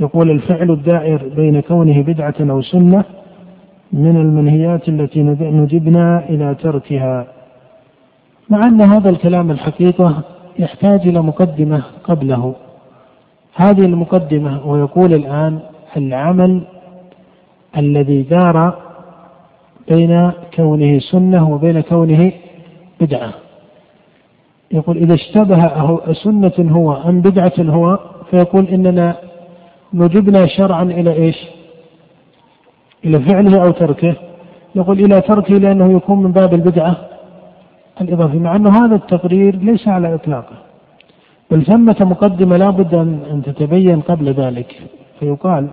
يقول 0.00 0.30
الفعل 0.30 0.70
الدائر 0.70 1.28
بين 1.36 1.60
كونه 1.60 2.02
بدعة 2.02 2.34
أو 2.40 2.62
سنة 2.62 3.04
من 3.92 4.16
المنهيات 4.16 4.88
التي 4.88 5.22
ندبنا 5.40 6.28
إلى 6.28 6.54
تركها. 6.54 7.26
مع 8.50 8.64
أن 8.64 8.80
هذا 8.80 9.10
الكلام 9.10 9.50
الحقيقة 9.50 10.22
يحتاج 10.58 11.08
إلى 11.08 11.22
مقدمة 11.22 11.82
قبله. 12.04 12.54
هذه 13.58 13.80
المقدمة 13.80 14.66
ويقول 14.66 15.14
الآن 15.14 15.58
العمل 15.96 16.62
الذي 17.76 18.22
دار 18.22 18.78
بين 19.88 20.30
كونه 20.54 20.98
سنة 20.98 21.50
وبين 21.50 21.80
كونه 21.80 22.32
بدعة. 23.00 23.30
يقول 24.70 24.96
إذا 24.96 25.14
اشتبه 25.14 25.60
سنة 26.12 26.72
هو 26.72 26.92
أم 26.92 27.20
بدعة 27.20 27.52
هو 27.58 27.98
فيقول 28.30 28.64
إننا 28.68 29.16
نجبنا 29.94 30.46
شرعا 30.46 30.82
إلى 30.82 31.12
إيش؟ 31.12 31.36
إلى 33.04 33.20
فعله 33.20 33.62
أو 33.64 33.70
تركه. 33.70 34.14
يقول 34.74 35.00
إلى 35.00 35.20
تركه 35.20 35.54
لأنه 35.54 35.92
يكون 35.92 36.22
من 36.22 36.32
باب 36.32 36.54
البدعة 36.54 36.96
الإضافي 38.00 38.38
مع 38.38 38.56
أنه 38.56 38.84
هذا 38.84 38.94
التقرير 38.94 39.56
ليس 39.56 39.88
على 39.88 40.14
إطلاقه. 40.14 40.67
بل 41.50 41.64
ثمة 41.64 41.96
مقدمة 42.00 42.56
لا 42.56 42.70
بد 42.70 42.94
أن 42.94 43.42
تتبين 43.46 44.00
قبل 44.00 44.32
ذلك. 44.32 44.82
فيقال 45.20 45.68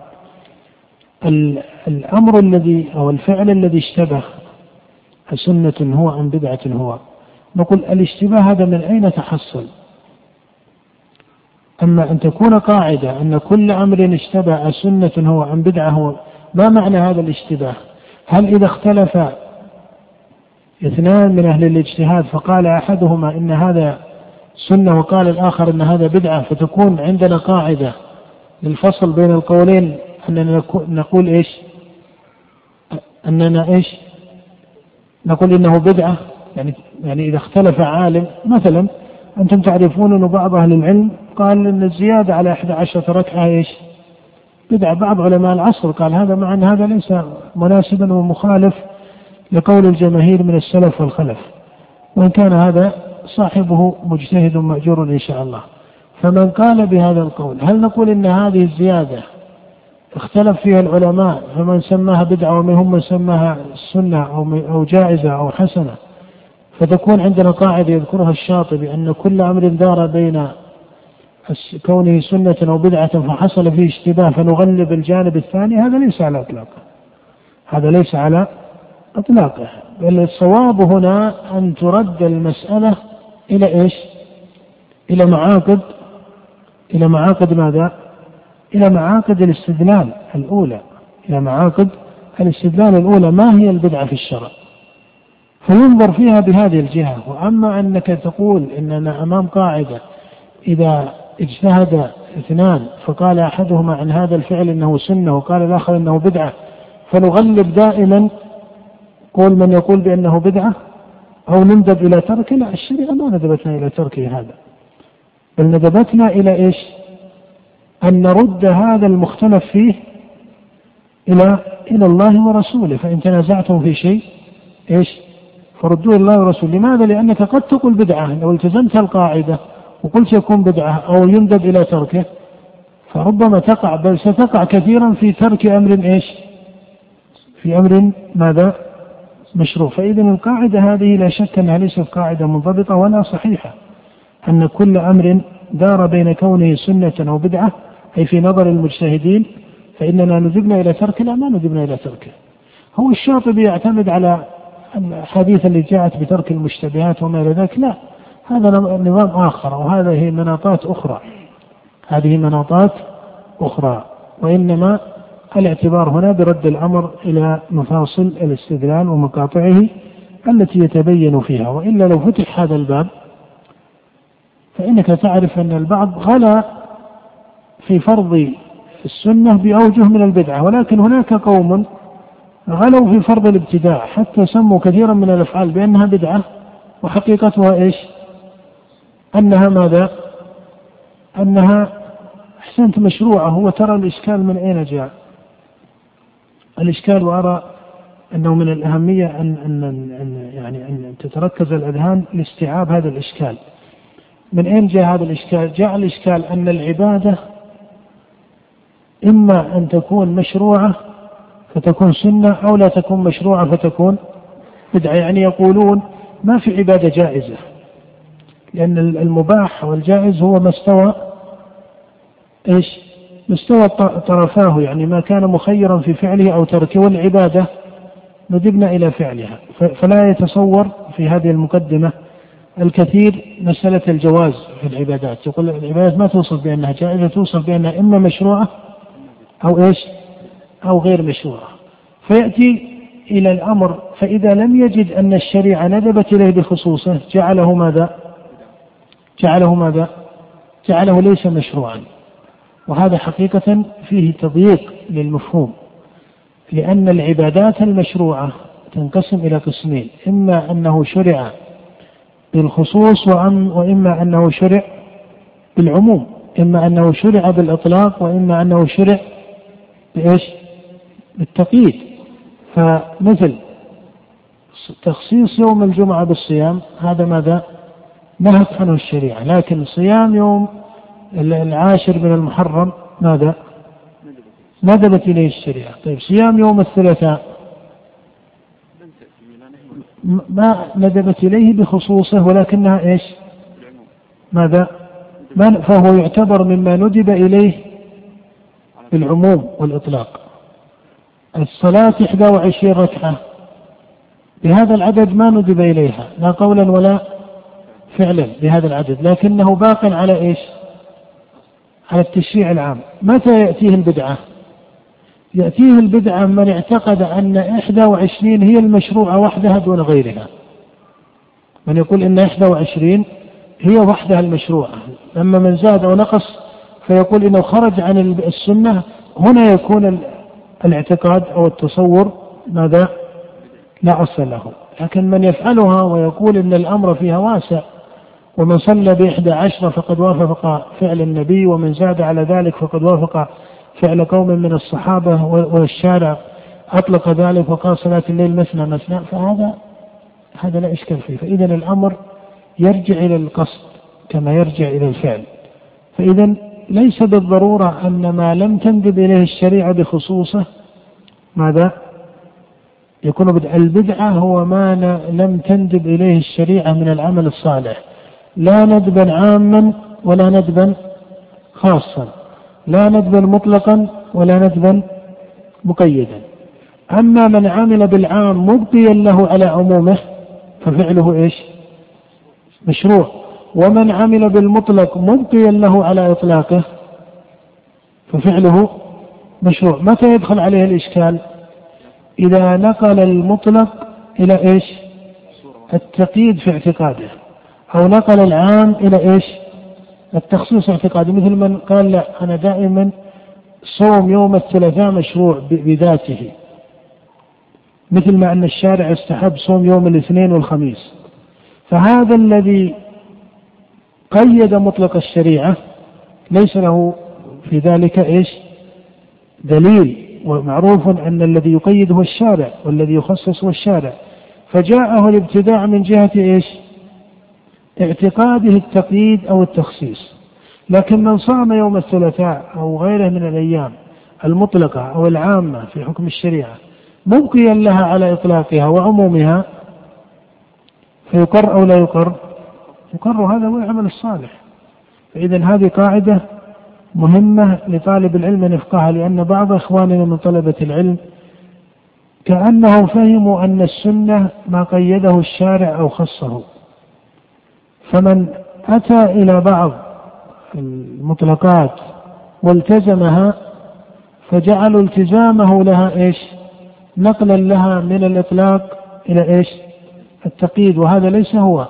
الأمر 1.88 2.38
الذي 2.38 2.88
أو 2.94 3.10
الفعل 3.10 3.50
الذي 3.50 3.78
اشتبه 3.78 4.22
أسنة 5.32 5.74
هو 5.80 6.20
أم 6.20 6.28
بدعة 6.28 6.60
هو؟ 6.66 6.98
نقول 7.56 7.78
الاشتباه 7.78 8.40
هذا 8.40 8.64
من 8.64 8.80
أين 8.80 9.12
تحصل؟ 9.12 9.66
أما 11.82 12.10
أن 12.10 12.20
تكون 12.20 12.58
قاعدة 12.58 13.20
أن 13.20 13.38
كل 13.38 13.70
أمر 13.70 14.14
اشتبه 14.14 14.68
أسنة 14.68 15.12
هو 15.18 15.42
أم 15.42 15.62
بدعة 15.62 15.90
هو 15.90 16.14
ما 16.54 16.68
معنى 16.68 16.98
هذا 16.98 17.20
الاشتباه؟ 17.20 17.74
هل 18.26 18.46
إذا 18.46 18.66
اختلف 18.66 19.18
اثنان 20.84 21.36
من 21.36 21.46
أهل 21.46 21.64
الاجتهاد 21.64 22.24
فقال 22.24 22.66
أحدهما 22.66 23.30
إن 23.30 23.50
هذا 23.50 24.05
سنة 24.56 24.98
وقال 24.98 25.28
الآخر 25.28 25.70
أن 25.70 25.82
هذا 25.82 26.06
بدعة 26.06 26.42
فتكون 26.42 27.00
عندنا 27.00 27.36
قاعدة 27.36 27.92
للفصل 28.62 29.12
بين 29.12 29.30
القولين 29.30 29.96
أننا 30.28 30.62
نقول 30.88 31.26
إيش؟ 31.26 31.56
أننا 33.26 33.68
إيش؟ 33.68 33.96
نقول 35.26 35.52
إنه 35.52 35.78
بدعة 35.78 36.16
يعني 36.56 36.74
يعني 37.04 37.28
إذا 37.28 37.36
اختلف 37.36 37.80
عالم 37.80 38.26
مثلا 38.44 38.86
أنتم 39.38 39.60
تعرفون 39.60 40.12
أن 40.12 40.28
بعض 40.28 40.54
أهل 40.54 40.72
العلم 40.72 41.10
قال 41.36 41.66
أن 41.66 41.82
الزيادة 41.82 42.34
على 42.34 42.52
11 42.52 43.16
ركعة 43.16 43.46
إيش؟ 43.46 43.68
بدعة. 44.70 44.94
بعض 44.94 45.20
علماء 45.20 45.52
العصر 45.52 45.90
قال 45.90 46.14
هذا 46.14 46.34
مع 46.34 46.54
أن 46.54 46.64
هذا 46.64 46.86
ليس 46.86 47.12
مناسبا 47.56 48.12
ومخالف 48.12 48.74
لقول 49.52 49.86
الجماهير 49.86 50.42
من 50.42 50.56
السلف 50.56 51.00
والخلف. 51.00 51.38
وإن 52.16 52.28
كان 52.28 52.52
هذا 52.52 52.92
صاحبه 53.26 53.94
مجتهد 54.04 54.56
مأجور 54.56 55.02
إن 55.02 55.18
شاء 55.18 55.42
الله. 55.42 55.60
فمن 56.22 56.50
قال 56.50 56.86
بهذا 56.86 57.22
القول 57.22 57.56
هل 57.62 57.80
نقول 57.80 58.10
إن 58.10 58.26
هذه 58.26 58.62
الزيادة 58.62 59.22
اختلف 60.16 60.60
فيها 60.60 60.80
العلماء؟ 60.80 61.42
فمن 61.56 61.80
سماها 61.80 62.22
بدعة 62.22 62.58
ومنهم 62.58 62.90
من 62.90 63.00
سماها 63.00 63.56
سنة 63.92 64.22
أو 64.22 64.60
أو 64.70 64.84
جائزة 64.84 65.30
أو 65.30 65.50
حسنة. 65.50 65.94
فتكون 66.78 67.20
عندنا 67.20 67.50
قاعدة 67.50 67.92
يذكرها 67.92 68.30
الشاطبي 68.30 68.94
أن 68.94 69.12
كل 69.12 69.40
أمر 69.40 69.68
دار 69.68 70.06
بين 70.06 70.48
كونه 71.86 72.20
سنة 72.20 72.56
أو 72.62 72.78
بدعة 72.78 73.20
فحصل 73.20 73.72
فيه 73.72 73.88
اشتباه 73.88 74.30
فنغلب 74.30 74.92
الجانب 74.92 75.36
الثاني 75.36 75.76
هذا 75.76 75.98
ليس 75.98 76.20
على 76.20 76.40
إطلاقه. 76.40 76.80
هذا 77.66 77.90
ليس 77.90 78.14
على 78.14 78.46
إطلاقه. 79.16 79.68
بل 80.00 80.22
الصواب 80.22 80.80
هنا 80.80 81.34
أن 81.58 81.74
ترد 81.74 82.22
المسألة 82.22 82.96
إلى 83.50 83.66
إيش؟ 83.82 83.94
إلى 85.10 85.26
معاقد 85.26 85.80
إلى 86.94 87.08
معاقد 87.08 87.54
ماذا؟ 87.54 87.92
إلى 88.74 88.90
معاقد 88.90 89.42
الاستدلال 89.42 90.08
الأولى. 90.34 90.80
إلى 91.28 91.40
معاقد 91.40 91.88
الاستدلال 92.40 92.96
الأولى 92.96 93.30
ما 93.30 93.58
هي 93.58 93.70
البدعة 93.70 94.06
في 94.06 94.12
الشرع؟ 94.12 94.48
فينظر 95.66 96.12
فيها 96.12 96.40
بهذه 96.40 96.80
الجهة. 96.80 97.22
وأما 97.26 97.80
أنك 97.80 98.06
تقول 98.06 98.70
إننا 98.78 99.22
أمام 99.22 99.46
قاعدة 99.46 100.00
إذا 100.68 101.12
اجتهد 101.40 102.10
اثنان 102.38 102.86
فقال 103.04 103.38
أحدهما 103.38 103.94
عن 103.94 104.10
هذا 104.10 104.36
الفعل 104.36 104.68
إنه 104.68 104.98
سنة 104.98 105.36
وقال 105.36 105.62
الآخر 105.62 105.96
إنه 105.96 106.18
بدعة 106.18 106.52
فنغلب 107.10 107.74
دائما 107.74 108.28
قول 109.34 109.56
من 109.56 109.72
يقول 109.72 110.00
بأنه 110.00 110.40
بدعة؟ 110.40 110.74
أو 111.48 111.64
نندب 111.64 112.06
إلى 112.06 112.20
تركه 112.20 112.56
لا 112.56 112.72
الشريعة 112.72 113.12
ما 113.12 113.26
ندبتنا 113.26 113.76
إلى 113.76 113.90
تركه 113.90 114.38
هذا. 114.38 114.54
بل 115.58 115.64
ندبتنا 115.64 116.28
إلى 116.28 116.54
إيش؟ 116.54 116.76
أن 118.04 118.22
نرد 118.22 118.64
هذا 118.64 119.06
المختلف 119.06 119.64
فيه 119.64 119.94
إلى 121.28 121.58
إلى 121.90 122.06
الله 122.06 122.46
ورسوله. 122.46 122.96
فإن 122.96 123.20
تنازعتم 123.20 123.80
في 123.80 123.94
شيء 123.94 124.22
إيش؟ 124.90 125.08
فردوه 125.80 126.16
الله 126.16 126.40
ورسوله. 126.40 126.76
لماذا؟ 126.76 127.06
لأنك 127.06 127.42
قد 127.42 127.62
تقول 127.62 127.94
بدعة. 127.94 128.40
لو 128.40 128.50
التزمت 128.50 128.96
القاعدة 128.96 129.58
وقلت 130.04 130.32
يكون 130.32 130.62
بدعة 130.62 130.92
أو 130.92 131.28
يندب 131.28 131.64
إلى 131.64 131.84
تركه 131.84 132.24
فربما 133.12 133.58
تقع 133.58 133.96
بل 133.96 134.18
ستقع 134.18 134.64
كثيرا 134.64 135.12
في 135.12 135.32
ترك 135.32 135.66
أمر 135.66 136.04
إيش؟ 136.04 136.24
في 137.62 137.78
أمر 137.78 138.12
ماذا؟ 138.34 138.74
مشروع 139.56 139.88
فإذا 139.88 140.22
القاعدة 140.22 140.80
هذه 140.80 141.16
لا 141.16 141.28
شك 141.28 141.58
أنها 141.58 141.78
ليست 141.78 142.00
قاعدة 142.00 142.46
منضبطة 142.46 142.94
ولا 142.94 143.22
صحيحة. 143.22 143.74
أن 144.48 144.66
كل 144.66 144.98
أمر 144.98 145.40
دار 145.72 146.06
بين 146.06 146.32
كونه 146.32 146.74
سنة 146.74 147.12
أو 147.20 147.38
بدعة 147.38 147.72
أي 148.18 148.26
في 148.26 148.40
نظر 148.40 148.68
المجتهدين 148.68 149.46
فإننا 149.98 150.38
ندبنا 150.40 150.80
إلى 150.80 150.92
تركه 150.92 151.24
لا 151.24 151.34
ما 151.34 151.48
ندبنا 151.48 151.84
إلى 151.84 151.96
تركه. 151.96 152.30
هو 152.96 153.10
الشاطبي 153.10 153.62
يعتمد 153.62 154.08
على 154.08 154.44
الحديث 154.96 155.66
اللي 155.66 155.82
جاءت 155.82 156.16
بترك 156.16 156.50
المشتبهات 156.50 157.22
وما 157.22 157.40
إلى 157.40 157.50
ذلك. 157.50 157.78
لا 157.78 157.94
هذا 158.46 158.70
نظام 158.80 159.46
آخر 159.46 159.74
وهذه 159.74 160.30
مناطات 160.30 160.84
أخرى. 160.86 161.20
هذه 162.08 162.36
مناطات 162.36 162.92
أخرى 163.60 164.04
وإنما 164.42 165.00
الاعتبار 165.56 166.08
هنا 166.08 166.32
برد 166.32 166.66
الأمر 166.66 167.10
إلى 167.24 167.60
مفاصل 167.70 168.22
الاستدلال 168.22 169.08
ومقاطعه 169.08 169.82
التي 170.48 170.78
يتبين 170.78 171.40
فيها 171.40 171.68
وإلا 171.68 172.04
لو 172.04 172.18
فتح 172.18 172.60
هذا 172.60 172.76
الباب 172.76 173.06
فإنك 174.78 175.06
تعرف 175.06 175.58
أن 175.58 175.72
البعض 175.72 176.18
غلا 176.18 176.64
في 177.86 177.98
فرض 177.98 178.52
السنة 179.04 179.56
بأوجه 179.56 180.04
من 180.04 180.22
البدعة 180.22 180.62
ولكن 180.62 181.00
هناك 181.00 181.34
قوم 181.34 181.84
غلوا 182.70 183.12
في 183.12 183.20
فرض 183.20 183.46
الابتداع 183.46 184.06
حتى 184.06 184.46
سموا 184.46 184.78
كثيرا 184.78 185.14
من 185.14 185.30
الأفعال 185.30 185.70
بأنها 185.70 186.06
بدعة 186.06 186.42
وحقيقتها 187.02 187.74
إيش؟ 187.74 187.96
أنها 189.36 189.68
ماذا؟ 189.68 190.10
أنها 191.38 191.88
أحسنت 192.58 192.98
مشروعة 192.98 193.48
هو 193.48 193.70
ترى 193.70 193.94
الإشكال 193.94 194.44
من 194.44 194.56
أين 194.56 194.84
جاء. 194.84 195.10
الإشكال 196.78 197.22
وأرى 197.22 197.62
أنه 198.34 198.54
من 198.54 198.72
الأهمية 198.72 199.26
أن 199.26 199.56
أن 199.64 199.84
أن 200.20 200.50
يعني 200.54 200.88
أن 200.88 201.14
تتركز 201.18 201.72
الأذهان 201.72 202.24
لاستيعاب 202.34 202.92
هذا 202.92 203.08
الإشكال. 203.08 203.56
من 204.52 204.66
أين 204.66 204.86
جاء 204.86 205.04
هذا 205.04 205.24
الإشكال؟ 205.24 205.72
جاء 205.72 205.96
الإشكال 205.96 206.44
أن 206.44 206.68
العبادة 206.68 207.38
إما 209.24 209.76
أن 209.76 209.88
تكون 209.88 210.28
مشروعة 210.28 210.94
فتكون 211.74 212.12
سنة 212.12 212.52
أو 212.52 212.76
لا 212.76 212.88
تكون 212.88 213.24
مشروعة 213.24 213.70
فتكون 213.70 214.16
بدعة، 214.94 215.14
يعني 215.14 215.40
يقولون 215.40 216.02
ما 216.44 216.58
في 216.58 216.76
عبادة 216.78 217.08
جائزة. 217.08 217.56
لأن 218.74 218.98
المباح 218.98 219.84
والجائز 219.84 220.42
هو 220.42 220.60
ما 220.60 220.68
استوى 220.68 221.14
إيش؟ 222.68 223.05
مستوى 223.48 223.88
طرفاه 224.26 224.80
يعني 224.80 225.06
ما 225.06 225.20
كان 225.20 225.44
مخيرا 225.44 225.98
في 225.98 226.14
فعله 226.14 226.54
أو 226.54 226.64
تركه 226.64 227.00
والعبادة 227.00 227.66
ندبنا 228.50 228.90
إلى 228.90 229.10
فعلها. 229.10 229.58
فلا 230.00 230.30
يتصور 230.30 230.88
في 231.16 231.28
هذه 231.28 231.50
المقدمة 231.50 232.12
الكثير 232.80 233.44
مسألة 233.60 234.02
الجواز 234.08 234.54
في 234.80 234.86
العبادات. 234.86 235.46
يقول 235.46 235.68
العبادات 235.68 236.18
ما 236.18 236.26
توصف 236.26 236.64
بأنها 236.64 236.92
جائزة 236.92 237.26
توصف 237.26 237.66
بأنها 237.66 238.00
إما 238.00 238.18
مشروعة 238.18 238.68
أو 239.64 239.84
إيش؟ 239.84 239.98
أو 240.84 240.98
غير 240.98 241.22
مشروعة. 241.22 241.68
فيأتي 242.28 242.96
إلى 243.30 243.52
الأمر 243.52 243.98
فإذا 244.18 244.54
لم 244.54 244.84
يجد 244.84 245.12
أن 245.12 245.34
الشريعة 245.34 245.88
ندبت 245.88 246.32
إليه 246.32 246.50
بخصوصه 246.50 247.20
جعله 247.32 247.74
ماذا؟ 247.74 248.16
جعله 249.38 249.74
ماذا؟ 249.74 250.08
جعله 250.88 251.20
ليس 251.20 251.46
مشروعا. 251.46 252.00
وهذا 252.88 253.18
حقيقة 253.18 253.84
فيه 254.08 254.32
تضييق 254.32 254.92
للمفهوم 255.10 255.72
لأن 256.72 257.08
العبادات 257.08 257.82
المشروعة 257.82 258.52
تنقسم 258.92 259.36
إلى 259.36 259.56
قسمين 259.56 260.08
إما 260.28 260.70
أنه 260.70 261.04
شرع 261.04 261.50
بالخصوص 262.54 263.28
وإما 263.28 264.22
أنه 264.22 264.50
شرع 264.50 264.82
بالعموم 265.76 266.26
إما 266.58 266.86
أنه 266.86 267.12
شرع 267.12 267.50
بالإطلاق 267.50 268.22
وإما 268.22 268.62
أنه 268.62 268.86
شرع 268.86 269.18
بإيش؟ 270.14 270.42
بالتقييد 271.38 271.94
فمثل 272.74 273.54
تخصيص 275.02 275.58
يوم 275.58 275.82
الجمعة 275.82 276.24
بالصيام 276.24 276.80
هذا 277.00 277.24
ماذا؟ 277.24 277.62
نهت 278.40 278.80
عنه 278.80 278.92
الشريعة 278.92 279.44
لكن 279.44 279.84
صيام 279.84 280.34
يوم 280.34 280.68
العاشر 281.34 282.18
من 282.18 282.32
المحرم 282.32 282.92
ماذا؟ 283.20 283.54
ندبت 284.82 285.22
إليه 285.22 285.46
الشريعة؟ 285.46 285.94
طيب 286.04 286.20
صيام 286.20 286.58
يوم 286.58 286.80
الثلاثاء. 286.80 287.56
ما 290.24 290.86
ندبت 290.96 291.44
إليه 291.44 291.72
بخصوصه؟ 291.72 292.46
ولكنها 292.46 293.00
إيش؟ 293.00 293.22
ماذا؟ 294.52 294.88
فهو 295.56 296.14
يعتبر 296.14 296.64
مما 296.64 296.96
ندب 296.96 297.30
إليه 297.30 297.72
بالعموم 299.12 299.70
والإطلاق. 299.78 300.40
الصلاة 301.56 302.14
21 302.20 302.92
ركعة. 302.92 303.36
بهذا 304.64 304.94
العدد 304.94 305.34
ما 305.34 305.50
ندب 305.50 305.80
إليها 305.80 306.28
لا 306.38 306.50
قولا 306.50 306.90
ولا 306.90 307.20
فعلا 308.18 308.46
بهذا 308.62 308.86
العدد 308.86 309.22
لكنه 309.22 309.74
باق 309.74 310.04
على 310.04 310.40
إيش؟ 310.40 310.58
على 312.10 312.20
التشريع 312.20 312.70
العام. 312.70 312.98
متى 313.22 313.60
يأتيه 313.60 313.88
البدعة 313.88 314.38
يأتيه 315.54 315.98
البدعة 315.98 316.46
من 316.46 316.68
اعتقد 316.68 317.22
أن 317.22 317.56
21 317.56 318.62
هي 318.62 318.78
المشروعة 318.78 319.38
وحدها 319.38 319.78
دون 319.78 320.00
غيرها. 320.00 320.46
من 321.86 321.96
يقول 321.96 322.22
أن 322.22 322.38
21 322.38 323.24
هي 323.80 323.98
وحدها 323.98 324.40
المشروعة. 324.40 324.98
أما 325.36 325.58
من 325.58 325.76
زاد 325.76 326.04
أو 326.04 326.14
نقص 326.14 326.58
فيقول 327.06 327.44
إنه 327.44 327.62
خرج 327.62 328.00
عن 328.00 328.18
السنة 328.46 329.02
هنا 329.38 329.72
يكون 329.72 330.18
الاعتقاد 330.84 331.44
أو 331.54 331.66
التصور 331.66 332.32
ماذا؟ 332.66 333.08
لا 334.02 334.22
أصل 334.22 334.50
له. 334.50 334.72
لكن 335.00 335.30
من 335.30 335.44
يفعلها 335.44 336.02
ويقول 336.02 336.56
إن 336.56 336.74
الأمر 336.74 337.14
فيها 337.14 337.38
واسع 337.38 337.80
ومن 338.58 338.78
صلى 338.78 339.14
بإحدى 339.14 339.52
عشرة 339.52 339.88
فقد 339.88 340.20
وافق 340.20 340.86
فعل 341.00 341.20
النبي 341.20 341.66
ومن 341.66 341.92
زاد 341.92 342.20
على 342.20 342.42
ذلك 342.42 342.76
فقد 342.76 343.02
وافق 343.02 343.48
فعل 344.02 344.24
قوم 344.24 344.46
من 344.46 344.72
الصحابة 344.72 345.44
والشارع. 345.44 346.38
أطلق 346.92 347.28
ذلك 347.28 347.68
وقال 347.68 347.98
صلاة 347.98 348.22
الليل 348.30 348.56
مثنى 348.56 348.86
مثنى. 348.86 349.20
فهذا 349.20 349.74
هذا 350.60 350.80
لا 350.80 350.92
إشكال 350.92 351.18
فيه. 351.18 351.36
فإذا 351.36 351.64
الأمر 351.64 352.12
يرجع 352.78 353.14
إلى 353.14 353.36
القصد 353.36 353.80
كما 354.28 354.52
يرجع 354.52 354.88
إلى 354.88 355.08
الفعل. 355.08 355.42
فإذا 356.18 356.54
ليس 356.90 357.22
بالضرورة 357.22 358.06
أن 358.06 358.30
ما 358.30 358.54
لم 358.54 358.78
تندب 358.78 359.18
إليه 359.18 359.42
الشريعة 359.42 359.92
بخصوصه 359.92 360.64
ماذا؟ 361.56 361.92
يكون 363.24 363.52
بدعة 363.52 363.76
البدعة 363.76 364.30
هو 364.30 364.64
ما 364.64 364.94
لم 365.30 365.58
تندب 365.58 366.06
إليه 366.06 366.38
الشريعة 366.38 366.92
من 366.92 367.08
العمل 367.08 367.46
الصالح. 367.46 368.15
لا 368.56 368.84
ندبا 368.84 369.32
عاما 369.32 369.92
ولا 370.24 370.50
ندبا 370.50 370.94
خاصا 371.72 372.28
لا 372.86 373.08
ندبا 373.08 373.40
مطلقا 373.40 374.08
ولا 374.34 374.58
ندبا 374.58 375.02
مقيدا. 375.84 376.40
أما 377.12 377.48
من 377.48 377.66
عمل 377.66 378.06
بالعام 378.06 378.66
مبقيا 378.66 379.14
له 379.14 379.48
على 379.48 379.64
عمومه 379.64 380.18
ففعله 380.80 381.34
إيش؟ 381.34 381.54
مشروع. 382.88 383.30
ومن 383.74 384.10
عمل 384.10 384.48
بالمطلق 384.48 385.16
مبقيا 385.16 385.70
له 385.70 386.04
على 386.04 386.30
إطلاقه 386.32 386.82
ففعله 388.32 388.88
مشروع. 389.62 390.02
متى 390.02 390.34
يدخل 390.34 390.58
عليه 390.60 390.84
الإشكال؟ 390.84 391.38
إذا 392.38 392.76
نقل 392.76 393.20
المطلق 393.20 393.88
إلى 394.40 394.72
إيش؟ 394.72 394.84
التقييد 395.94 396.58
في 396.58 396.70
اعتقاده. 396.70 397.28
أو 397.94 398.08
نقل 398.08 398.40
العام 398.40 398.94
إلى 398.94 399.34
إيش؟ 399.34 399.44
التخصيص 400.34 400.90
اعتقادي 400.90 401.32
مثل 401.32 401.50
من 401.50 401.76
قال 401.76 402.12
لا 402.12 402.44
أنا 402.44 402.56
دائما 402.56 403.10
صوم 403.98 404.30
يوم 404.30 404.54
الثلاثاء 404.54 405.10
مشروع 405.10 405.58
بذاته. 405.70 406.50
مثل 408.10 408.36
ما 408.36 408.52
أن 408.52 408.64
الشارع 408.64 409.12
استحب 409.12 409.56
صوم 409.56 409.84
يوم 409.84 410.06
الاثنين 410.06 410.52
والخميس. 410.52 411.12
فهذا 411.90 412.34
الذي 412.34 412.94
قيد 414.30 414.74
مطلق 414.74 415.16
الشريعة 415.16 415.76
ليس 416.50 416.76
له 416.76 417.14
في 417.70 417.78
ذلك 417.78 418.18
إيش؟ 418.18 418.48
دليل. 419.64 420.26
ومعروف 420.44 421.08
أن 421.08 421.42
الذي 421.42 421.72
يقيد 421.72 422.12
هو 422.12 422.20
الشارع 422.20 422.70
والذي 422.84 423.14
يخصص 423.14 423.64
هو 423.64 423.70
الشارع. 423.70 424.12
فجاءه 424.68 425.28
الابتداع 425.28 425.86
من 425.86 426.02
جهة 426.02 426.30
إيش؟ 426.36 426.64
اعتقاده 428.00 428.68
التقييد 428.70 429.46
أو 429.46 429.62
التخصيص. 429.62 430.36
لكن 430.90 431.24
من 431.24 431.38
صام 431.38 431.72
يوم 431.72 431.96
الثلاثاء 431.96 432.70
أو 432.76 433.02
غيره 433.02 433.28
من 433.28 433.48
الأيام 433.48 433.92
المطلقة 434.44 435.00
أو 435.00 435.26
العامة 435.26 435.84
في 435.84 436.04
حكم 436.04 436.26
الشريعة 436.26 436.74
مبقيا 437.26 437.74
لها 437.74 438.04
على 438.04 438.32
إطلاقها 438.32 438.86
وعمومها 438.86 439.64
فيقر 441.30 441.72
أو 441.72 441.84
لا 441.84 441.96
يقر؟ 441.96 442.32
يقر. 443.14 443.56
هذا 443.56 443.66
هو 443.66 443.78
العمل 443.78 444.06
الصالح. 444.06 444.50
فإذا 445.34 445.64
هذه 445.64 445.88
قاعدة 445.88 446.40
مهمة 447.14 447.78
لطالب 447.88 448.36
العلم 448.36 448.64
أن 448.64 448.72
يفقهها 448.72 449.12
لأن 449.12 449.44
بعض 449.44 449.72
إخواننا 449.72 450.24
من 450.24 450.36
طلبة 450.36 450.74
العلم 450.82 451.16
كأنهم 452.44 453.06
فهموا 453.06 453.64
أن 453.64 453.82
السنة 453.82 454.48
ما 454.68 454.82
قيده 454.82 455.38
الشارع 455.38 455.98
أو 455.98 456.08
خصه. 456.08 456.62
فمن 458.12 458.46
أتى 458.88 459.24
إلى 459.24 459.60
بعض 459.60 459.92
المطلقات 460.74 461.90
والتزمها 462.62 463.54
فجعلوا 464.50 465.02
التزامه 465.02 465.84
لها 465.84 466.16
إيش؟ 466.16 466.36
نقلا 467.16 467.56
لها 467.56 468.00
من 468.00 468.24
الإطلاق 468.24 468.98
إلى 469.28 469.56
إيش؟ 469.56 469.68
التقييد 470.46 470.98
وهذا 470.98 471.30
ليس 471.30 471.54
هو 471.54 471.86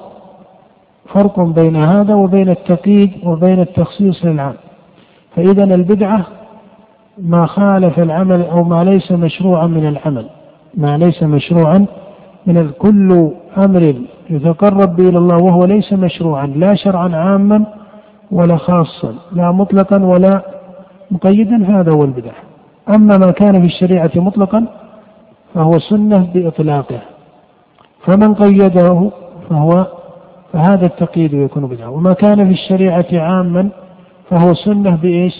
فرق 1.08 1.40
بين 1.40 1.76
هذا 1.76 2.14
وبين 2.14 2.48
التقييد 2.48 3.12
وبين 3.24 3.60
التخصيص 3.60 4.24
للعام 4.24 4.54
فإذا 5.36 5.64
البدعة 5.64 6.26
ما 7.18 7.46
خالف 7.46 7.98
العمل 7.98 8.42
أو 8.42 8.64
ما 8.64 8.84
ليس 8.84 9.12
مشروعا 9.12 9.66
من 9.66 9.88
العمل 9.88 10.26
ما 10.74 10.98
ليس 10.98 11.22
مشروعا 11.22 11.86
من 12.46 12.70
كل 12.78 13.30
أمر 13.58 13.94
يتقرب 14.30 14.96
به 14.96 15.08
إلى 15.08 15.18
الله 15.18 15.36
وهو 15.36 15.64
ليس 15.64 15.92
مشروعا 15.92 16.46
لا 16.46 16.74
شرعا 16.74 17.16
عاما 17.16 17.64
ولا 18.30 18.56
خاصا 18.56 19.14
لا 19.32 19.52
مطلقا 19.52 20.04
ولا 20.04 20.42
مقيدا 21.10 21.80
هذا 21.80 21.92
هو 21.92 22.04
البدعة 22.04 22.34
أما 22.88 23.18
ما 23.18 23.30
كان 23.30 23.60
في 23.60 23.66
الشريعة 23.66 24.10
مطلقا 24.16 24.66
فهو 25.54 25.78
سنة 25.78 26.28
بإطلاقه. 26.34 27.00
فمن 28.04 28.34
قيده 28.34 29.10
فهو 29.50 29.86
فهذا 30.52 30.86
التقييد 30.86 31.32
يكون 31.32 31.66
بدعة 31.66 31.90
وما 31.90 32.12
كان 32.12 32.46
في 32.46 32.52
الشريعة 32.52 33.06
عاما 33.12 33.68
فهو 34.30 34.54
سنة 34.54 34.96
بإيش؟ 34.96 35.34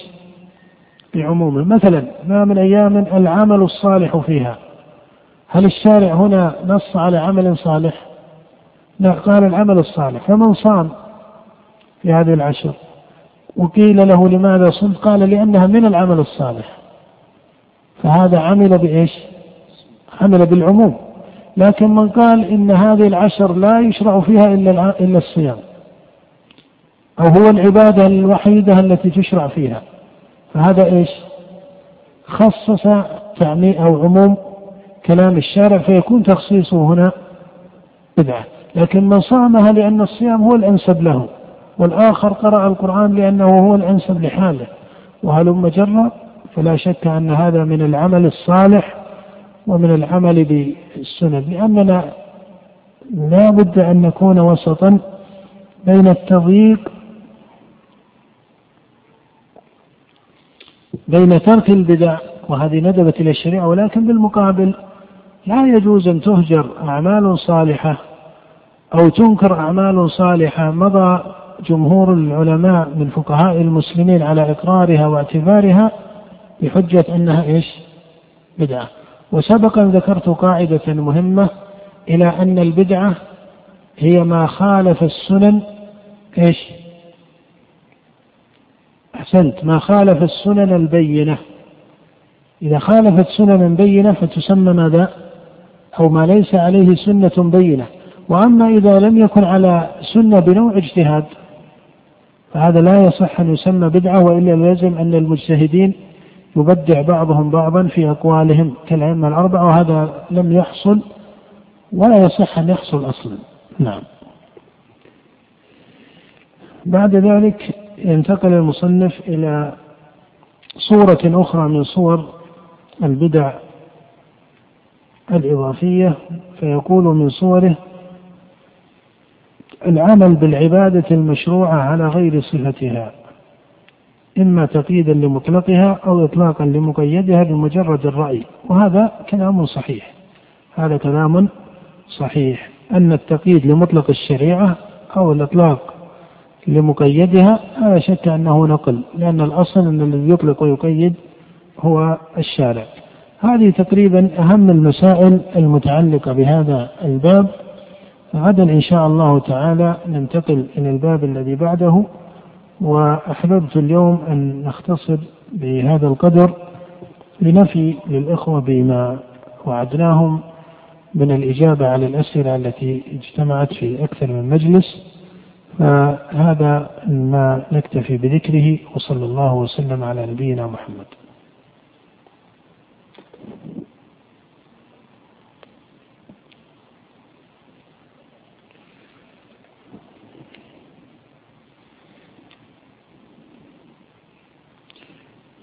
بعمومه. 1.15 1.65
مثلا 1.65 2.03
ما 2.29 2.45
من 2.45 2.59
أيام 2.59 2.97
العمل 2.97 3.63
الصالح 3.63 4.17
فيها. 4.17 4.59
هل 5.57 5.65
الشارع 5.65 6.15
هنا 6.15 6.55
نص 6.67 6.97
على 6.97 7.19
عمل 7.19 7.59
صالح؟ 7.59 7.95
لا 9.01 9.11
قال 9.11 9.45
العمل 9.45 9.79
الصالح. 9.79 10.27
فمن 10.27 10.55
صام 10.55 10.91
في 12.03 12.13
هذه 12.13 12.35
العشر؟ 12.35 12.73
وقيل 13.57 14.09
له 14.09 14.29
لماذا 14.29 14.71
صمت؟ 14.71 14.97
قال 14.97 15.21
لأنها 15.21 15.67
من 15.67 15.87
العمل 15.87 16.19
الصالح. 16.19 16.77
فهذا 18.03 18.39
عمل 18.39 18.79
بإيش؟ 18.79 19.19
عمل 20.21 20.47
بالعموم. 20.47 20.97
لكن 21.57 21.95
من 21.95 22.09
قال 22.09 22.45
إن 22.45 22.71
هذه 22.71 23.07
العشر 23.07 23.53
لا 23.53 23.81
يشرع 23.81 24.21
فيها 24.21 24.47
إلا 24.47 25.01
إلا 25.01 25.19
الصيام. 25.19 25.57
أو 27.21 27.27
هو 27.27 27.51
العبادة 27.51 28.07
الوحيدة 28.07 28.81
التي 28.81 29.11
تشرع 29.11 29.47
فيها. 29.47 29.83
فهذا 30.55 30.85
إيش؟ 30.85 31.11
خصص 32.27 32.83
تعميم 33.39 33.75
أو 33.83 34.03
عموم 34.03 34.46
كلام 35.07 35.37
الشارع 35.37 35.79
فيكون 35.79 36.23
تخصيصه 36.23 36.77
هنا 36.77 37.13
بدعة. 38.19 38.45
لكن 38.75 39.09
من 39.09 39.21
صامها 39.21 39.73
لأن 39.73 40.01
الصيام 40.01 40.43
هو 40.43 40.55
الأنسب 40.55 41.03
له 41.03 41.29
والآخر 41.79 42.33
قرأ 42.33 42.67
القرآن 42.67 43.15
لأنه 43.15 43.59
هو 43.59 43.75
الأنسب 43.75 44.23
لحاله. 44.23 44.67
وهلم 45.23 45.69
جرا 45.69 46.11
فلا 46.55 46.77
شك 46.77 47.07
أن 47.07 47.31
هذا 47.31 47.65
من 47.65 47.83
العمل 47.83 48.27
الصالح 48.27 48.95
ومن 49.67 49.95
العمل 49.95 50.45
بالسنن 50.45 51.45
لأننا 51.51 52.13
لا 53.15 53.51
بد 53.51 53.79
أن 53.79 54.03
نكون 54.03 54.39
وسطا 54.39 54.99
بين 55.87 56.09
التضييق 56.09 56.93
بين 61.09 61.43
ترك 61.43 61.71
البدع 61.71 62.19
وهذه 62.49 62.81
ندبت 62.81 63.21
إلى 63.21 63.31
الشريعة 63.31 63.69
ولكن 63.69 64.07
بالمقابل 64.07 64.75
لا 65.47 65.67
يجوز 65.67 66.09
أن 66.09 66.21
تهجر 66.21 66.71
أعمال 66.89 67.39
صالحة 67.39 67.97
أو 68.95 69.09
تنكر 69.09 69.55
أعمال 69.55 70.11
صالحة. 70.11 70.71
مضى 70.71 71.23
جمهور 71.69 72.13
العلماء 72.13 72.89
من 72.89 73.09
فقهاء 73.09 73.57
المسلمين 73.57 74.23
على 74.23 74.51
إقرارها 74.51 75.07
واعتبارها 75.07 75.93
بحجة 76.63 77.05
أنها 77.09 77.43
إيش؟ 77.43 77.75
بدعة. 78.59 78.89
وسبقا 79.33 79.85
ذكرت 79.85 80.29
قاعدة 80.29 80.95
مهمة 80.95 81.49
إلى 82.09 82.29
أن 82.29 82.59
البدعة 82.59 83.15
هي 83.99 84.25
ما 84.25 84.47
خالف 84.47 85.03
السنن 85.03 85.61
إيش؟ 86.39 86.69
أحسنت. 89.15 89.65
ما 89.65 89.79
خالف 89.79 90.23
السنن 90.23 90.73
البينة. 90.73 91.39
إذا 92.63 92.79
خالفت 92.79 93.29
سننا 93.29 93.69
بينة 93.69 94.13
فتسمى 94.13 94.73
ماذا؟ 94.73 95.26
أو 96.01 96.09
ما 96.09 96.27
ليس 96.27 96.55
عليه 96.55 96.95
سنة 96.95 97.51
بينة. 97.51 97.87
وأما 98.29 98.69
إذا 98.69 98.99
لم 99.01 99.19
يكن 99.19 99.45
على 99.45 99.91
سنة 100.15 100.41
بنوع 100.41 100.77
اجتهاد 100.77 101.25
فهذا 102.53 102.81
لا 102.81 103.05
يصح 103.07 103.41
أن 103.41 103.55
يسمى 103.55 103.89
بدعة 103.89 104.25
وإلا 104.25 104.51
يلزم 104.51 104.99
أن 104.99 105.15
المجتهدين 105.15 105.93
يبدع 106.57 107.03
بعضهم 107.03 107.51
بعضا 107.51 107.83
في 107.83 108.11
أقوالهم 108.11 108.75
كالأئمة 108.87 109.29
الأربعة 109.29 109.65
وهذا 109.67 110.25
لم 110.31 110.53
يحصل 110.53 111.01
ولا 111.93 112.17
يصح 112.17 112.59
أن 112.59 112.69
يحصل 112.69 113.09
أصلا. 113.09 113.37
نعم. 113.79 114.03
بعد 116.87 117.15
ذلك 117.15 117.75
ينتقل 117.99 118.53
المصنف 118.53 119.21
إلى 119.29 119.73
صورة 120.79 121.19
أخرى 121.25 121.69
من 121.69 121.85
صور 121.85 122.25
البدع 123.03 123.53
الإضافية 125.31 126.15
فيقول 126.61 127.05
من 127.05 127.29
صوره 127.29 127.77
العمل 129.87 130.35
بالعبادة 130.35 131.05
المشروعة 131.11 131.75
على 131.75 132.09
غير 132.09 132.41
صفتها 132.41 133.13
إما 134.39 134.67
تقييدا 134.67 135.13
لمطلقها 135.13 135.99
أو 136.07 136.25
إطلاقا 136.25 136.65
لمقيدها 136.65 137.43
بمجرد 137.43 138.07
الرأي 138.07 138.43
وهذا 138.69 139.13
كلام 139.31 139.67
صحيح 139.67 140.13
هذا 140.75 140.97
كلام 140.97 141.49
صحيح 142.09 142.69
أن 142.93 143.13
التقييد 143.13 143.67
لمطلق 143.67 144.11
الشريعة 144.11 144.77
أو 145.17 145.33
الإطلاق 145.33 145.95
لمقيدها 146.67 147.61
لا 147.81 147.99
شك 147.99 148.29
أنه 148.29 148.67
نقل 148.67 149.03
لأن 149.19 149.41
الأصل 149.41 149.81
أن 149.81 150.01
الذي 150.01 150.31
يطلق 150.31 150.63
ويقيد 150.63 151.15
هو 151.81 152.19
الشارع. 152.39 152.85
هذه 153.47 153.71
تقريبا 153.71 154.31
أهم 154.39 154.71
المسائل 154.71 155.41
المتعلقة 155.57 156.33
بهذا 156.33 156.91
الباب. 157.05 157.47
غدا 158.37 158.63
إن 158.63 158.81
شاء 158.81 159.07
الله 159.07 159.39
تعالى 159.39 159.97
ننتقل 160.09 160.67
إلى 160.79 160.91
الباب 160.91 161.25
الذي 161.25 161.55
بعده 161.55 162.05
وأحببت 162.81 163.77
اليوم 163.77 164.19
أن 164.29 164.63
نختصر 164.63 165.17
بهذا 165.53 166.07
القدر 166.07 166.51
لنفي 167.41 167.95
للإخوة 168.09 168.61
بما 168.61 169.19
وعدناهم 169.67 170.41
من 171.15 171.31
الإجابة 171.31 171.89
على 171.89 172.07
الأسئلة 172.07 172.57
التي 172.57 173.03
اجتمعت 173.13 173.75
في 173.75 174.05
أكثر 174.05 174.27
من 174.27 174.49
مجلس. 174.49 175.17
فهذا 175.79 176.91
ما 177.09 177.63
نكتفي 177.73 178.17
بذكره 178.17 178.79
وصلى 178.95 179.25
الله 179.25 179.55
وسلم 179.55 180.05
على 180.05 180.27
نبينا 180.27 180.67
محمد. 180.67 181.07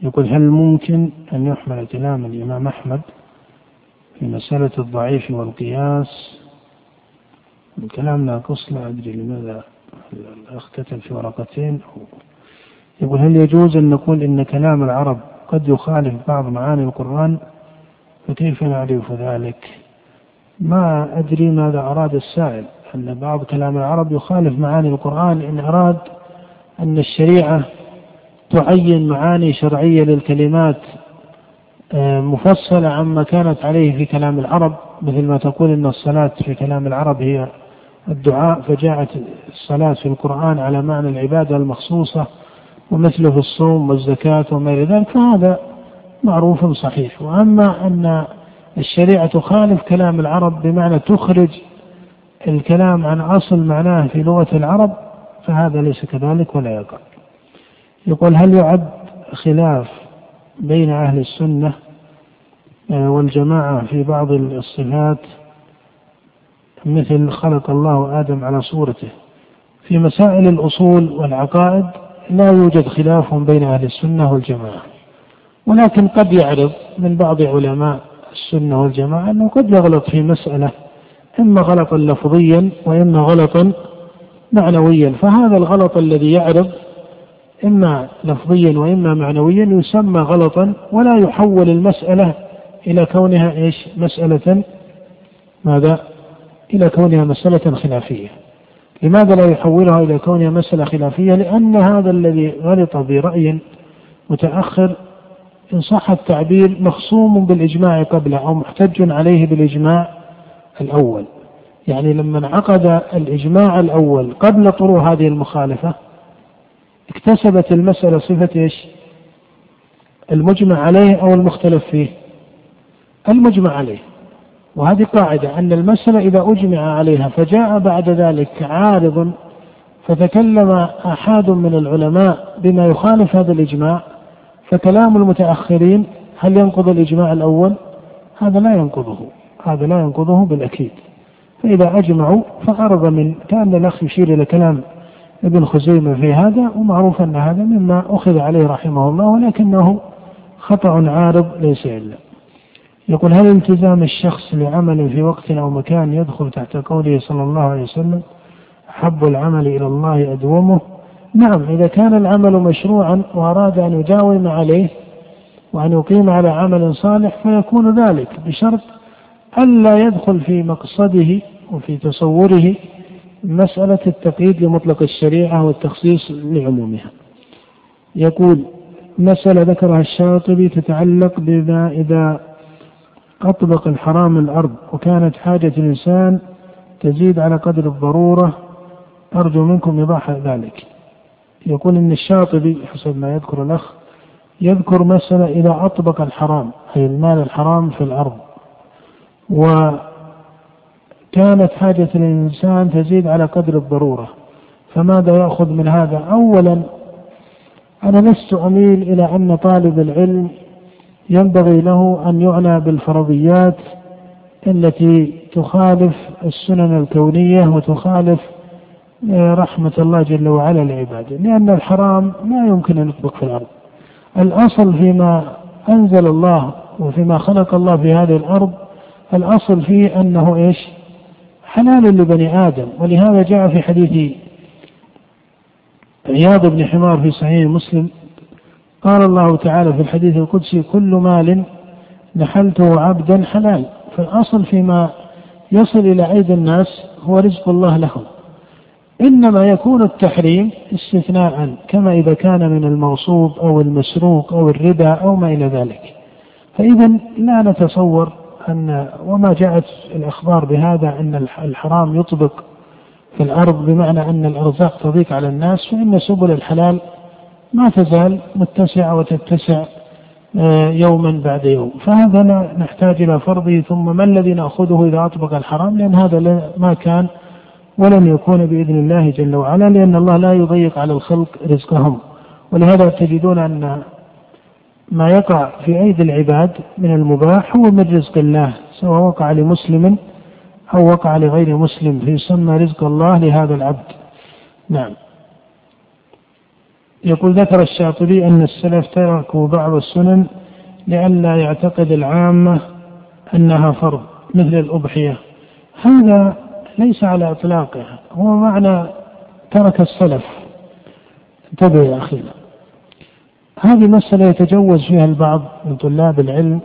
يقول 0.01 0.27
هل 0.27 0.41
ممكن 0.41 1.09
أن 1.33 1.45
يحمل 1.47 1.87
كلام 1.87 2.25
الإمام 2.25 2.67
أحمد 2.67 3.01
في 4.19 4.25
مسألة 4.25 4.71
الضعيف 4.77 5.31
والقياس؟ 5.31 6.39
الكلام 7.83 8.25
ناقص 8.25 8.71
لا 8.71 8.87
أدري 8.87 9.11
لماذا 9.13 9.63
الأخ 10.13 10.71
كتب 10.71 10.99
في 10.99 11.13
ورقتين 11.13 11.79
يقول 13.01 13.19
هل 13.19 13.35
يجوز 13.35 13.77
أن 13.77 13.89
نقول 13.89 14.23
إن 14.23 14.43
كلام 14.43 14.83
العرب 14.83 15.19
قد 15.47 15.67
يخالف 15.67 16.13
بعض 16.27 16.45
معاني 16.45 16.83
القرآن؟ 16.83 17.37
فكيف 18.27 18.63
نعرف 18.63 19.11
ذلك؟ 19.11 19.69
ما 20.59 21.09
أدري 21.19 21.49
ماذا 21.49 21.79
أراد 21.79 22.15
السائل. 22.15 22.65
أن 22.95 23.13
بعض 23.13 23.43
كلام 23.43 23.77
العرب 23.77 24.11
يخالف 24.11 24.59
معاني 24.59 24.89
القرآن 24.89 25.41
إن 25.41 25.59
أراد 25.59 25.97
أن 26.79 26.97
الشريعة 26.97 27.63
تعين 28.49 29.07
معاني 29.07 29.53
شرعية 29.53 30.03
للكلمات 30.03 30.81
آه، 31.93 32.21
مفصلة 32.21 32.87
عما 32.87 33.23
كانت 33.23 33.65
عليه 33.65 33.97
في 33.97 34.05
كلام 34.05 34.39
العرب 34.39 34.75
مثل 35.01 35.21
ما 35.21 35.37
تقول 35.37 35.69
أن 35.69 35.85
الصلاة 35.85 36.31
في 36.45 36.55
كلام 36.55 36.87
العرب 36.87 37.21
هي 37.21 37.47
الدعاء 38.07 38.61
فجاءت 38.61 39.09
الصلاة 39.49 39.93
في 39.93 40.05
القرآن 40.05 40.59
على 40.59 40.81
معنى 40.81 41.09
العبادة 41.09 41.55
المخصوصة 41.55 42.25
ومثله 42.91 43.37
الصوم 43.37 43.89
والزكاة 43.89 44.45
وما 44.51 44.73
إلى 44.73 44.83
ذلك 44.83 45.09
فهذا 45.09 45.59
معروف 46.23 46.65
صحيح. 46.65 47.21
وأما 47.21 47.87
أن 47.87 48.25
الشريعة 48.77 49.25
تخالف 49.27 49.81
كلام 49.81 50.19
العرب 50.19 50.61
بمعنى 50.61 50.99
تخرج 50.99 51.49
الكلام 52.47 53.05
عن 53.05 53.21
أصل 53.21 53.59
معناه 53.59 54.07
في 54.07 54.23
لغة 54.23 54.47
العرب 54.53 54.91
فهذا 55.45 55.81
ليس 55.81 56.05
كذلك 56.05 56.55
ولا 56.55 56.71
يقع. 56.71 56.97
يقول 58.07 58.35
هل 58.35 58.53
يعد 58.53 58.89
خلاف 59.33 59.87
بين 60.59 60.89
أهل 60.89 61.19
السنة 61.19 61.73
آه، 62.91 63.09
والجماعة 63.11 63.85
في 63.85 64.03
بعض 64.03 64.31
الصفات 64.31 65.17
مثل 66.85 67.29
خلق 67.29 67.69
الله 67.69 68.19
آدم 68.19 68.45
على 68.45 68.61
صورته؟ 68.61 69.09
في 69.87 69.97
مسائل 69.97 70.47
الأصول 70.47 71.11
والعقائد 71.11 71.85
لا 72.29 72.51
يوجد 72.51 72.87
خلاف 72.87 73.33
بين 73.33 73.63
أهل 73.63 73.83
السنة 73.83 74.33
والجماعة. 74.33 74.92
ولكن 75.67 76.07
قد 76.07 76.33
يعرض 76.33 76.71
من 76.97 77.17
بعض 77.17 77.41
علماء 77.41 77.99
السنة 78.31 78.81
والجماعة 78.81 79.31
أنه 79.31 79.49
قد 79.49 79.69
يغلط 79.69 80.09
في 80.09 80.21
مسألة 80.21 80.71
إما 81.39 81.61
غلطا 81.61 81.97
لفظيا 81.97 82.69
وإما 82.85 83.19
غلطا 83.19 83.71
معنويا 84.51 85.13
فهذا 85.21 85.57
الغلط 85.57 85.97
الذي 85.97 86.31
يعرض 86.31 86.71
إما 87.63 88.07
لفظيا 88.23 88.79
وإما 88.79 89.13
معنويا 89.13 89.65
يسمى 89.65 90.19
غلطا 90.19 90.73
ولا 90.91 91.17
يحول 91.17 91.69
المسألة 91.69 92.33
إلى 92.87 93.05
كونها 93.05 93.51
إيش؟ 93.51 93.87
مسألة 93.97 94.63
ماذا؟ 95.65 95.99
إلى 96.73 96.89
كونها 96.89 97.23
مسألة 97.23 97.75
خلافية. 97.75 98.27
لماذا 99.01 99.35
لا 99.35 99.51
يحولها 99.51 99.99
إلى 99.99 100.17
كونها 100.19 100.49
مسألة 100.49 100.85
خلافية؟ 100.85 101.35
لأن 101.35 101.75
هذا 101.75 102.11
الذي 102.11 102.53
غلط 102.63 102.97
برأي 102.97 103.59
متأخر 104.29 104.95
إن 105.73 105.81
صح 105.81 106.11
التعبير 106.11 106.77
مخصوم 106.79 107.45
بالإجماع 107.45 108.03
قبله 108.03 108.37
أو 108.37 108.53
محتج 108.53 109.11
عليه 109.11 109.47
بالإجماع 109.47 110.09
الأول 110.81 111.25
يعني 111.87 112.13
لما 112.13 112.37
انعقد 112.37 113.01
الإجماع 113.13 113.79
الأول 113.79 114.33
قبل 114.33 114.71
طروح 114.71 115.07
هذه 115.07 115.27
المخالفة 115.27 115.93
اكتسبت 117.09 117.71
المسألة 117.71 118.19
صفة 118.19 118.49
إيش؟ 118.55 118.87
المجمع 120.31 120.79
عليه 120.79 121.15
أو 121.15 121.33
المختلف 121.33 121.83
فيه؟ 121.83 122.07
المجمع 123.29 123.71
عليه 123.71 123.99
وهذه 124.75 125.03
قاعدة 125.03 125.59
أن 125.59 125.73
المسألة 125.73 126.19
إذا 126.19 126.41
أجمع 126.41 126.97
عليها 126.97 127.29
فجاء 127.29 127.79
بعد 127.79 128.09
ذلك 128.09 128.63
عارض 128.63 129.31
فتكلم 130.07 130.71
أحد 131.05 131.49
من 131.49 131.75
العلماء 131.75 132.57
بما 132.63 132.87
يخالف 132.87 133.35
هذا 133.35 133.51
الإجماع 133.51 134.12
فكلام 134.69 135.17
المتأخرين 135.17 136.05
هل 136.39 136.57
ينقض 136.57 136.89
الإجماع 136.89 137.33
الأول؟ 137.33 137.73
هذا 138.37 138.59
لا 138.59 138.75
ينقضه 138.75 139.17
هذا 139.63 139.87
لا 139.87 139.99
ينقضه 139.99 140.45
بالأكيد. 140.45 140.91
فإذا 141.63 141.97
أجمعوا 141.97 142.41
فعرض 142.67 143.05
من 143.05 143.33
كأن 143.47 143.75
الأخ 143.75 144.03
يشير 144.03 144.33
إلى 144.33 144.45
كلام 144.45 144.81
ابن 145.43 145.65
خزيمة 145.65 146.13
في 146.13 146.33
هذا 146.33 146.71
ومعروف 146.75 147.21
أن 147.21 147.35
هذا 147.35 147.63
مما 147.63 148.03
أخذ 148.09 148.39
عليه 148.39 148.67
رحمه 148.67 149.09
الله 149.09 149.25
ولكنه 149.25 149.99
خطأ 150.59 151.09
عارض 151.09 151.45
ليس 151.59 151.85
إلا. 151.85 152.15
يقول 153.09 153.33
هل 153.33 153.47
التزام 153.47 154.03
الشخص 154.03 154.53
لعمل 154.53 155.09
في 155.09 155.23
وقت 155.23 155.51
أو 155.51 155.69
مكان 155.69 156.13
يدخل 156.13 156.51
تحت 156.51 156.77
قوله 156.77 157.19
صلى 157.19 157.43
الله 157.43 157.61
عليه 157.61 157.83
وسلم 157.83 158.21
أحب 158.89 159.23
العمل 159.23 159.67
إلى 159.67 159.85
الله 159.85 160.33
أدومه؟ 160.33 160.79
نعم 161.35 161.63
إذا 161.69 161.87
كان 161.87 162.13
العمل 162.13 162.51
مشروعا 162.51 163.21
وأراد 163.35 163.79
أن 163.79 163.99
يداوم 163.99 164.47
عليه 164.47 164.89
وأن 165.73 165.91
يقيم 165.91 166.29
على 166.29 166.49
عمل 166.49 166.95
صالح 166.95 167.37
فيكون 167.43 167.99
ذلك 167.99 168.39
بشرط 168.45 168.79
ألا 169.57 169.97
يدخل 169.97 170.41
في 170.41 170.63
مقصده 170.63 171.41
وفي 171.71 171.97
تصوره 171.97 172.75
مسألة 173.43 173.99
التقييد 174.07 174.63
لمطلق 174.63 175.01
الشريعة 175.01 175.65
والتخصيص 175.65 176.31
لعمومها. 176.31 177.11
يقول 178.15 178.65
مسألة 179.17 179.61
ذكرها 179.61 179.99
الشاطبي 179.99 180.69
تتعلق 180.69 181.39
بما 181.39 181.91
إذا 181.91 182.39
أطبق 183.41 183.87
الحرام 183.87 184.37
الأرض 184.37 184.71
وكانت 184.93 185.35
حاجة 185.35 185.73
الإنسان 185.77 186.39
تزيد 186.99 187.39
على 187.39 187.55
قدر 187.55 187.87
الضرورة 187.87 188.57
أرجو 189.35 189.65
منكم 189.65 189.99
إيضاح 189.99 190.31
ذلك. 190.31 190.92
يقول 191.65 191.95
إن 191.95 192.11
الشاطبي 192.11 192.77
حسب 192.93 193.17
ما 193.17 193.33
يذكر 193.33 193.63
الأخ 193.63 193.93
يذكر 194.61 195.03
مسألة 195.03 195.45
إذا 195.45 195.77
أطبق 195.81 196.21
الحرام 196.21 196.71
أي 196.95 197.05
المال 197.05 197.39
الحرام 197.39 197.89
في 197.89 198.01
الأرض. 198.03 198.37
وكانت 199.49 200.01
حاجة 201.77 202.09
الإنسان 202.15 202.89
تزيد 202.89 203.27
على 203.27 203.45
قدر 203.45 203.77
الضرورة. 203.77 204.29
فماذا 204.93 205.37
يأخذ 205.37 205.69
من 205.69 205.87
هذا؟ 205.87 206.17
أولا 206.17 206.81
أنا 208.03 208.29
لست 208.29 208.53
أميل 208.53 209.01
إلى 209.01 209.35
أن 209.35 209.55
طالب 209.55 209.99
العلم 209.99 210.49
ينبغي 211.29 211.81
له 211.81 212.29
أن 212.29 212.41
يعنى 212.41 212.79
بالفرضيات 212.79 213.77
التي 214.67 215.33
تخالف 215.53 216.15
السنن 216.43 216.99
الكونية 216.99 217.67
وتخالف 217.67 218.39
رحمة 219.31 219.91
الله 219.99 220.23
جل 220.23 220.47
وعلا 220.47 220.79
لعباده 220.79 221.37
لأن 221.37 221.69
الحرام 221.69 222.33
لا 222.49 222.67
يمكن 222.67 222.97
أن 222.97 223.09
يطبق 223.09 223.35
في 223.35 223.43
الأرض. 223.43 223.67
الأصل 224.37 224.93
فيما 224.93 225.43
أنزل 225.89 226.27
الله 226.27 226.73
وفيما 226.99 227.37
خلق 227.37 227.73
الله 227.73 227.97
في 227.97 228.13
هذه 228.13 228.35
الأرض 228.35 228.71
الأصل 229.33 229.81
فيه 229.81 230.21
أنه 230.21 230.55
إيش؟ 230.55 230.87
حلال 231.65 232.03
لبني 232.03 232.67
آدم. 232.67 232.87
ولهذا 232.99 233.43
جاء 233.43 233.67
في 233.67 233.81
حديث 233.81 234.31
عياض 236.29 236.65
بن 236.65 236.85
حمار 236.85 237.21
في 237.21 237.31
صحيح 237.31 237.69
مسلم 237.69 238.09
قال 239.01 239.21
الله 239.21 239.57
تعالى 239.57 239.93
في 239.93 240.01
الحديث 240.01 240.37
القدسي 240.37 240.81
كل 240.81 241.15
مال 241.15 241.63
نحلته 242.35 243.01
عبدا 243.01 243.43
حلال. 243.43 243.85
فالأصل 244.17 244.65
فيما 244.65 245.09
يصل 245.71 245.99
إلى 245.99 246.31
أيدي 246.31 246.53
الناس 246.53 246.87
هو 247.23 247.39
رزق 247.39 247.69
الله 247.69 247.97
لهم. 247.97 248.23
إنما 249.21 249.69
يكون 249.69 250.01
التحريم 250.01 250.71
استثناء 250.93 251.75
كما 251.87 252.13
إذا 252.13 252.33
كان 252.33 252.69
من 252.69 252.83
الموصوب 252.83 253.51
أو 253.59 253.81
المسروق 253.81 254.53
أو 254.53 254.69
الربا 254.69 255.09
أو 255.09 255.35
ما 255.35 255.47
إلى 255.47 255.65
ذلك. 255.65 256.13
فإذا 256.77 257.07
لا 257.37 257.61
نتصور 257.61 258.31
أن 258.69 259.07
وما 259.25 259.53
جاءت 259.53 259.85
الأخبار 260.15 260.65
بهذا 260.65 261.19
أن 261.19 261.47
الحرام 261.63 262.19
يطبق 262.19 262.63
في 263.37 263.43
الأرض 263.43 263.85
بمعنى 263.85 264.29
أن 264.29 264.45
الأرزاق 264.45 264.97
تضيق 265.03 265.33
على 265.33 265.47
الناس 265.47 265.87
فإن 265.91 266.19
سبل 266.19 266.51
الحلال 266.51 266.99
ما 267.73 267.89
تزال 267.89 268.39
متسعة 268.55 269.15
وتتسع 269.15 269.83
آه، 270.59 270.89
يوما 270.89 271.41
بعد 271.43 271.65
يوم. 271.65 271.91
فهذا 272.05 272.43
نحتاج 272.77 273.21
إلى 273.21 273.39
فرضه 273.39 273.81
ثم 273.81 274.15
ما 274.15 274.23
الذي 274.23 274.53
نأخذه 274.53 275.05
إذا 275.05 275.25
أطبق 275.25 275.53
الحرام؟ 275.53 275.97
لأن 275.97 276.15
هذا 276.15 276.71
ما 276.77 276.93
كان 276.93 277.27
ولن 277.97 278.27
يكون 278.27 278.65
بإذن 278.65 278.99
الله 278.99 279.29
جل 279.29 279.55
وعلا 279.55 279.89
لأن 279.89 280.15
الله 280.15 280.37
لا 280.37 280.53
يضيق 280.53 280.99
على 280.99 281.13
الخلق 281.13 281.49
رزقهم. 281.69 282.19
ولهذا 282.71 283.09
تجدون 283.09 283.59
أن 283.59 284.03
ما 285.11 285.29
يقع 285.29 285.69
في 285.85 285.99
أيدي 285.99 286.23
العباد 286.23 286.71
من 286.97 287.15
المباح 287.15 287.75
هو 287.75 287.81
من 287.81 288.15
رزق 288.17 288.37
الله 288.37 288.73
سواء 288.99 289.21
وقع 289.21 289.51
لمسلم 289.51 290.17
أو 290.93 291.07
وقع 291.07 291.37
لغير 291.37 291.77
مسلم 291.77 292.19
فيسمى 292.19 292.77
رزق 292.77 293.03
الله 293.03 293.37
لهذا 293.37 293.75
العبد. 293.75 294.05
نعم. 294.89 295.11
يقول 297.25 297.53
ذكر 297.53 297.81
الشاطبي 297.81 298.47
أن 298.47 298.61
السلف 298.61 299.07
تركوا 299.07 299.67
بعض 299.67 299.93
السنن 299.93 300.45
لئلا 301.07 301.55
يعتقد 301.55 302.11
العامة 302.11 302.79
أنها 303.55 303.91
فرض 303.91 304.21
مثل 304.55 304.79
الأضحية. 304.79 305.37
هذا 306.01 306.55
ليس 306.97 307.23
على 307.23 307.51
إطلاقه 307.51 308.05
هو 308.31 308.55
معنى 308.55 309.03
ترك 309.71 310.01
السلف. 310.01 310.43
انتبه 311.71 312.03
يا 312.03 312.17
أخي. 312.17 312.43
هذه 313.79 314.07
مسألة 314.07 314.45
يتجوز 314.45 315.05
فيها 315.07 315.25
البعض 315.25 315.61
من 315.85 315.95
طلاب 315.95 316.39
العلم 316.39 316.79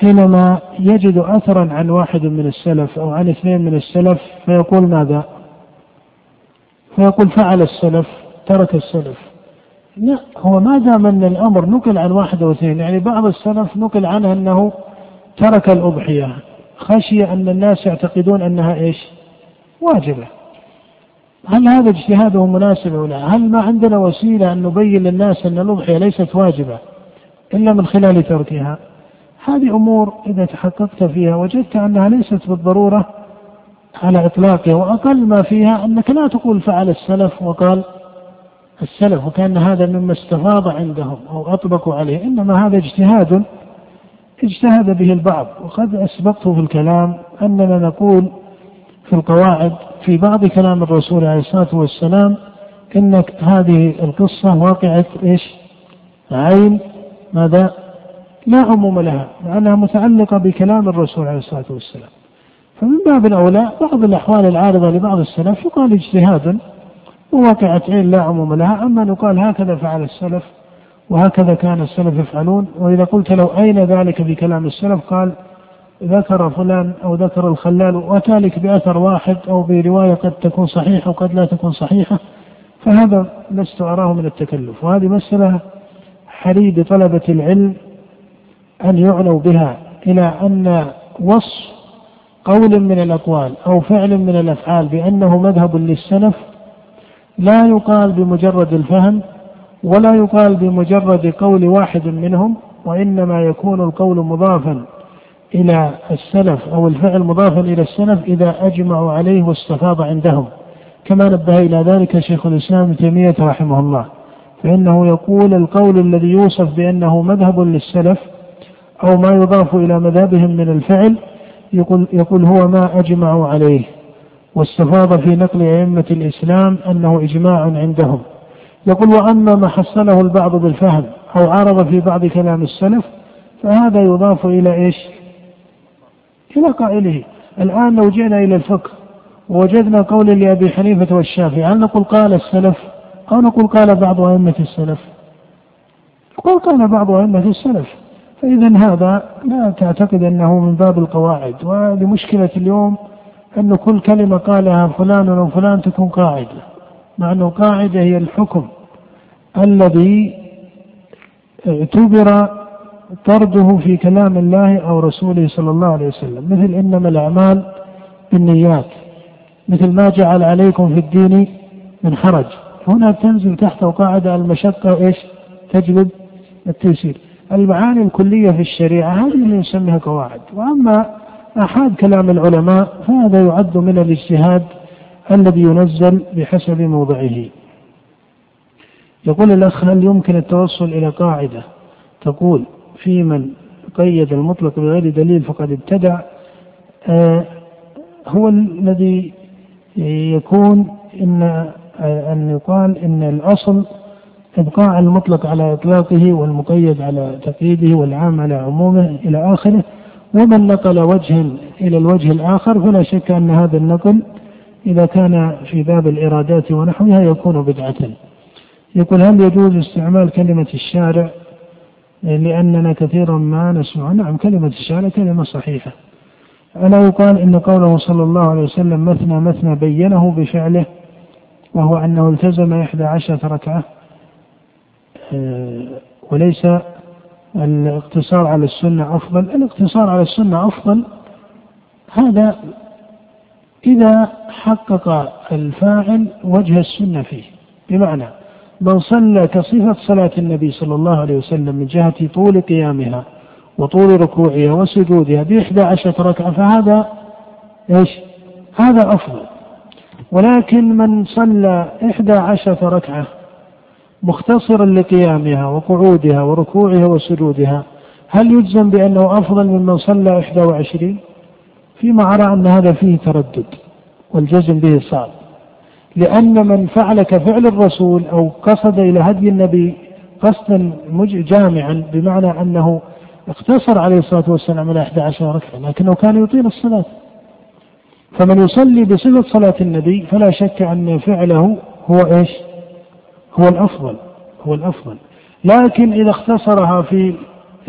حينما 0.00 0.58
يجد 0.78 1.18
أثرا 1.18 1.72
عن 1.72 1.90
واحد 1.90 2.22
من 2.22 2.46
السلف 2.46 2.98
أو 2.98 3.10
عن 3.10 3.28
اثنين 3.28 3.60
من 3.64 3.74
السلف 3.74 4.20
فيقول 4.46 4.88
ماذا؟ 4.88 5.24
فيقول 6.96 7.30
فعل 7.30 7.62
السلف 7.62 8.06
ترك 8.46 8.74
السلف. 8.74 9.18
لا 9.96 10.18
هو 10.38 10.60
ما 10.60 10.78
دام 10.78 11.06
أن 11.06 11.24
الأمر 11.24 11.66
نقل 11.66 11.98
عن 11.98 12.10
واحد 12.10 12.42
أو 12.42 12.52
اثنين 12.52 12.80
يعني 12.80 12.98
بعض 12.98 13.26
السلف 13.26 13.76
نقل 13.76 14.06
عنه 14.06 14.32
أنه 14.32 14.72
ترك 15.36 15.70
الأضحية. 15.70 16.36
خشي 16.84 17.24
أن 17.24 17.48
الناس 17.48 17.86
يعتقدون 17.86 18.42
أنها 18.42 18.74
إيش؟ 18.74 19.06
واجبة. 19.80 20.26
هل 21.48 21.68
هذا 21.68 21.90
اجتهاده 21.90 22.46
مناسب 22.46 22.94
أو 22.94 23.06
لا؟ 23.06 23.26
هل 23.26 23.50
ما 23.50 23.62
عندنا 23.62 23.98
وسيلة 23.98 24.52
أن 24.52 24.62
نبين 24.62 25.02
للناس 25.02 25.46
أن 25.46 25.58
الأضحية 25.58 25.98
ليست 25.98 26.34
واجبة 26.34 26.78
إلا 27.54 27.72
من 27.72 27.86
خلال 27.86 28.22
تركها؟ 28.22 28.78
هذه 29.44 29.76
أمور 29.76 30.12
إذا 30.26 30.44
تحققت 30.44 31.04
فيها 31.04 31.36
وجدت 31.36 31.76
أنها 31.76 32.08
ليست 32.08 32.48
بالضرورة 32.48 33.08
على 34.02 34.26
إطلاقها 34.26 34.74
وأقل 34.74 35.26
ما 35.26 35.42
فيها 35.42 35.84
أنك 35.84 36.10
لا 36.10 36.28
تقول 36.28 36.60
فعل 36.60 36.88
السلف 36.88 37.42
وقال 37.42 37.84
السلف 38.82 39.26
وكأن 39.26 39.56
هذا 39.56 39.86
مما 39.86 40.12
استفاض 40.12 40.68
عندهم 40.68 41.18
أو 41.30 41.54
أطبقوا 41.54 41.94
عليه 41.94 42.24
إنما 42.24 42.66
هذا 42.66 42.76
اجتهاد 42.76 43.42
اجتهد 44.42 44.98
به 44.98 45.12
البعض 45.12 45.46
وقد 45.64 45.94
أسبقت 45.94 46.48
في 46.48 46.60
الكلام 46.60 47.14
أننا 47.42 47.78
نقول 47.78 48.30
في 49.08 49.12
القواعد 49.12 49.72
في 50.04 50.16
بعض 50.16 50.46
كلام 50.46 50.82
الرسول 50.82 51.24
عليه 51.24 51.40
الصلاة 51.40 51.74
والسلام 51.74 52.36
إن 52.96 53.22
هذه 53.40 53.94
القصة 54.04 54.54
واقعة 54.54 55.04
إيش؟ 55.22 55.54
عين. 56.30 56.78
ماذا؟ 57.32 57.70
لا 58.46 58.58
عموم 58.58 59.00
لها 59.00 59.28
لأنها 59.44 59.76
متعلقة 59.76 60.38
بكلام 60.38 60.88
الرسول 60.88 61.26
عليه 61.28 61.38
الصلاة 61.38 61.64
والسلام. 61.70 62.08
فمن 62.80 62.98
باب 63.06 63.32
أولى 63.32 63.70
بعض 63.80 64.04
الأحوال 64.04 64.46
العارضة 64.46 64.90
لبعض 64.90 65.18
السلف 65.18 65.64
يقال 65.64 65.92
اجتهاد 65.92 66.58
وواقعة 67.32 67.82
عين 67.88 68.10
لا 68.10 68.22
عموم 68.22 68.54
لها 68.54 68.82
أما 68.82 69.04
نقال 69.04 69.38
هكذا 69.38 69.76
فعل 69.76 70.02
السلف 70.02 70.42
وهكذا 71.10 71.54
كان 71.54 71.80
السلف 71.82 72.14
يفعلون. 72.14 72.66
وإذا 72.78 73.04
قلت 73.04 73.32
لو 73.32 73.46
أين 73.46 73.78
ذلك 73.78 74.22
في 74.22 74.34
كلام 74.34 74.66
السلف؟ 74.66 75.00
قال 75.10 75.32
ذكر 76.02 76.50
فلان 76.50 76.92
أو 77.04 77.14
ذكر 77.14 77.48
الخلال 77.48 77.96
وتالك 77.96 78.58
بأثر 78.58 78.98
واحد 78.98 79.36
أو 79.48 79.62
برواية 79.62 80.14
قد 80.14 80.32
تكون 80.32 80.66
صحيحة 80.66 81.10
وقد 81.10 81.34
لا 81.34 81.44
تكون 81.44 81.72
صحيحة 81.72 82.18
فهذا 82.84 83.26
لست 83.50 83.82
أراه 83.82 84.12
من 84.12 84.26
التكلف. 84.26 84.84
وهذه 84.84 85.06
مسألة 85.06 85.60
حري 86.26 86.70
بطلبة 86.70 87.22
العلم 87.28 87.74
أن 88.84 88.98
يعنوا 88.98 89.40
بها 89.40 89.76
إلى 90.06 90.34
أن 90.42 90.86
وصف 91.20 91.74
قول 92.44 92.80
من 92.80 92.98
الأقوال 92.98 93.52
أو 93.66 93.80
فعل 93.80 94.18
من 94.18 94.36
الأفعال 94.36 94.88
بأنه 94.88 95.38
مذهب 95.38 95.76
للسلف 95.76 96.34
لا 97.38 97.66
يقال 97.66 98.12
بمجرد 98.12 98.72
الفهم 98.72 99.20
ولا 99.84 100.14
يقال 100.14 100.56
بمجرد 100.56 101.34
قول 101.38 101.64
واحد 101.68 102.06
منهم 102.08 102.56
وإنما 102.84 103.42
يكون 103.42 103.80
القول 103.80 104.16
مضافا 104.16 104.84
إلى 105.54 105.90
السلف 106.10 106.68
أو 106.68 106.88
الفعل 106.88 107.22
مضافا 107.22 107.60
إلى 107.60 107.82
السلف 107.82 108.24
إذا 108.24 108.54
أجمعوا 108.60 109.12
عليه 109.12 109.42
واستفاض 109.42 110.02
عندهم. 110.02 110.44
كما 111.04 111.28
نبه 111.28 111.58
إلى 111.58 111.76
ذلك 111.76 112.18
شيخ 112.18 112.46
الإسلام 112.46 112.82
ابن 112.82 112.96
تيمية 112.96 113.34
رحمه 113.40 113.80
الله. 113.80 114.06
فإنه 114.62 115.06
يقول 115.06 115.54
القول 115.54 115.98
الذي 115.98 116.26
يوصف 116.26 116.76
بأنه 116.76 117.22
مذهب 117.22 117.60
للسلف 117.60 118.18
أو 119.04 119.16
ما 119.16 119.28
يضاف 119.34 119.74
إلى 119.74 120.00
مذهبهم 120.00 120.50
من 120.50 120.68
الفعل 120.68 121.16
يقول, 121.72 122.06
يقول 122.12 122.44
هو 122.44 122.68
ما 122.68 122.98
أجمعوا 122.98 123.46
عليه. 123.46 123.84
واستفاض 124.54 125.20
في 125.20 125.36
نقل 125.36 125.62
أئمة 125.62 126.04
الإسلام 126.10 126.78
أنه 126.90 127.20
إجماع 127.22 127.60
عندهم. 127.60 128.18
يقول 128.86 129.08
وأما 129.08 129.54
ما 129.54 129.68
حصله 129.68 130.20
البعض 130.20 130.56
بالفهم 130.56 131.04
أو 131.36 131.50
عرض 131.50 131.86
في 131.86 132.00
بعض 132.00 132.26
كلام 132.26 132.62
السلف 132.62 133.04
فهذا 133.62 134.00
يضاف 134.02 134.46
إلى 134.46 134.74
إيش؟ 134.74 134.96
إلى 136.56 136.70
قائله. 136.70 137.24
الآن 137.60 137.96
لو 137.96 138.08
جئنا 138.08 138.38
إلى 138.38 138.54
الفقه 138.54 138.90
ووجدنا 139.48 140.02
قول 140.02 140.26
لأبي 140.26 140.68
حنيفة 140.70 141.16
والشافعي 141.16 141.64
هل 141.64 141.80
نقول 141.80 142.04
قال 142.04 142.34
السلف 142.34 142.76
أو 143.32 143.40
نقول 143.40 143.66
قال 143.66 143.94
بعض 143.94 144.20
أئمة 144.20 144.54
السلف؟ 144.60 144.98
قال 146.44 146.58
قال 146.58 146.88
بعض 146.88 147.10
أئمة 147.10 147.48
السلف. 147.48 147.86
فإذا 148.42 148.76
هذا 148.76 149.22
لا 149.44 149.70
تعتقد 149.70 150.22
أنه 150.22 150.58
من 150.58 150.74
باب 150.74 150.98
القواعد 150.98 151.54
ولمشكلة 151.64 152.50
اليوم 152.56 152.96
أن 153.58 153.74
كل 153.74 154.00
كلمة 154.00 154.36
قالها 154.36 154.86
فلان 154.86 155.28
أو 155.28 155.46
فلان 155.46 155.82
تكون 155.82 156.08
قاعدة. 156.08 156.73
مع 157.18 157.32
أنه 157.32 157.48
قاعدة 157.48 158.00
هي 158.00 158.16
الحكم 158.16 158.66
الذي 159.58 160.34
اعتبر 161.68 162.48
طرده 163.24 163.76
في 163.76 163.96
كلام 163.96 164.38
الله 164.38 164.78
أو 164.78 165.00
رسوله 165.00 165.48
صلى 165.48 165.70
الله 165.70 165.86
عليه 165.92 166.06
وسلم 166.06 166.44
مثل 166.50 166.74
إنما 166.74 167.08
الأعمال 167.08 167.62
بالنيات 168.32 168.86
مثل 169.68 169.92
ما 169.92 170.08
جعل 170.08 170.42
عليكم 170.42 170.94
في 170.94 171.00
الدين 171.00 171.46
من 172.02 172.16
حرج. 172.16 172.46
هنا 172.88 173.12
تنزل 173.12 173.56
تحت 173.56 173.84
قاعدة 173.84 174.34
المشقة 174.34 175.06
إيش؟ 175.06 175.16
تجلب 175.72 176.08
التيسير. 176.66 177.16
المعاني 177.52 178.02
الكلية 178.02 178.50
في 178.50 178.60
الشريعة 178.60 179.12
هذه 179.12 179.34
اللي 179.34 179.56
نسميها 179.56 179.98
قواعد. 179.98 180.40
وأما 180.54 181.06
أحاد 181.62 181.94
كلام 181.94 182.30
العلماء 182.30 182.88
فهذا 183.06 183.46
يعد 183.46 183.76
من 183.76 183.98
الاجتهاد 183.98 184.62
الذي 185.30 185.60
ينزل 185.60 186.22
بحسب 186.36 186.80
موضعه. 186.80 187.44
يقول 189.26 189.52
الأخ 189.52 189.84
هل 189.84 190.04
يمكن 190.04 190.36
التوصل 190.36 190.84
إلى 190.84 191.08
قاعدة 191.08 191.62
تقول 192.20 192.64
في 193.02 193.22
من 193.22 193.48
قيد 193.94 194.32
المطلق 194.32 194.76
بغير 194.80 195.10
دليل 195.10 195.42
فقد 195.42 195.72
ابتدع؟ 195.72 196.20
آه 197.08 197.44
هو 198.28 198.48
الذي 198.48 199.32
يكون 199.96 200.86
إن 201.20 201.42
آه 202.00 202.32
أن 202.32 202.50
يقال 202.50 202.98
إن 202.98 203.22
الأصل 203.22 203.84
إبقاء 204.58 204.98
المطلق 204.98 205.46
على 205.46 205.72
إطلاقه 205.72 206.32
والمقيد 206.32 207.00
على 207.00 207.38
تقييده 207.42 207.96
والعام 207.96 208.40
على 208.40 208.54
عمومه 208.54 209.18
إلى 209.24 209.54
آخره. 209.54 209.84
ومن 210.34 210.66
نقل 210.66 210.98
وجها 211.00 211.44
إلى 211.80 211.96
الوجه 211.96 212.30
الآخر 212.32 212.80
فلا 212.80 213.02
شك 213.02 213.30
أن 213.30 213.50
هذا 213.50 213.76
النقل 213.76 214.22
إذا 214.86 215.06
كان 215.06 215.56
في 215.70 215.82
باب 215.82 216.06
الإرادات 216.08 216.72
ونحوها 216.72 217.20
يكون 217.20 217.62
بدعة. 217.62 217.94
يقول 218.94 219.22
هل 219.22 219.40
يجوز 219.40 219.76
استعمال 219.76 220.30
كلمة 220.30 220.66
الشارع؟ 220.74 221.30
لأننا 222.22 222.92
كثيرا 222.92 223.38
ما 223.38 223.72
نسمع. 223.72 224.12
نعم 224.12 224.36
كلمة 224.36 224.66
الشارع 224.66 225.08
كلمة 225.08 225.44
صحيحة. 225.44 225.92
ألا 226.76 227.06
يقال 227.06 227.38
إن 227.38 227.58
قوله 227.58 227.96
صلى 227.96 228.22
الله 228.22 228.50
عليه 228.50 228.62
وسلم 228.62 229.04
مثنى 229.04 229.40
مثنى 229.40 229.74
بينه 229.74 230.30
بفعله 230.30 230.86
وهو 231.74 231.96
أنه 231.96 232.28
التزم 232.28 232.72
إحدى 232.72 233.04
عشرة 233.04 233.46
ركعة 233.46 233.84
آه، 235.32 235.82
وليس 236.30 236.66
الاقتصار 237.56 238.46
على 238.46 238.64
السنة 238.64 239.16
أفضل. 239.16 239.40
الاقتصار 239.40 240.10
على 240.10 240.22
السنة 240.22 240.68
أفضل. 240.68 241.04
هذا 242.12 242.56
إذا 243.86 244.28
حقق 244.48 245.32
الفاعل 245.52 246.26
وجه 246.44 246.78
السنة 246.78 247.22
فيه. 247.22 247.42
بمعنى 247.90 248.26
من 248.80 249.00
صلى 249.00 249.46
كصفة 249.46 249.96
صلاة 250.06 250.30
النبي 250.38 250.70
صلى 250.70 250.94
الله 250.94 251.20
عليه 251.20 251.36
وسلم 251.36 251.74
من 251.74 251.86
جهة 251.86 252.26
طول 252.34 252.60
قيامها 252.60 253.24
وطول 253.78 254.20
ركوعها 254.20 254.72
وسجودها 254.72 255.42
بإحدى 255.42 255.80
عشرة 255.80 256.22
ركعة 256.22 256.50
فهذا 256.50 257.06
إيش؟ 257.90 258.10
هذا 258.76 259.14
أفضل. 259.14 259.40
ولكن 260.32 260.96
من 260.96 261.24
صلى 261.24 261.88
إحدى 262.10 262.32
عشرة 262.32 262.88
ركعة 262.88 263.26
مختصرا 264.22 264.86
لقيامها 264.86 265.66
وقعودها 265.66 266.42
وركوعها 266.42 267.06
وسجودها 267.06 267.84
هل 268.28 268.52
يجزم 268.52 268.90
بأنه 268.90 269.38
أفضل 269.38 269.66
ممن 269.66 269.98
صلى 269.98 270.38
إحدى 270.38 270.60
وعشرين؟ 270.60 271.18
فيما 272.04 272.34
أرى 272.34 272.52
أن 272.52 272.66
هذا 272.66 272.92
فيه 272.92 273.16
تردد 273.16 273.64
والجزم 274.30 274.80
به 274.80 275.00
صعب. 275.10 275.28
لأن 276.16 276.66
من 276.66 276.86
فعل 276.86 277.22
كفعل 277.22 277.66
الرسول 277.66 278.24
أو 278.26 278.48
قصد 278.48 278.98
إلى 278.98 279.20
هدي 279.20 279.48
النبي 279.48 279.94
قصدا 280.40 280.92
جامعا 281.32 282.04
بمعنى 282.12 282.60
أنه 282.60 283.00
اقتصر 283.48 283.98
عليه 283.98 284.18
الصلاة 284.18 284.44
والسلام 284.48 284.90
على 284.90 285.02
11 285.02 285.56
ركعة 285.56 285.78
لكنه 285.78 286.14
كان 286.14 286.44
يطيل 286.44 286.66
الصلاة. 286.66 287.04
فمن 288.38 288.64
يصلي 288.64 289.04
بصفة 289.04 289.42
صلاة 289.42 289.74
النبي 289.80 290.26
فلا 290.30 290.50
شك 290.50 290.82
أن 290.82 291.18
فعله 291.18 291.76
هو 292.06 292.18
إيش؟ 292.18 292.50
هو 293.60 293.68
الأفضل 293.68 294.16
هو 294.66 294.74
الأفضل. 294.74 295.16
لكن 295.64 296.12
إذا 296.12 296.30
اختصرها 296.30 297.02
في 297.02 297.34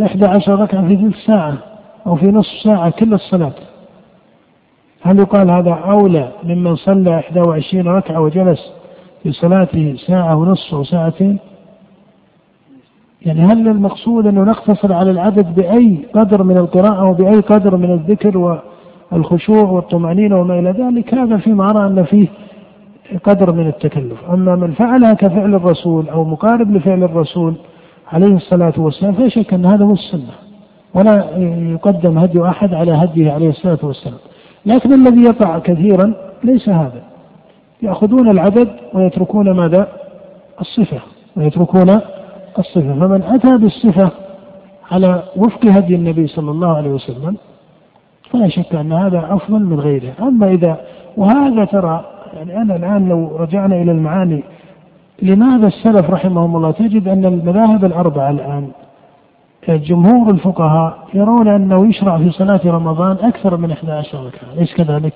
11 0.04 0.56
ركعة 0.56 0.88
في 0.88 0.96
ثلث 0.96 1.16
ساعة 1.26 1.58
أو 2.08 2.16
في 2.16 2.26
نصف 2.26 2.64
ساعة 2.64 2.90
كل 2.90 3.14
الصلاة 3.14 3.54
هل 5.06 5.20
يقال 5.20 5.52
هذا 5.52 5.72
أولى 5.72 6.32
ممن 6.44 6.76
صلى 6.76 7.24
21 7.36 7.88
ركعة 7.88 8.22
وجلس 8.22 8.74
في 9.24 9.32
صلاته 9.32 9.96
ساعة 10.08 10.36
ونصف 10.36 10.74
أو 10.74 10.84
ساعتين؟ 10.84 11.40
يعني 13.26 13.42
هل 13.42 13.68
المقصود 13.68 14.28
أنه 14.28 14.44
نقتصر 14.44 14.94
على 14.94 15.12
العدد 15.12 15.56
بأي 15.56 15.98
قدر 16.16 16.44
من 16.44 16.58
القراءة 16.58 17.10
وبأي 17.10 17.40
قدر 17.40 17.78
من 17.78 17.92
الذكر 17.92 18.62
والخشوع 19.12 19.70
والطمأنينة 19.70 20.40
وما 20.40 20.60
إلى 20.60 20.72
ذلك؟ 20.72 21.14
هذا 21.14 21.38
فيما 21.38 21.70
أرى 21.70 21.88
أن 21.88 22.04
فيه 22.04 22.28
قدر 23.24 23.52
من 23.52 23.68
التكلف. 23.68 24.30
أما 24.30 24.56
من 24.56 24.72
فعلها 24.72 25.14
كفعل 25.14 25.56
الرسول 25.56 26.10
أو 26.10 26.24
مقارب 26.24 26.72
لفعل 26.72 27.04
الرسول 27.04 27.54
عليه 28.12 28.36
الصلاة 28.36 28.74
والسلام 28.78 29.14
فلا 29.14 29.30
شك 29.30 29.54
أن 29.54 29.66
هذا 29.66 29.86
هو 29.86 29.94
السنة 29.94 30.34
ولا 30.94 31.38
يقدم 31.72 32.18
هدي 32.18 32.42
أحد 32.42 32.74
على 32.74 32.92
هديه 32.92 33.32
عليه 33.32 33.50
الصلاة 33.50 33.80
والسلام. 33.84 34.18
لكن 34.66 34.94
الذي 34.94 35.22
يقع 35.22 35.60
كثيرا 35.60 36.14
ليس 36.44 36.70
هذا. 36.70 37.04
يأخذون 37.82 38.30
العدد 38.30 38.70
ويتركون 38.94 39.52
ماذا؟ 39.52 39.88
الصفة 40.62 41.00
ويتركون 41.36 42.00
الصفة. 42.60 42.94
فمن 42.94 43.24
أتى 43.24 43.58
بالصفة 43.58 44.12
على 44.92 45.24
وفق 45.36 45.66
هدي 45.66 45.96
النبي 45.96 46.28
صلى 46.28 46.52
الله 46.52 46.78
عليه 46.78 46.90
وسلم 46.90 47.38
فلا 48.32 48.48
شك 48.48 48.76
أن 48.76 48.94
هذا 48.94 49.28
أفضل 49.30 49.60
من 49.66 49.80
غيره. 49.80 50.14
أما 50.22 50.48
إذا 50.48 50.78
وهذا 51.18 51.66
ترى 51.66 52.06
يعني 52.34 52.62
أنا 52.62 52.76
الآن 52.76 53.10
لو 53.10 53.36
رجعنا 53.36 53.82
إلى 53.82 53.92
المعاني 53.92 54.44
لماذا 55.22 55.68
السلف 55.68 56.10
رحمهم 56.10 56.56
الله؟ 56.56 56.72
تجد 56.72 57.08
أن 57.08 57.26
المذاهب 57.26 57.86
الأربعة 57.86 58.30
الآن 58.30 58.68
جمهور 59.70 60.30
الفقهاء 60.32 61.08
يرون 61.14 61.48
أنه 61.48 61.90
يشرع 61.90 62.18
في 62.18 62.32
صلاة 62.32 62.62
رمضان 62.66 63.18
أكثر 63.22 63.58
من 63.58 63.72
11 63.72 64.26
ركعة 64.26 64.54
أليس 64.58 64.74
كذلك؟ 64.74 65.14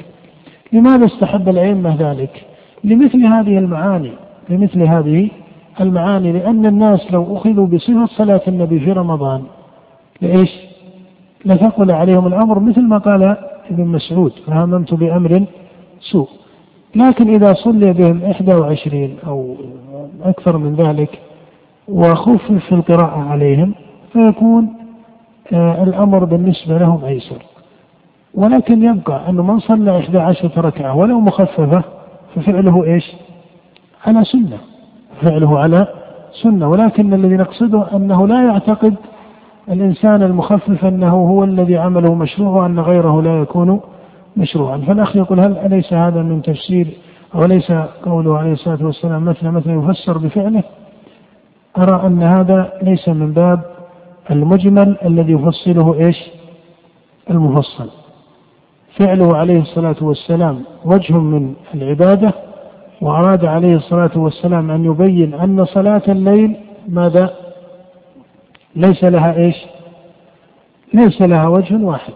لماذا 0.73 1.05
استحب 1.05 1.49
الأئمة 1.49 1.95
ذلك؟ 1.99 2.45
لمثل 2.83 3.25
هذه 3.25 3.57
المعاني 3.57 4.11
لمثل 4.49 4.81
هذه 4.81 5.29
المعاني 5.81 6.31
لأن 6.31 6.65
الناس 6.65 7.11
لو 7.11 7.37
أخذوا 7.37 7.67
بصفة 7.67 8.05
صلاة 8.05 8.41
النبي 8.47 8.79
في 8.79 8.91
رمضان 8.91 9.43
لإيش؟ 10.21 10.49
لثقل 11.45 11.91
عليهم 11.91 12.27
الأمر 12.27 12.59
مثل 12.59 12.81
ما 12.81 12.97
قال 12.97 13.37
ابن 13.71 13.85
مسعود 13.85 14.31
فهممت 14.47 14.93
بأمر 14.93 15.45
سوء 15.99 16.29
لكن 16.95 17.33
إذا 17.33 17.53
صلي 17.53 17.93
بهم 17.93 18.23
21 18.23 19.17
أو 19.27 19.55
أكثر 20.23 20.57
من 20.57 20.75
ذلك 20.75 21.19
وخفف 21.87 22.73
القراءة 22.73 23.19
عليهم 23.19 23.73
فيكون 24.13 24.73
آه 25.53 25.83
الأمر 25.83 26.25
بالنسبة 26.25 26.77
لهم 26.77 27.05
أيسر. 27.05 27.41
ولكن 28.33 28.83
يبقى 28.83 29.29
أنه 29.29 29.43
من 29.43 29.59
صلى 29.59 29.99
11 29.99 30.65
ركعة 30.65 30.95
ولو 30.95 31.19
مخففة 31.19 31.83
ففعله 32.35 32.83
إيش؟ 32.83 33.11
على 34.05 34.23
سنة. 34.23 34.57
فعله 35.21 35.59
على 35.59 35.87
سنة. 36.43 36.69
ولكن 36.69 37.13
الذي 37.13 37.35
نقصده 37.35 37.95
أنه 37.95 38.27
لا 38.27 38.43
يعتقد 38.43 38.95
الإنسان 39.69 40.23
المخفف 40.23 40.85
أنه 40.85 41.13
هو 41.13 41.43
الذي 41.43 41.77
عمله 41.77 42.15
مشروع 42.15 42.63
وأن 42.63 42.79
غيره 42.79 43.21
لا 43.21 43.41
يكون 43.41 43.79
مشروعا. 44.37 44.77
فالأخ 44.77 45.15
يقول 45.15 45.39
هل 45.39 45.57
أليس 45.57 45.93
هذا 45.93 46.21
من 46.21 46.41
تفسير 46.41 46.87
أو 47.35 47.45
ليس 47.45 47.71
قوله 48.05 48.37
عليه 48.37 48.51
الصلاة 48.51 48.85
والسلام 48.85 49.25
مثل 49.25 49.47
مثل 49.47 49.69
يفسر 49.69 50.17
بفعله؟ 50.17 50.63
أرى 51.77 52.07
أن 52.07 52.23
هذا 52.23 52.73
ليس 52.81 53.09
من 53.09 53.33
باب 53.33 53.59
المجمل 54.31 54.97
الذي 55.05 55.33
يفصله 55.33 55.93
إيش؟ 55.93 56.17
المفصل. 57.29 57.89
فعله 58.97 59.37
عليه 59.37 59.61
الصلاة 59.61 59.95
والسلام 60.01 60.63
وجه 60.85 61.13
من 61.13 61.53
العبادة 61.73 62.33
وأراد 63.01 63.45
عليه 63.45 63.75
الصلاة 63.75 64.11
والسلام 64.15 64.71
أن 64.71 64.85
يبين 64.85 65.33
أن 65.33 65.65
صلاة 65.65 66.01
الليل 66.07 66.55
ماذا؟ 66.87 67.33
ليس 68.75 69.03
لها 69.03 69.35
إيش؟ 69.37 69.55
ليس 70.93 71.21
لها 71.21 71.47
وجه 71.47 71.77
واحد. 71.77 72.13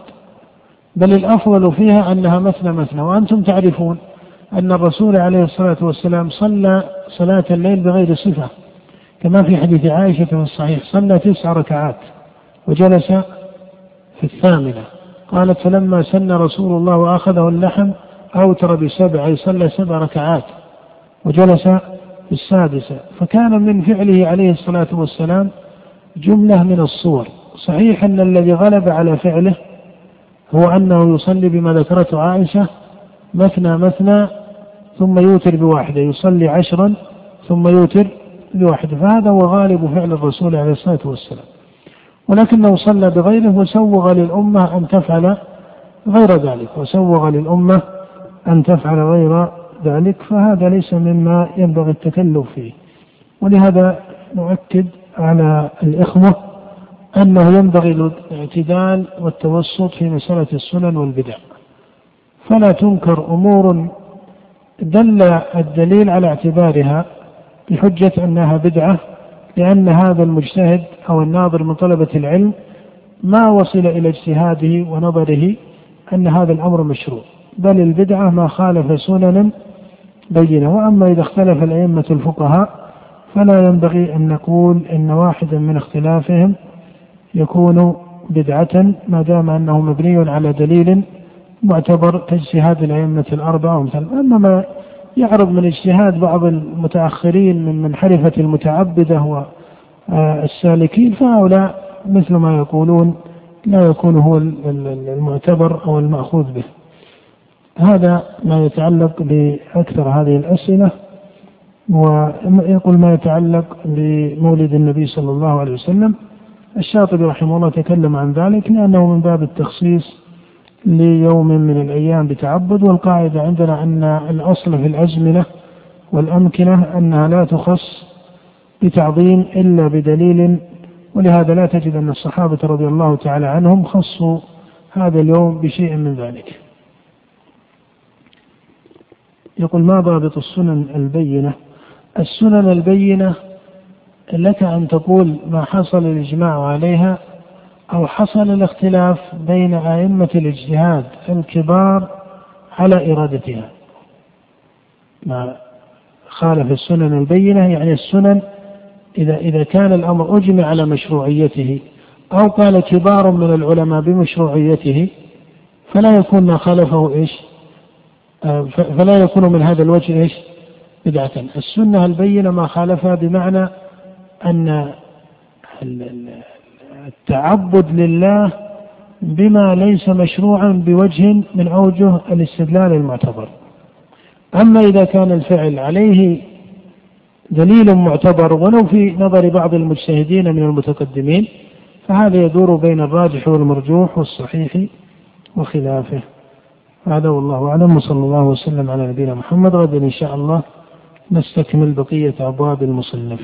بل 0.96 1.12
الأفضل 1.12 1.72
فيها 1.72 2.12
أنها 2.12 2.38
مثنى 2.38 2.72
مثنى. 2.72 3.02
وأنتم 3.02 3.42
تعرفون 3.42 3.98
أن 4.52 4.72
الرسول 4.72 5.16
عليه 5.16 5.44
الصلاة 5.44 5.76
والسلام 5.82 6.30
صلى 6.30 6.82
صلاة 7.08 7.44
الليل 7.50 7.80
بغير 7.80 8.14
صفة. 8.14 8.48
كما 9.24 9.42
في 9.42 9.56
حديث 9.56 9.86
عائشة 9.86 10.24
في 10.24 10.32
الصحيح 10.32 10.78
صلى 10.82 11.18
تسع 11.18 11.52
ركعات 11.52 11.96
وجلس 12.68 13.06
في 14.20 14.24
الثامنة. 14.24 14.84
قالت 15.28 15.58
فلما 15.58 16.02
سن 16.02 16.32
رسول 16.32 16.76
الله 16.76 16.96
وأخذه 16.96 17.48
اللحم 17.48 17.90
أوتر 18.36 18.74
بسبع 18.74 19.34
صلى 19.34 19.68
سبع 19.68 19.98
ركعات 19.98 20.44
وجلس 21.24 21.62
في 22.28 22.32
السادسة. 22.32 22.96
فكان 23.18 23.50
من 23.50 23.82
فعله 23.82 24.26
عليه 24.26 24.50
الصلاة 24.50 24.88
والسلام 24.92 25.50
جملة 26.16 26.62
من 26.62 26.80
الصور. 26.80 27.28
صحيح 27.56 28.04
أن 28.04 28.20
الذي 28.20 28.52
غلب 28.52 28.88
على 28.88 29.16
فعله 29.16 29.54
هو 30.54 30.70
أنه 30.70 31.14
يصلي 31.14 31.48
بما 31.48 31.72
ذكرته 31.72 32.20
عائشة 32.20 32.66
مثنى 33.34 33.78
مثنى 33.78 34.26
ثم 34.98 35.18
يوتر 35.18 35.56
بواحدة 35.56 36.00
يصلي 36.00 36.48
عشرا 36.48 36.94
ثم 37.48 37.68
يوتر 37.68 38.06
بواحدة 38.54 38.96
فهذا 38.96 39.30
هو 39.30 39.40
غالب 39.40 39.90
فعل 39.94 40.12
الرسول 40.12 40.56
عليه 40.56 40.72
الصلاة 40.72 40.98
والسلام. 41.04 41.44
ولكنه 42.28 42.76
صلى 42.76 43.10
بغيره 43.10 43.56
وسوغ 43.56 44.12
للأمة 44.12 44.76
أن 44.76 44.88
تفعل 44.88 45.36
غير 46.08 46.30
ذلك 46.30 46.68
وسوغ 46.76 47.28
للأمة 47.28 47.82
أن 48.48 48.62
تفعل 48.62 48.98
غير 48.98 49.48
ذلك 49.84 50.22
فهذا 50.22 50.68
ليس 50.68 50.94
مما 50.94 51.48
ينبغي 51.56 51.90
التكلف 51.90 52.46
فيه. 52.54 52.72
ولهذا 53.40 53.98
نؤكد 54.34 54.86
على 55.18 55.70
الإخوة 55.82 56.34
أنه 57.16 57.58
ينبغي 57.58 57.90
الاعتدال 58.30 59.06
والتوسط 59.20 59.90
في 59.98 60.10
مسألة 60.10 60.46
السنن 60.52 60.96
والبدع. 60.96 61.34
فلا 62.48 62.72
تنكر 62.72 63.26
أمور 63.28 63.88
دل 64.82 65.22
الدليل 65.54 66.10
على 66.10 66.26
اعتبارها 66.26 67.04
بحجة 67.70 68.12
أنها 68.18 68.56
بدعة 68.56 68.98
لأن 69.56 69.88
هذا 69.88 70.22
المجتهد 70.22 70.80
أو 71.08 71.22
الناظر 71.22 71.62
من 71.62 71.74
طلبة 71.74 72.08
العلم 72.14 72.52
ما 73.22 73.48
وصل 73.50 73.78
إلى 73.86 74.08
اجتهاده 74.08 74.90
ونظره 74.90 75.54
أن 76.12 76.26
هذا 76.26 76.52
الأمر 76.52 76.82
مشروع. 76.82 77.22
بل 77.58 77.80
البدعة 77.80 78.30
ما 78.30 78.48
خالف 78.48 79.00
سننا 79.00 79.50
بينة. 80.30 80.76
وأما 80.76 81.06
إذا 81.06 81.20
اختلف 81.20 81.62
الأئمة 81.62 82.04
الفقهاء 82.10 82.84
فلا 83.34 83.66
ينبغي 83.66 84.16
أن 84.16 84.28
نقول 84.28 84.82
إن 84.92 85.10
واحدا 85.10 85.58
من 85.58 85.76
اختلافهم 85.76 86.54
يكون 87.34 87.96
بدعة 88.30 88.94
ما 89.08 89.22
دام 89.22 89.50
أنه 89.50 89.80
مبني 89.80 90.30
على 90.30 90.52
دليل 90.52 91.02
معتبر 91.62 92.18
كاجتهاد 92.18 92.82
الأئمة 92.82 93.24
الأربعة 93.32 93.78
ومثل 93.78 94.06
أما 94.12 94.38
ما 94.38 94.64
يعرض 95.16 95.48
من 95.50 95.64
اجتهاد 95.64 96.20
بعض 96.20 96.44
المتأخرين 96.44 97.64
من 97.64 97.82
منحرفة 97.82 98.32
المتعبدة 98.38 99.44
والسالكين 100.08 101.12
فهؤلاء 101.12 101.84
مثل 102.06 102.34
ما 102.34 102.56
يقولون 102.56 103.14
لا 103.66 103.86
يكون 103.86 104.16
هو 104.16 104.36
المعتبر 104.36 105.84
أو 105.84 105.98
المأخوذ 105.98 106.52
به. 106.52 106.64
هذا 107.78 108.22
ما 108.44 108.64
يتعلق 108.64 109.22
بأكثر 109.22 110.08
هذه 110.08 110.36
الأسئلة 110.36 110.90
ويقول 111.90 112.98
ما 112.98 113.14
يتعلق 113.14 113.76
بمولد 113.84 114.74
النبي 114.74 115.06
صلى 115.06 115.30
الله 115.30 115.60
عليه 115.60 115.72
وسلم. 115.72 116.14
الشاطبي 116.76 117.24
رحمه 117.24 117.56
الله 117.56 117.70
تكلم 117.70 118.16
عن 118.16 118.32
ذلك 118.32 118.70
لأنه 118.70 119.06
من 119.06 119.20
باب 119.20 119.42
التخصيص 119.42 120.23
ليوم 120.86 121.48
من 121.48 121.80
الأيام 121.80 122.26
بتعبد 122.26 122.82
والقاعدة 122.82 123.42
عندنا 123.42 123.82
أن 123.82 124.04
الأصل 124.04 124.78
في 124.78 124.86
الأزمنة 124.86 125.44
والأمكنة 126.12 126.98
أنها 126.98 127.28
لا 127.28 127.44
تخص 127.44 128.06
بتعظيم 128.82 129.40
إلا 129.40 129.88
بدليل 129.88 130.58
ولهذا 131.14 131.54
لا 131.54 131.66
تجد 131.66 131.96
أن 131.96 132.08
الصحابة 132.08 132.58
رضي 132.62 132.86
الله 132.86 133.16
تعالى 133.16 133.46
عنهم 133.46 133.84
خصوا 133.84 134.38
هذا 134.92 135.20
اليوم 135.20 135.60
بشيء 135.60 135.96
من 135.96 136.14
ذلك. 136.14 136.60
يقول 139.58 139.82
ما 139.82 140.00
ضابط 140.00 140.38
السنن 140.38 140.86
البينة؟ 140.94 141.52
السنن 142.18 142.70
البينة 142.70 143.34
لك 144.32 144.62
أن 144.62 144.88
تقول 144.88 145.36
ما 145.50 145.64
حصل 145.64 145.98
الإجماع 146.06 146.66
عليها 146.66 147.18
أو 147.94 148.06
حصل 148.06 148.50
الاختلاف 148.50 149.18
بين 149.34 149.74
أئمة 149.74 150.28
الاجتهاد 150.34 151.04
الكبار 151.28 152.08
على 152.72 153.12
إرادتها. 153.12 153.70
ما 155.26 155.56
خالف 156.28 156.72
السنن 156.72 157.18
البينة 157.18 157.66
يعني 157.66 157.92
السنن 157.92 158.42
إذا 159.18 159.36
إذا 159.36 159.62
كان 159.62 159.92
الأمر 159.92 160.36
أجمع 160.36 160.66
على 160.66 160.86
مشروعيته 160.86 161.80
أو 162.32 162.48
قال 162.48 162.80
كبار 162.80 163.30
من 163.30 163.54
العلماء 163.54 164.00
بمشروعيته 164.00 165.08
فلا 165.92 166.12
يكون 166.18 166.42
ما 166.42 166.56
خالفه 166.56 167.14
إيش؟ 167.14 167.32
فلا 168.74 169.18
يكون 169.18 169.52
من 169.52 169.62
هذا 169.62 169.82
الوجه 169.82 170.22
إيش؟ 170.22 170.32
بدعة. 171.06 171.30
السنة 171.56 172.04
البينة 172.04 172.50
ما 172.50 172.66
خالفها 172.66 173.14
بمعنى 173.14 173.68
أن 174.44 174.92
التعبد 177.06 178.00
لله 178.00 178.52
بما 179.22 179.74
ليس 179.74 180.08
مشروعا 180.08 180.82
بوجه 180.86 181.42
من 181.54 181.68
أوجه 181.68 182.20
الاستدلال 182.32 182.92
المعتبر. 182.92 183.48
أما 184.54 184.80
إذا 184.80 185.04
كان 185.04 185.32
الفعل 185.32 185.78
عليه 185.78 186.42
دليل 187.50 187.94
معتبر 187.94 188.52
ولو 188.52 188.86
في 188.86 189.16
نظر 189.18 189.48
بعض 189.48 189.74
المجتهدين 189.74 190.44
من 190.54 190.62
المتقدمين 190.62 191.48
فهذا 192.08 192.42
يدور 192.44 192.76
بين 192.76 193.00
الراجح 193.00 193.48
والمرجوح 193.48 194.18
والصحيح 194.18 194.78
وخلافه. 195.56 196.20
هذا 197.06 197.28
والله 197.28 197.68
أعلم. 197.68 197.96
وصلى 197.96 198.18
الله 198.18 198.42
وسلم 198.42 198.90
على 198.90 199.06
نبينا 199.06 199.34
محمد. 199.34 199.74
غدا 199.76 199.98
إن 199.98 200.10
شاء 200.10 200.34
الله 200.34 200.62
نستكمل 201.30 201.92
بقية 201.92 202.34
أبواب 202.40 202.82
المصنف. 202.82 203.40